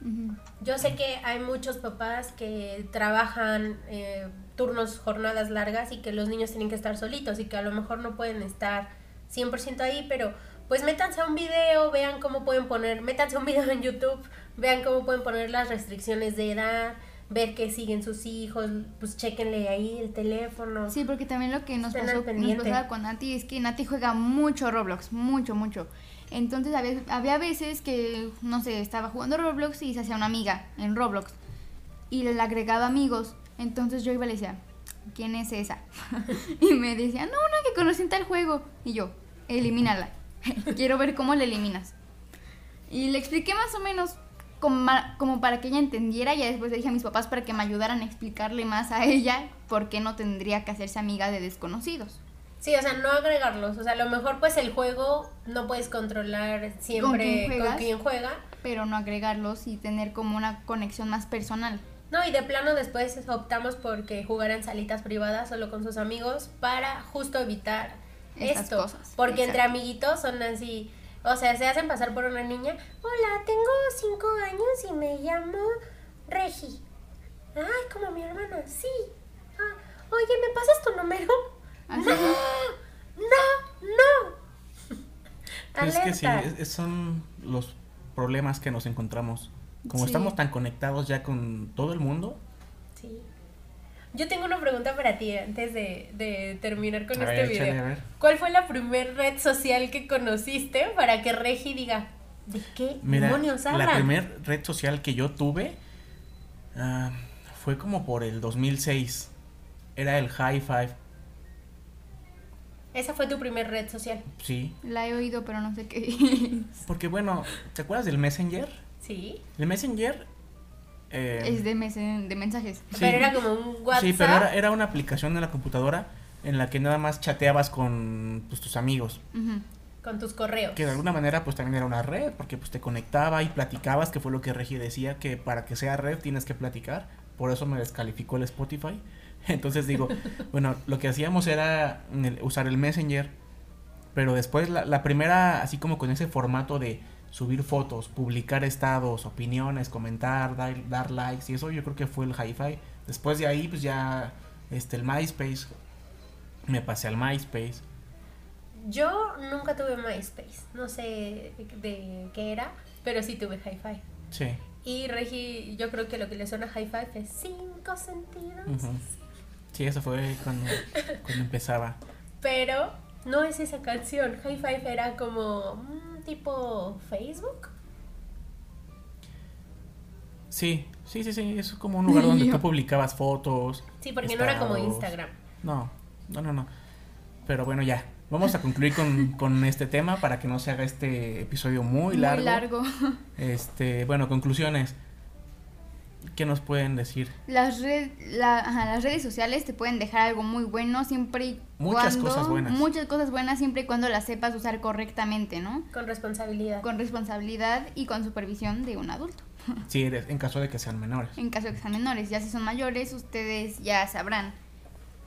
Yo 0.61 0.77
sé 0.79 0.95
que 0.95 1.17
hay 1.23 1.39
muchos 1.39 1.77
papás 1.77 2.33
que 2.33 2.85
trabajan 2.91 3.79
eh, 3.87 4.27
turnos, 4.57 4.99
jornadas 4.99 5.49
largas 5.49 5.91
y 5.91 5.97
que 6.01 6.11
los 6.11 6.27
niños 6.27 6.49
tienen 6.49 6.67
que 6.69 6.75
estar 6.75 6.97
solitos 6.97 7.39
y 7.39 7.45
que 7.45 7.55
a 7.57 7.61
lo 7.61 7.71
mejor 7.71 7.99
no 7.99 8.17
pueden 8.17 8.41
estar 8.41 8.89
100% 9.33 9.79
ahí, 9.81 10.05
pero 10.09 10.33
pues 10.67 10.83
métanse 10.83 11.21
a 11.21 11.25
un 11.25 11.35
video, 11.35 11.89
vean 11.91 12.19
cómo 12.19 12.43
pueden 12.43 12.67
poner, 12.67 13.01
métanse 13.01 13.35
a 13.35 13.39
un 13.39 13.45
video 13.45 13.69
en 13.69 13.81
YouTube, 13.81 14.19
vean 14.57 14.83
cómo 14.83 15.05
pueden 15.05 15.21
poner 15.23 15.49
las 15.51 15.69
restricciones 15.69 16.35
de 16.35 16.51
edad, 16.53 16.93
ver 17.31 17.55
que 17.55 17.71
siguen 17.71 18.03
sus 18.03 18.25
hijos, 18.25 18.69
pues 18.99 19.15
chequenle 19.17 19.69
ahí 19.69 19.97
el 19.99 20.13
teléfono. 20.13 20.89
Sí, 20.89 21.05
porque 21.05 21.25
también 21.25 21.51
lo 21.51 21.63
que 21.65 21.77
nos 21.77 21.93
pasó 21.93 22.23
nos 22.23 22.55
pasaba 22.57 22.87
con 22.87 23.03
Nati 23.03 23.33
es 23.33 23.45
que 23.45 23.59
Nati 23.59 23.85
juega 23.85 24.13
mucho 24.13 24.69
Roblox, 24.69 25.13
mucho, 25.13 25.55
mucho. 25.55 25.87
Entonces 26.29 26.75
había, 26.75 27.01
había 27.09 27.37
veces 27.37 27.81
que, 27.81 28.29
no 28.41 28.61
sé, 28.61 28.81
estaba 28.81 29.09
jugando 29.09 29.37
Roblox 29.37 29.81
y 29.81 29.93
se 29.93 30.01
hacía 30.01 30.15
una 30.15 30.25
amiga 30.25 30.67
en 30.77 30.95
Roblox 30.95 31.33
y 32.09 32.23
le 32.23 32.39
agregaba 32.39 32.85
amigos. 32.85 33.35
Entonces 33.57 34.03
yo 34.03 34.11
iba 34.11 34.25
y 34.25 34.27
le 34.27 34.33
decía, 34.33 34.59
¿quién 35.15 35.35
es 35.35 35.51
esa? 35.51 35.79
y 36.59 36.73
me 36.73 36.95
decía, 36.95 37.25
no, 37.25 37.31
una 37.31 37.63
que 37.65 37.73
conocí 37.75 38.01
en 38.01 38.09
tal 38.09 38.25
juego. 38.25 38.61
Y 38.83 38.93
yo, 38.93 39.11
elimínala. 39.47 40.09
Quiero 40.75 40.97
ver 40.97 41.15
cómo 41.15 41.33
la 41.35 41.45
eliminas. 41.45 41.93
Y 42.89 43.09
le 43.09 43.17
expliqué 43.17 43.53
más 43.55 43.73
o 43.75 43.79
menos 43.79 44.15
como, 44.61 44.89
como 45.17 45.41
para 45.41 45.59
que 45.59 45.67
ella 45.67 45.79
entendiera. 45.79 46.33
Y 46.33 46.45
después 46.45 46.71
le 46.71 46.77
dije 46.77 46.87
a 46.87 46.93
mis 46.93 47.03
papás 47.03 47.27
para 47.27 47.43
que 47.43 47.51
me 47.51 47.63
ayudaran 47.63 47.99
a 48.01 48.05
explicarle 48.05 48.63
más 48.63 48.91
a 48.93 49.03
ella 49.03 49.49
por 49.67 49.89
qué 49.89 49.99
no 49.99 50.15
tendría 50.15 50.63
que 50.63 50.71
hacerse 50.71 50.97
amiga 50.99 51.29
de 51.29 51.41
desconocidos. 51.41 52.21
Sí, 52.59 52.75
o 52.75 52.81
sea, 52.81 52.93
no 52.93 53.09
agregarlos, 53.09 53.79
o 53.79 53.83
sea, 53.83 53.93
a 53.93 53.95
lo 53.95 54.07
mejor 54.07 54.39
pues 54.39 54.55
el 54.57 54.71
juego 54.71 55.27
no 55.47 55.65
puedes 55.65 55.89
controlar 55.89 56.71
siempre 56.79 57.47
quién 57.47 57.65
con 57.65 57.77
quién 57.77 57.97
juega. 57.99 58.29
Pero 58.61 58.85
no 58.85 58.95
agregarlos 58.95 59.65
y 59.65 59.77
tener 59.77 60.13
como 60.13 60.37
una 60.37 60.63
conexión 60.65 61.09
más 61.09 61.25
personal. 61.25 61.79
No, 62.11 62.23
y 62.27 62.31
de 62.31 62.43
plano 62.43 62.75
después 62.75 63.17
optamos 63.27 63.75
por 63.75 64.05
que 64.05 64.23
jugaran 64.25 64.63
salitas 64.63 65.01
privadas 65.01 65.49
solo 65.49 65.71
con 65.71 65.83
sus 65.83 65.97
amigos 65.97 66.51
para 66.59 67.01
justo 67.01 67.39
evitar 67.39 67.95
Esas 68.35 68.65
esto. 68.65 68.77
cosas, 68.77 69.13
Porque 69.15 69.43
entre 69.45 69.61
amiguitos 69.61 70.21
son 70.21 70.43
así, 70.43 70.91
o 71.23 71.35
sea, 71.35 71.55
se 71.57 71.67
hacen 71.67 71.87
pasar 71.87 72.13
por 72.13 72.25
una 72.25 72.43
niña. 72.43 72.75
Hola, 73.01 73.43
tengo 73.45 73.61
cinco 73.95 74.27
años 74.45 74.85
y 74.89 74.93
me 74.93 75.17
llamo 75.19 75.57
Regi. 76.27 76.81
Ay, 77.55 77.63
como 77.93 78.11
mi 78.11 78.23
hermana, 78.23 78.63
sí. 78.65 78.87
Ah, 79.59 79.75
oye, 80.11 80.33
¿me 80.47 80.53
pasas 80.53 80.81
tu 80.83 80.95
número? 80.95 81.31
Así 81.87 82.01
no, 83.17 83.25
no, 83.27 84.35
no. 85.75 85.85
Es 85.85 85.99
que 85.99 86.13
sí, 86.13 86.25
es- 86.25 86.59
es- 86.59 86.71
son 86.71 87.23
los 87.43 87.75
problemas 88.15 88.59
que 88.59 88.71
nos 88.71 88.85
encontramos. 88.85 89.51
Como 89.87 90.03
Sí. 90.03 90.09
estamos 90.09 90.35
tan 90.35 90.49
conectados 90.51 91.07
ya 91.07 91.23
con 91.23 91.71
todo 91.75 91.91
el 91.93 91.99
mundo. 91.99 92.37
Sí. 92.99 93.21
Yo 94.13 94.27
tengo 94.27 94.45
una 94.45 94.59
pregunta 94.59 94.95
para 94.95 95.17
ti 95.17 95.37
antes 95.37 95.73
de, 95.73 96.09
de 96.13 96.57
terminar 96.61 97.07
con 97.07 97.21
A 97.21 97.23
este 97.23 97.35
ver, 97.43 97.51
échale, 97.51 97.71
video. 97.71 97.83
a 97.85 97.87
ver. 97.89 97.97
¿Cuál 98.19 98.37
fue 98.37 98.49
la 98.49 98.67
primer 98.67 99.15
red 99.15 99.37
social 99.39 99.89
que 99.89 100.05
conociste 100.07 100.87
para 100.95 101.21
que 101.21 101.31
Regi 101.31 101.73
diga, 101.73 102.07
¿de 102.47 102.61
qué 102.75 102.97
Mira, 103.03 103.27
demonios 103.27 103.65
hablan? 103.65 103.87
la 103.87 103.93
primera 103.95 104.27
red 104.43 104.63
social 104.65 105.01
que 105.01 105.13
yo 105.13 105.31
tuve 105.31 105.75
ah, 106.75 107.11
fue 107.63 107.77
como 107.77 108.05
por 108.05 108.23
el 108.23 108.41
2006. 108.41 109.31
Era 109.95 110.17
el 110.19 110.27
High 110.29 110.59
Five. 110.61 110.89
Esa 112.93 113.13
fue 113.13 113.27
tu 113.27 113.39
primer 113.39 113.69
red 113.69 113.89
social. 113.89 114.21
Sí. 114.41 114.75
La 114.83 115.07
he 115.07 115.13
oído, 115.13 115.45
pero 115.45 115.61
no 115.61 115.73
sé 115.73 115.87
qué 115.87 115.99
es. 116.71 116.83
Porque 116.85 117.07
bueno, 117.07 117.43
¿te 117.73 117.83
acuerdas 117.83 118.05
del 118.05 118.17
Messenger? 118.17 118.67
Sí. 118.99 119.41
El 119.57 119.67
Messenger... 119.67 120.27
eh, 121.11 121.41
Es 121.45 121.63
de, 121.63 121.75
mes- 121.75 121.95
de 121.95 122.35
mensajes. 122.35 122.77
Sí. 122.91 122.97
Pero 122.99 123.17
era 123.17 123.33
como 123.33 123.53
un 123.53 123.75
WhatsApp. 123.85 124.03
Sí, 124.03 124.13
pero 124.17 124.35
era, 124.35 124.55
era 124.55 124.71
una 124.71 124.85
aplicación 124.85 125.33
de 125.33 125.41
la 125.41 125.51
computadora 125.51 126.07
en 126.43 126.57
la 126.57 126.69
que 126.69 126.79
nada 126.79 126.97
más 126.97 127.19
chateabas 127.21 127.69
con 127.69 128.43
pues, 128.49 128.61
tus 128.61 128.75
amigos. 128.77 129.21
Con 130.03 130.17
tus 130.19 130.33
correos. 130.33 130.73
Que 130.73 130.85
de 130.85 130.91
alguna 130.91 131.11
manera 131.11 131.43
pues 131.43 131.55
también 131.55 131.75
era 131.75 131.85
una 131.85 132.01
red, 132.01 132.31
porque 132.33 132.57
pues 132.57 132.71
te 132.71 132.79
conectaba 132.79 133.43
y 133.43 133.49
platicabas, 133.49 134.09
que 134.09 134.19
fue 134.19 134.31
lo 134.31 134.41
que 134.41 134.51
Regi 134.53 134.75
decía, 134.77 135.17
que 135.19 135.37
para 135.37 135.65
que 135.65 135.75
sea 135.75 135.97
red 135.97 136.17
tienes 136.17 136.45
que 136.45 136.55
platicar. 136.55 137.07
Por 137.37 137.51
eso 137.51 137.65
me 137.65 137.77
descalificó 137.77 138.37
el 138.37 138.43
Spotify. 138.43 138.99
Entonces 139.47 139.85
digo, 139.87 140.07
bueno, 140.51 140.75
lo 140.87 140.97
que 140.99 141.07
hacíamos 141.07 141.45
era 141.47 142.01
usar 142.41 142.67
el 142.67 142.77
Messenger. 142.77 143.29
Pero 144.13 144.33
después 144.33 144.69
la, 144.69 144.83
la 144.85 145.03
primera, 145.03 145.61
así 145.61 145.77
como 145.77 145.97
con 145.97 146.09
ese 146.11 146.27
formato 146.27 146.79
de 146.79 146.99
subir 147.31 147.63
fotos, 147.63 148.07
publicar 148.07 148.63
estados, 148.63 149.25
opiniones, 149.25 149.89
comentar, 149.89 150.55
dar, 150.55 150.87
dar 150.89 151.09
likes 151.09 151.51
y 151.51 151.55
eso 151.55 151.71
yo 151.71 151.83
creo 151.83 151.95
que 151.95 152.05
fue 152.05 152.25
el 152.25 152.31
hi-fi. 152.31 152.77
Después 153.07 153.39
de 153.39 153.47
ahí 153.47 153.67
pues 153.67 153.81
ya 153.81 154.31
este 154.69 154.95
el 154.97 155.03
MySpace. 155.03 155.67
Me 156.67 156.81
pasé 156.81 157.07
al 157.07 157.17
MySpace. 157.17 157.81
Yo 158.87 159.35
nunca 159.51 159.75
tuve 159.75 159.97
MySpace. 159.97 160.61
No 160.73 160.89
sé 160.89 161.53
de 161.57 162.29
qué 162.33 162.51
era, 162.51 162.71
pero 163.03 163.21
sí 163.21 163.35
tuve 163.35 163.57
Hi-Fi. 163.57 164.01
Sí. 164.29 164.57
Y 164.83 165.07
Regi, 165.07 165.75
yo 165.77 165.91
creo 165.91 166.07
que 166.07 166.17
lo 166.17 166.27
que 166.29 166.35
le 166.35 166.47
suena 166.47 166.71
a 166.73 166.79
Hi-Fi 166.79 167.19
es 167.19 167.29
cinco 167.29 167.95
sentidos. 167.95 168.65
Sí, 169.71 169.85
eso 169.85 170.01
fue 170.01 170.35
cuando, 170.43 170.69
cuando 171.23 171.43
empezaba. 171.43 171.95
Pero 172.41 172.91
no 173.25 173.43
es 173.43 173.59
esa 173.59 173.81
canción. 173.81 174.39
High 174.43 174.57
Five 174.57 174.91
era 174.91 175.15
como 175.15 175.75
mm, 175.75 176.10
tipo 176.21 176.99
Facebook. 177.09 177.69
Sí, 180.49 180.85
sí, 181.05 181.23
sí, 181.23 181.31
sí, 181.33 181.55
es 181.57 181.73
como 181.73 181.99
un 181.99 182.05
lugar 182.05 182.25
donde 182.25 182.45
tú 182.45 182.59
publicabas 182.61 183.15
fotos. 183.15 183.83
Sí, 184.01 184.11
porque 184.11 184.35
no 184.35 184.43
era 184.43 184.59
como. 184.59 184.77
Instagram. 184.77 185.29
No, 185.63 185.89
no, 186.29 186.41
no, 186.41 186.53
no. 186.53 186.67
Pero 187.47 187.65
bueno, 187.65 187.81
ya. 187.81 188.05
Vamos 188.29 188.55
a 188.55 188.61
concluir 188.61 188.93
con, 188.93 189.31
con 189.37 189.63
este 189.65 189.87
tema 189.87 190.17
para 190.17 190.39
que 190.39 190.47
no 190.47 190.59
se 190.59 190.71
haga 190.71 190.83
este 190.83 191.41
episodio 191.41 191.83
muy 191.83 192.17
largo. 192.17 192.43
Muy 192.43 192.45
largo. 192.45 192.83
Este, 193.37 194.05
bueno, 194.05 194.27
conclusiones. 194.29 194.95
¿Qué 196.35 196.45
nos 196.45 196.59
pueden 196.61 196.95
decir? 196.95 197.29
Las, 197.47 197.81
red, 197.81 198.09
la- 198.31 198.59
ajá, 198.59 198.85
las 198.85 199.03
redes 199.03 199.21
sociales 199.23 199.65
te 199.65 199.73
pueden 199.73 199.99
dejar 199.99 200.21
algo 200.21 200.43
muy 200.43 200.63
bueno 200.63 201.03
siempre 201.03 201.45
y 201.45 201.61
Muchas 201.79 202.15
cuando... 202.15 202.29
cosas 202.29 202.47
buenas. 202.47 202.73
Muchas 202.73 203.05
cosas 203.07 203.31
buenas 203.31 203.57
siempre 203.59 203.81
y 203.83 203.85
cuando 203.85 204.07
las 204.09 204.25
sepas 204.25 204.55
usar 204.55 204.79
correctamente, 204.81 205.59
¿no? 205.61 205.83
Con 205.93 206.05
responsabilidad. 206.07 206.81
Con 206.81 206.97
responsabilidad 206.97 207.87
y 207.95 208.05
con 208.05 208.23
supervisión 208.23 208.85
de 208.85 208.97
un 208.97 209.09
adulto. 209.09 209.43
Eres, 209.93 210.29
en 210.29 210.37
caso 210.37 210.59
de 210.59 210.69
que 210.69 210.79
sean 210.79 210.99
menores. 210.99 211.31
En 211.37 211.49
caso 211.49 211.67
de 211.67 211.73
que 211.73 211.79
sean 211.79 211.93
menores, 211.93 212.29
ya 212.29 212.39
si 212.39 212.49
son 212.49 212.63
mayores, 212.63 213.13
ustedes 213.13 213.79
ya 213.79 214.07
sabrán 214.07 214.53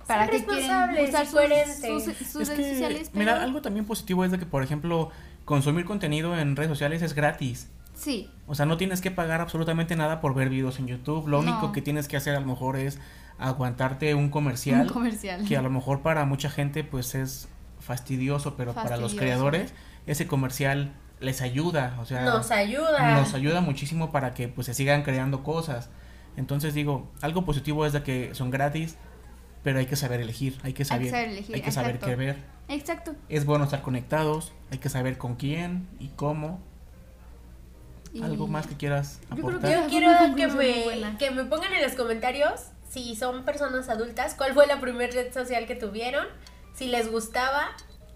qué 0.06 0.14
quieren 0.14 0.28
responsables 0.46 1.08
usar 1.08 1.26
sus, 1.26 2.04
sus- 2.16 2.26
sus 2.28 2.42
es 2.42 2.48
redes 2.48 2.56
que, 2.66 2.72
sociales. 2.72 3.10
mira, 3.14 3.32
pero- 3.34 3.44
algo 3.44 3.62
también 3.62 3.84
positivo 3.86 4.24
es 4.24 4.30
de 4.30 4.38
que, 4.38 4.46
por 4.46 4.62
ejemplo, 4.62 5.10
consumir 5.44 5.84
contenido 5.86 6.38
en 6.38 6.56
redes 6.56 6.70
sociales 6.70 7.02
es 7.02 7.14
gratis. 7.14 7.68
Sí, 7.94 8.30
O 8.46 8.54
sea, 8.54 8.66
no 8.66 8.76
tienes 8.76 9.00
que 9.00 9.10
pagar 9.10 9.40
absolutamente 9.40 9.94
nada 9.96 10.20
por 10.20 10.34
ver 10.34 10.48
videos 10.50 10.78
en 10.78 10.86
YouTube. 10.88 11.28
Lo 11.28 11.38
único 11.38 11.62
No. 11.62 11.72
que 11.72 11.80
tienes 11.80 12.08
que 12.08 12.16
hacer 12.16 12.34
a 12.36 12.40
lo 12.40 12.46
mejor 12.46 12.76
es 12.76 12.98
aguantarte 13.38 14.14
un 14.14 14.30
comercial. 14.30 14.82
un 14.82 14.88
comercial. 14.88 15.44
que 15.46 15.56
a 15.56 15.62
lo 15.62 15.70
mejor 15.70 16.02
para 16.02 16.24
mucha 16.24 16.50
gente 16.50 16.84
pues 16.84 17.14
es 17.14 17.48
fastidioso, 17.80 18.56
pero 18.56 18.72
para 18.74 18.96
los 18.96 19.14
creadores 19.14 19.74
ese 20.06 20.26
comercial 20.26 20.92
les 21.20 21.40
ayuda, 21.40 21.96
o 22.00 22.04
sea, 22.06 22.24
Nos 22.24 22.50
ayuda. 22.50 23.14
nos 23.20 23.32
ayuda 23.34 23.60
muchísimo 23.60 24.10
para 24.12 24.34
que 24.34 24.48
pues 24.48 24.66
se 24.66 24.74
sigan 24.74 25.02
creando 25.02 25.42
cosas. 25.42 25.88
Entonces 26.36 26.74
digo, 26.74 27.10
algo 27.22 27.44
positivo 27.44 27.86
es 27.86 27.92
de 27.92 28.02
que 28.02 28.34
son 28.34 28.50
gratis, 28.50 28.96
pero 29.62 29.78
hay 29.78 29.86
que 29.86 29.96
saber 29.96 30.20
elegir, 30.20 30.58
hay 30.62 30.72
que 30.74 30.84
saber, 30.84 31.10
saber 31.10 31.28
elegir, 31.28 31.54
hay 31.54 31.60
que 31.62 31.70
saber 31.72 31.98
qué 32.00 32.16
ver. 32.16 32.36
Exacto. 32.68 33.14
Es 33.28 33.44
bueno 33.46 33.64
estar 33.64 33.82
conectados, 33.82 34.52
hay 34.70 34.78
que 34.78 34.88
saber 34.88 35.16
con 35.16 35.36
quién 35.36 35.86
y 35.98 36.08
cómo. 36.08 36.60
Y- 38.14 38.22
Algo 38.22 38.46
más 38.46 38.66
que 38.66 38.76
quieras 38.76 39.18
Yo 39.30 39.36
creo 39.36 39.48
aportar. 39.48 39.70
que- 39.70 39.74
Yo 39.76 39.80
Fue 39.82 39.88
quiero 39.90 40.36
que 40.36 40.46
me, 40.48 41.18
que 41.18 41.30
me 41.32 41.44
pongan 41.44 41.72
en 41.74 41.82
los 41.82 41.92
comentarios 41.92 42.68
si 42.88 43.16
son 43.16 43.44
personas 43.44 43.88
adultas, 43.88 44.34
cuál 44.34 44.54
fue 44.54 44.66
la 44.68 44.80
primera 44.80 45.12
red 45.12 45.32
social 45.34 45.66
que 45.66 45.74
tuvieron, 45.74 46.26
si 46.74 46.86
les 46.86 47.10
gustaba, 47.10 47.72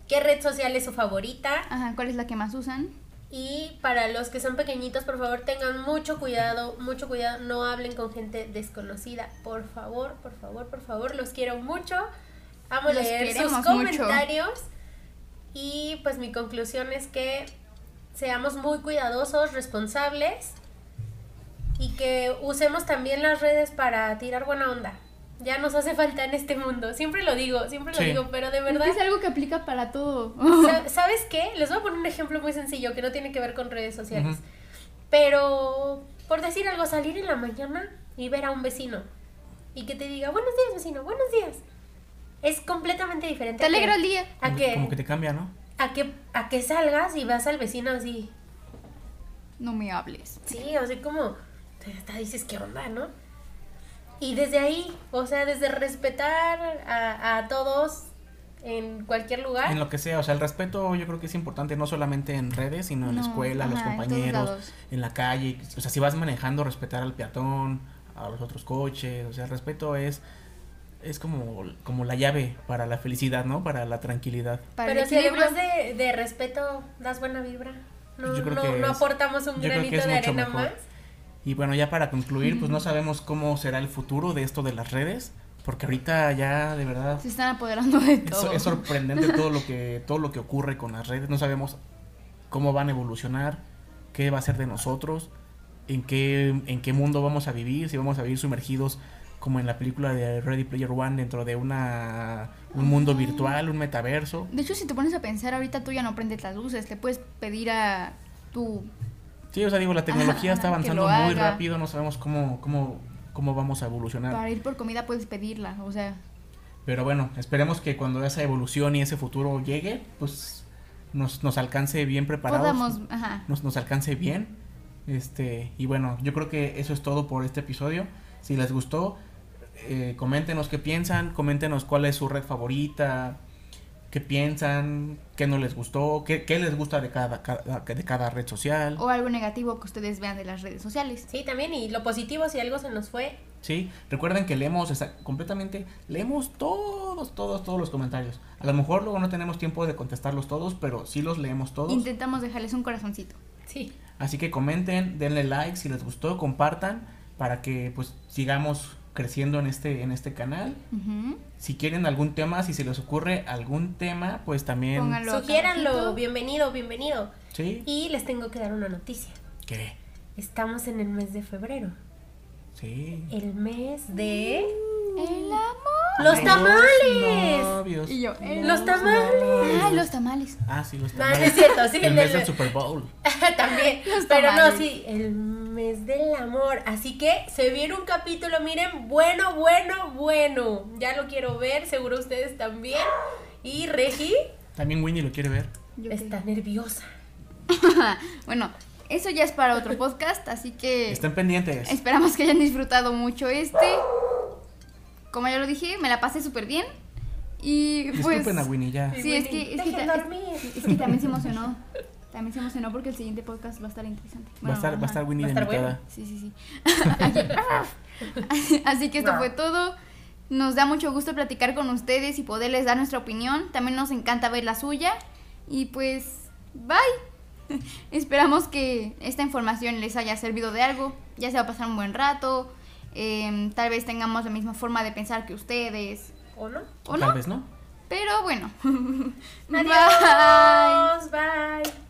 qué 0.07 0.21
red 0.21 0.41
social 0.41 0.75
es 0.77 0.85
su 0.85 0.93
favorita. 0.93 1.53
Ajá, 1.69 1.95
¿cuál 1.97 2.09
es 2.09 2.15
la 2.15 2.27
que 2.29 2.37
más 2.37 2.55
usan? 2.55 2.91
Y 3.31 3.77
para 3.83 4.09
los 4.09 4.29
que 4.29 4.39
son 4.41 4.55
pequeñitos, 4.57 5.03
por 5.05 5.19
favor, 5.19 5.41
tengan 5.41 5.83
mucho 5.83 6.19
cuidado, 6.19 6.77
mucho 6.81 7.09
cuidado, 7.09 7.43
no 7.45 7.65
hablen 7.65 7.95
con 7.95 8.13
gente 8.13 8.49
desconocida. 8.51 9.29
Por 9.45 9.69
favor, 9.69 10.15
por 10.23 10.33
favor, 10.41 10.69
por 10.69 10.81
favor, 10.81 11.15
los 11.17 11.31
quiero 11.31 11.57
mucho. 11.61 11.97
Amo 12.71 12.89
Los 12.93 13.03
leer 13.03 13.37
sus 13.37 13.51
mucho. 13.53 13.65
comentarios. 13.65 14.61
Y 15.55 16.01
pues 16.05 16.19
mi 16.19 16.31
conclusión 16.33 16.93
es 16.93 17.07
que 17.09 17.47
seamos 18.19 18.57
muy 18.57 18.79
cuidadosos, 18.81 19.53
responsables 19.53 20.53
y 21.79 21.91
que 21.95 22.35
usemos 22.43 22.85
también 22.85 23.23
las 23.23 23.41
redes 23.41 23.71
para 23.71 24.19
tirar 24.19 24.45
buena 24.45 24.71
onda. 24.71 24.93
ya 25.41 25.57
nos 25.59 25.77
hace 25.77 25.95
falta 25.95 26.25
en 26.25 26.35
este 26.35 26.57
mundo. 26.57 26.95
Siempre 26.95 27.23
lo 27.23 27.37
digo, 27.37 27.69
siempre 27.69 27.93
lo 27.93 27.99
Sí. 28.01 28.07
digo, 28.07 28.27
pero 28.33 28.51
de 28.51 28.59
Es 28.59 28.65
verdad. 28.65 28.85
que 28.87 28.91
es 28.91 28.99
algo 28.99 29.21
que 29.21 29.29
aplica 29.29 29.65
para 29.65 29.93
todo. 29.93 30.35
Sa- 30.67 30.89
¿Sabes 30.89 31.25
qué? 31.31 31.53
Les 31.57 31.69
voy 31.69 31.79
a 31.79 31.83
poner 31.83 31.97
un 31.97 32.07
ejemplo 32.07 32.41
muy 32.41 32.53
sencillo 32.53 32.93
que 32.93 33.03
no 33.03 33.13
tiene 33.13 33.31
que 33.31 33.39
ver 33.39 33.55
con 33.55 33.71
redes 33.71 33.95
sociales. 33.95 34.39
Pero, 35.11 36.03
por 36.27 36.41
decir 36.43 36.67
algo, 36.69 36.87
salir 36.87 37.17
en 37.17 37.27
la 37.27 37.37
mañana 37.37 37.89
y 38.17 38.29
ver 38.31 38.45
a 38.47 38.51
un 38.51 38.63
vecino 38.63 39.03
y 39.77 39.87
que 39.87 39.95
te 39.95 40.09
diga, 40.09 40.31
buenos 40.31 40.51
días, 40.57 40.75
vecino, 40.83 41.05
buenos 41.05 41.31
días. 41.31 41.57
Es 42.43 42.61
completamente 42.61 43.29
diferente. 43.29 43.61
Te 43.61 43.67
alegra 43.67 43.95
el 43.95 44.03
día. 44.03 44.23
A 44.41 44.47
Como, 44.49 44.57
que, 44.59 44.75
como 44.75 44.89
que 44.89 44.97
te 44.97 45.05
cambia, 45.05 45.33
¿no? 45.33 45.49
A 45.79 45.93
que, 45.93 46.13
a 46.33 46.49
que 46.49 46.63
salgas 46.63 47.17
y 47.17 47.25
vas 47.25 47.47
al 47.47 47.59
vecino 47.59 47.91
así. 47.91 48.31
No 49.59 49.73
me 49.73 49.91
hables. 49.91 50.41
Sí, 50.45 50.77
así 50.77 50.97
como, 50.97 51.37
te, 51.85 51.91
te 51.93 52.13
dices, 52.19 52.45
¿qué 52.45 52.59
onda, 52.59 52.89
no? 52.89 53.09
Y 54.21 54.35
desde 54.35 54.59
ahí, 54.59 54.97
o 55.13 55.27
sea, 55.27 55.45
desde 55.45 55.69
respetar 55.69 56.61
a, 56.87 57.39
a 57.39 57.49
todos 57.49 58.05
en 58.63 59.05
cualquier 59.05 59.41
lugar. 59.41 59.71
En 59.71 59.79
lo 59.79 59.89
que 59.89 59.99
sea, 59.99 60.19
o 60.19 60.23
sea, 60.23 60.35
el 60.35 60.41
respeto 60.41 60.95
yo 60.95 61.07
creo 61.07 61.21
que 61.21 61.27
es 61.27 61.35
importante 61.35 61.77
no 61.77 61.87
solamente 61.87 62.35
en 62.35 62.51
redes, 62.51 62.87
sino 62.87 63.09
en 63.09 63.17
la 63.17 63.23
escuela, 63.23 63.67
los 63.67 63.79
en 63.79 63.85
compañeros, 63.85 64.45
lados. 64.45 64.73
en 64.91 65.01
la 65.01 65.15
calle. 65.15 65.61
O 65.77 65.81
sea, 65.81 65.91
si 65.91 66.01
vas 66.01 66.15
manejando, 66.15 66.65
respetar 66.65 67.03
al 67.03 67.15
peatón, 67.15 67.81
a 68.17 68.29
los 68.29 68.41
otros 68.41 68.65
coches. 68.65 69.27
O 69.27 69.33
sea, 69.33 69.45
el 69.45 69.51
respeto 69.51 69.95
es 69.97 70.21
es 71.03 71.19
como, 71.19 71.65
como 71.85 72.05
la 72.05 72.15
llave 72.15 72.57
para 72.67 72.87
la 72.87 72.99
felicidad, 72.99 73.45
¿no? 73.45 73.63
Para 73.65 73.85
la 73.85 74.01
tranquilidad. 74.01 74.61
Para 74.75 74.93
Pero 74.95 75.07
si 75.07 75.17
además 75.17 75.51
de, 75.55 75.95
de 75.95 76.13
respeto 76.13 76.83
das 76.99 77.21
buena 77.21 77.41
vibra, 77.41 77.73
no, 78.19 78.37
Yo 78.37 78.43
creo 78.43 78.55
no, 78.57 78.63
que 78.63 78.69
no 78.81 78.87
es- 78.91 78.97
aportamos 78.97 79.47
un 79.47 79.55
yo 79.57 79.61
creo 79.61 79.71
que 79.83 79.91
granito 79.91 79.97
es 79.97 80.07
de 80.07 80.19
arena 80.19 80.45
mejor. 80.47 80.55
más. 80.63 80.73
Y 81.45 81.55
bueno, 81.55 81.75
ya 81.75 81.89
para 81.89 82.11
concluir, 82.11 82.59
pues 82.59 82.71
no 82.71 82.81
sabemos 82.81 83.21
cómo 83.21 83.57
será 83.57 83.79
el 83.79 83.89
futuro 83.89 84.33
de 84.35 84.43
esto 84.43 84.63
de 84.63 84.73
las 84.73 84.91
redes, 84.91 85.33
porque 85.65 85.87
ahorita 85.87 86.33
ya 86.33 86.75
de 86.77 86.85
verdad 86.85 87.21
Se 87.21 87.29
están 87.29 87.55
apoderando 87.57 88.01
de 88.01 88.15
es, 88.15 88.25
todo. 88.25 88.53
es 88.53 88.63
sorprendente 88.63 89.29
todo 89.33 89.51
lo 89.51 89.65
que 89.65 90.03
todo 90.07 90.19
lo 90.19 90.33
que 90.33 90.41
ocurre 90.41 90.77
con 90.77 90.93
las 90.93 91.07
redes. 91.07 91.31
No 91.31 91.39
sabemos 91.39 91.77
cómo 92.51 92.73
van 92.73 92.89
a 92.89 92.91
evolucionar, 92.91 93.59
qué 94.13 94.31
va 94.31 94.39
a 94.39 94.43
ser 94.43 94.57
de 94.57 94.67
nosotros, 94.67 95.31
en 95.87 96.03
qué 96.03 96.49
en 96.67 96.83
qué 96.83 96.93
mundo 96.93 97.23
vamos 97.23 97.47
a 97.49 97.53
vivir, 97.53 97.89
si 97.89 97.97
vamos 97.97 98.19
a 98.19 98.23
vivir 98.25 98.39
sumergidos 98.39 98.99
como 99.39 99.61
en 99.61 99.67
la 99.67 99.79
película 99.79 100.13
de 100.13 100.41
Ready 100.41 100.65
Player 100.65 100.91
One 100.91 101.17
dentro 101.17 101.45
de 101.45 101.57
una 101.57 102.51
un 102.75 102.87
mundo 102.87 103.15
virtual, 103.15 103.69
un 103.71 103.79
metaverso. 103.79 104.49
De 104.53 104.63
hecho, 104.63 104.75
si 104.75 104.87
te 104.87 104.95
pones 104.95 105.15
a 105.15 105.21
pensar, 105.21 105.55
ahorita 105.55 105.85
tú 105.85 105.93
ya 105.93 106.03
no 106.03 106.15
prendes 106.15 106.43
las 106.43 106.57
luces. 106.57 106.89
Le 106.91 106.97
puedes 106.97 107.19
pedir 107.41 107.71
a 107.71 108.13
tu... 108.53 108.85
Sí, 109.53 109.65
o 109.65 109.71
sea, 109.71 109.79
digo, 109.79 109.95
la 109.95 110.05
tecnología 110.05 110.53
está 110.55 110.69
avanzando 110.69 111.09
muy 111.09 111.35
rápido, 111.35 111.79
no 111.79 111.87
sabemos 111.87 112.19
cómo 112.19 112.61
cómo 112.61 113.01
cómo 113.39 113.55
vamos 113.55 113.85
a 113.85 113.87
evolucionar. 113.87 114.33
Para 114.33 114.51
ir 114.51 114.63
por 114.63 114.77
comida 114.77 115.07
puedes 115.07 115.25
pedirla. 115.27 115.77
O 115.85 115.93
sea, 115.93 116.17
Pero 116.85 117.05
bueno, 117.05 117.31
esperemos 117.37 117.81
que 117.81 117.97
cuando 117.97 118.25
esa 118.25 118.43
evolución 118.43 118.97
y 118.97 119.03
ese 119.03 119.17
futuro 119.17 119.63
llegue, 119.63 120.03
pues 120.19 120.65
nos, 121.13 121.45
nos 121.45 121.57
alcance 121.57 122.05
bien 122.05 122.27
preparados. 122.27 122.67
podamos... 122.67 123.01
Ajá. 123.11 123.45
Nos, 123.47 123.63
nos 123.63 123.77
alcance 123.77 124.17
bien. 124.17 124.49
Este, 125.07 125.71
y 125.79 125.87
bueno, 125.87 126.19
yo 126.21 126.35
creo 126.35 126.49
que 126.49 126.81
eso 126.81 126.93
es 126.93 127.01
todo 127.01 127.29
por 127.29 127.45
este 127.45 127.61
episodio. 127.61 128.09
Si 128.41 128.57
les 128.57 128.73
gustó, 128.73 129.17
eh, 129.89 130.15
coméntenos 130.17 130.69
qué 130.69 130.79
piensan, 130.79 131.33
coméntenos 131.35 131.85
cuál 131.85 132.05
es 132.05 132.17
su 132.17 132.29
red 132.29 132.43
favorita, 132.43 133.37
qué 134.11 134.21
piensan, 134.21 135.19
qué 135.37 135.47
no 135.47 135.59
les 135.59 135.75
gustó, 135.75 136.25
qué, 136.27 136.45
qué 136.45 136.59
les 136.59 136.77
gusta 136.77 137.01
de 137.01 137.11
cada, 137.11 137.43
cada- 137.43 137.81
de 137.81 138.05
cada 138.05 138.31
red 138.31 138.47
social. 138.47 138.97
O 138.99 139.09
algo 139.09 139.29
negativo 139.29 139.79
que 139.79 139.85
ustedes 139.87 140.19
vean 140.21 140.37
de 140.37 140.45
las 140.45 140.63
redes 140.63 140.81
sociales. 140.83 141.27
Sí, 141.31 141.45
también, 141.45 141.75
y 141.75 141.91
lo 141.91 142.03
positivo, 142.03 142.49
si 142.49 142.59
algo 142.61 142.79
se 142.79 142.91
nos 142.91 143.09
fue, 143.11 143.37
Sí, 143.61 143.91
recuerden 144.09 144.47
que 144.47 144.55
leemos 144.55 144.89
esa- 144.93 145.17
completamente, 145.25 145.85
leemos 146.07 146.53
todos, 146.53 147.35
todos, 147.35 147.65
todos 147.65 147.81
los 147.81 147.91
comentarios. 147.91 148.41
A 148.61 148.67
lo 148.67 148.73
mejor 148.73 149.03
luego 149.03 149.19
no 149.19 149.29
tenemos 149.29 149.59
tiempo 149.59 149.85
de 149.85 149.97
contestarlos 149.97 150.47
todos, 150.47 150.75
pero 150.75 151.07
sí 151.07 151.23
los 151.23 151.39
leemos 151.39 151.75
todos. 151.75 151.93
Intentamos 151.93 152.41
dejarles 152.41 152.73
un 152.73 152.83
corazoncito. 152.85 153.35
sí. 153.67 153.93
Así 154.21 154.37
que 154.39 154.51
comenten, 154.51 155.19
denle 155.19 155.45
like 155.45 155.77
si 155.77 155.89
les 155.89 156.03
gustó, 156.03 156.39
compartan 156.39 157.07
para 157.37 157.61
que 157.63 157.93
pues 157.95 158.15
sigamos 158.29 158.97
creciendo 159.19 159.59
en 159.59 159.67
este 159.67 160.03
en 160.03 160.13
este 160.13 160.33
canal. 160.33 160.77
Si 161.59 161.75
quieren 161.77 162.07
algún 162.07 162.35
tema, 162.37 162.63
si 162.63 162.73
se 162.73 162.85
les 162.85 163.01
ocurre 163.01 163.45
algún 163.49 163.95
tema, 163.95 164.43
pues 164.45 164.65
también 164.65 165.01
Pónganlo. 165.01 165.41
Sugiéranlo, 165.41 166.15
bienvenido, 166.15 166.71
bienvenido. 166.71 167.33
sí, 167.53 167.83
Y 167.85 168.09
les 168.11 168.25
tengo 168.25 168.51
que 168.53 168.61
dar 168.61 168.73
una 168.73 168.89
noticia. 168.89 169.33
¿qué? 169.67 169.97
Estamos 170.37 170.87
en 170.87 171.01
el 171.01 171.09
mes 171.09 171.33
de 171.33 171.43
febrero. 171.43 171.91
Sí. 172.75 173.25
El 173.33 173.55
mes 173.55 174.15
de... 174.15 174.61
El 174.61 175.47
amor. 175.53 176.21
¡Los 176.21 176.45
tamales! 176.45 177.65
novios. 177.65 178.09
Y 178.11 178.21
yo, 178.21 178.35
¡Los 178.63 178.85
tamales! 178.85 179.83
Ay, 179.83 179.95
los 179.97 180.11
tamales. 180.11 180.59
Ah, 180.69 180.85
sí, 180.85 180.97
los 180.97 181.13
No, 181.15 181.25
no 181.25 181.33
tamales. 181.33 181.49
es 181.49 181.55
cierto, 181.55 181.89
sí, 181.91 181.97
El 181.97 182.05
el 182.05 182.15
mes 182.15 182.33
del- 182.33 182.47
Super 182.47 182.71
Bowl. 182.73 183.05
También. 183.57 184.01
Los 184.07 184.27
Pero 184.27 184.53
no, 184.53 184.57
tamales. 184.59 184.79
sí, 184.79 185.03
el 185.09 185.33
mes 185.79 186.07
del 186.07 186.35
amor. 186.35 186.81
Así 186.87 187.19
que 187.19 187.31
se 187.55 187.71
viene 187.71 187.95
un 187.95 188.05
capítulo, 188.05 188.59
miren, 188.65 189.07
bueno, 189.07 189.55
bueno, 189.55 190.11
bueno. 190.11 190.91
Ya 190.99 191.17
lo 191.17 191.29
quiero 191.29 191.57
ver, 191.57 191.87
seguro 191.87 192.19
ustedes 192.19 192.59
también. 192.59 192.99
Y 193.63 193.87
Regi 193.87 194.35
También 194.75 195.05
Winnie 195.05 195.23
lo 195.23 195.31
quiere 195.31 195.51
ver. 195.51 195.69
Yo 195.97 196.11
está 196.11 196.41
nerviosa. 196.41 197.05
Bueno, 198.47 198.73
eso 199.09 199.31
ya 199.31 199.45
es 199.45 199.53
para 199.53 199.77
otro 199.77 199.97
podcast, 199.97 200.49
así 200.49 200.73
que 200.73 201.13
Estén 201.13 201.35
pendientes. 201.35 201.93
esperamos 201.93 202.37
que 202.37 202.43
hayan 202.43 202.59
disfrutado 202.59 203.13
mucho 203.13 203.49
este. 203.49 203.87
Como 205.31 205.47
ya 205.47 205.59
lo 205.59 205.67
dije, 205.69 205.97
me 205.99 206.09
la 206.09 206.19
pasé 206.19 206.43
súper 206.43 206.67
bien. 206.67 206.87
Y 207.63 208.11
pues... 208.11 208.17
Disculpen 208.17 208.59
a 208.59 208.65
Winnie 208.65 208.91
ya. 208.91 209.15
Sí, 209.15 209.33
es 209.33 209.47
que, 209.47 209.75
es, 209.75 209.83
que 209.83 209.91
es 209.91 210.85
que 210.85 210.95
también 210.95 211.21
se 211.21 211.27
emocionó. 211.27 211.77
También 212.33 212.53
se 212.53 212.59
emocionó 212.59 212.93
porque 212.93 213.09
el 213.09 213.17
siguiente 213.17 213.43
podcast 213.43 213.81
va 213.81 213.87
a 213.87 213.89
estar 213.89 214.05
interesante. 214.05 214.51
Va 214.65 214.71
a 214.71 214.75
estar, 214.75 214.97
va 214.99 215.03
a 215.03 215.07
estar 215.07 215.25
Winnie 215.25 215.47
Va 215.47 215.61
a 215.63 215.65
de 215.65 215.77
estar. 215.77 216.01
Sí, 216.09 216.27
sí, 216.27 216.39
sí. 216.39 216.53
Así- 218.51 218.83
Así 218.85 219.11
que 219.11 219.19
esto 219.19 219.37
fue 219.39 219.51
todo. 219.51 219.97
Nos 220.51 220.75
da 220.75 220.87
mucho 220.87 221.13
gusto 221.13 221.35
platicar 221.35 221.75
con 221.75 221.89
ustedes 221.91 222.39
y 222.39 222.43
poderles 222.43 222.85
dar 222.85 222.97
nuestra 222.97 223.19
opinión. 223.19 223.71
También 223.73 223.97
nos 223.97 224.11
encanta 224.11 224.49
ver 224.51 224.65
la 224.65 224.75
suya. 224.75 225.13
Y 225.69 225.87
pues, 225.87 226.49
bye. 226.75 227.79
Esperamos 228.11 228.69
que 228.69 229.15
esta 229.21 229.43
información 229.43 230.01
les 230.01 230.17
haya 230.17 230.37
servido 230.37 230.71
de 230.73 230.83
algo. 230.83 231.15
Ya 231.37 231.51
se 231.51 231.57
va 231.57 231.63
a 231.63 231.67
pasar 231.67 231.87
un 231.89 231.97
buen 231.97 232.13
rato. 232.15 232.73
em, 233.15 233.71
tal 233.73 233.91
vez 233.91 234.05
tengamos 234.05 234.45
la 234.45 234.51
misma 234.51 234.75
forma 234.75 235.03
de 235.03 235.13
pensar 235.13 235.47
que 235.47 235.55
ustedes. 235.55 236.33
¿O 236.57 236.69
no? 236.69 236.81
¿O 237.07 237.17
Tal 237.19 237.29
no? 237.29 237.35
vez 237.35 237.47
no. 237.49 237.63
Pero 238.09 238.43
bueno. 238.43 238.71
Adiós. 239.73 241.31
Bye. 241.31 242.08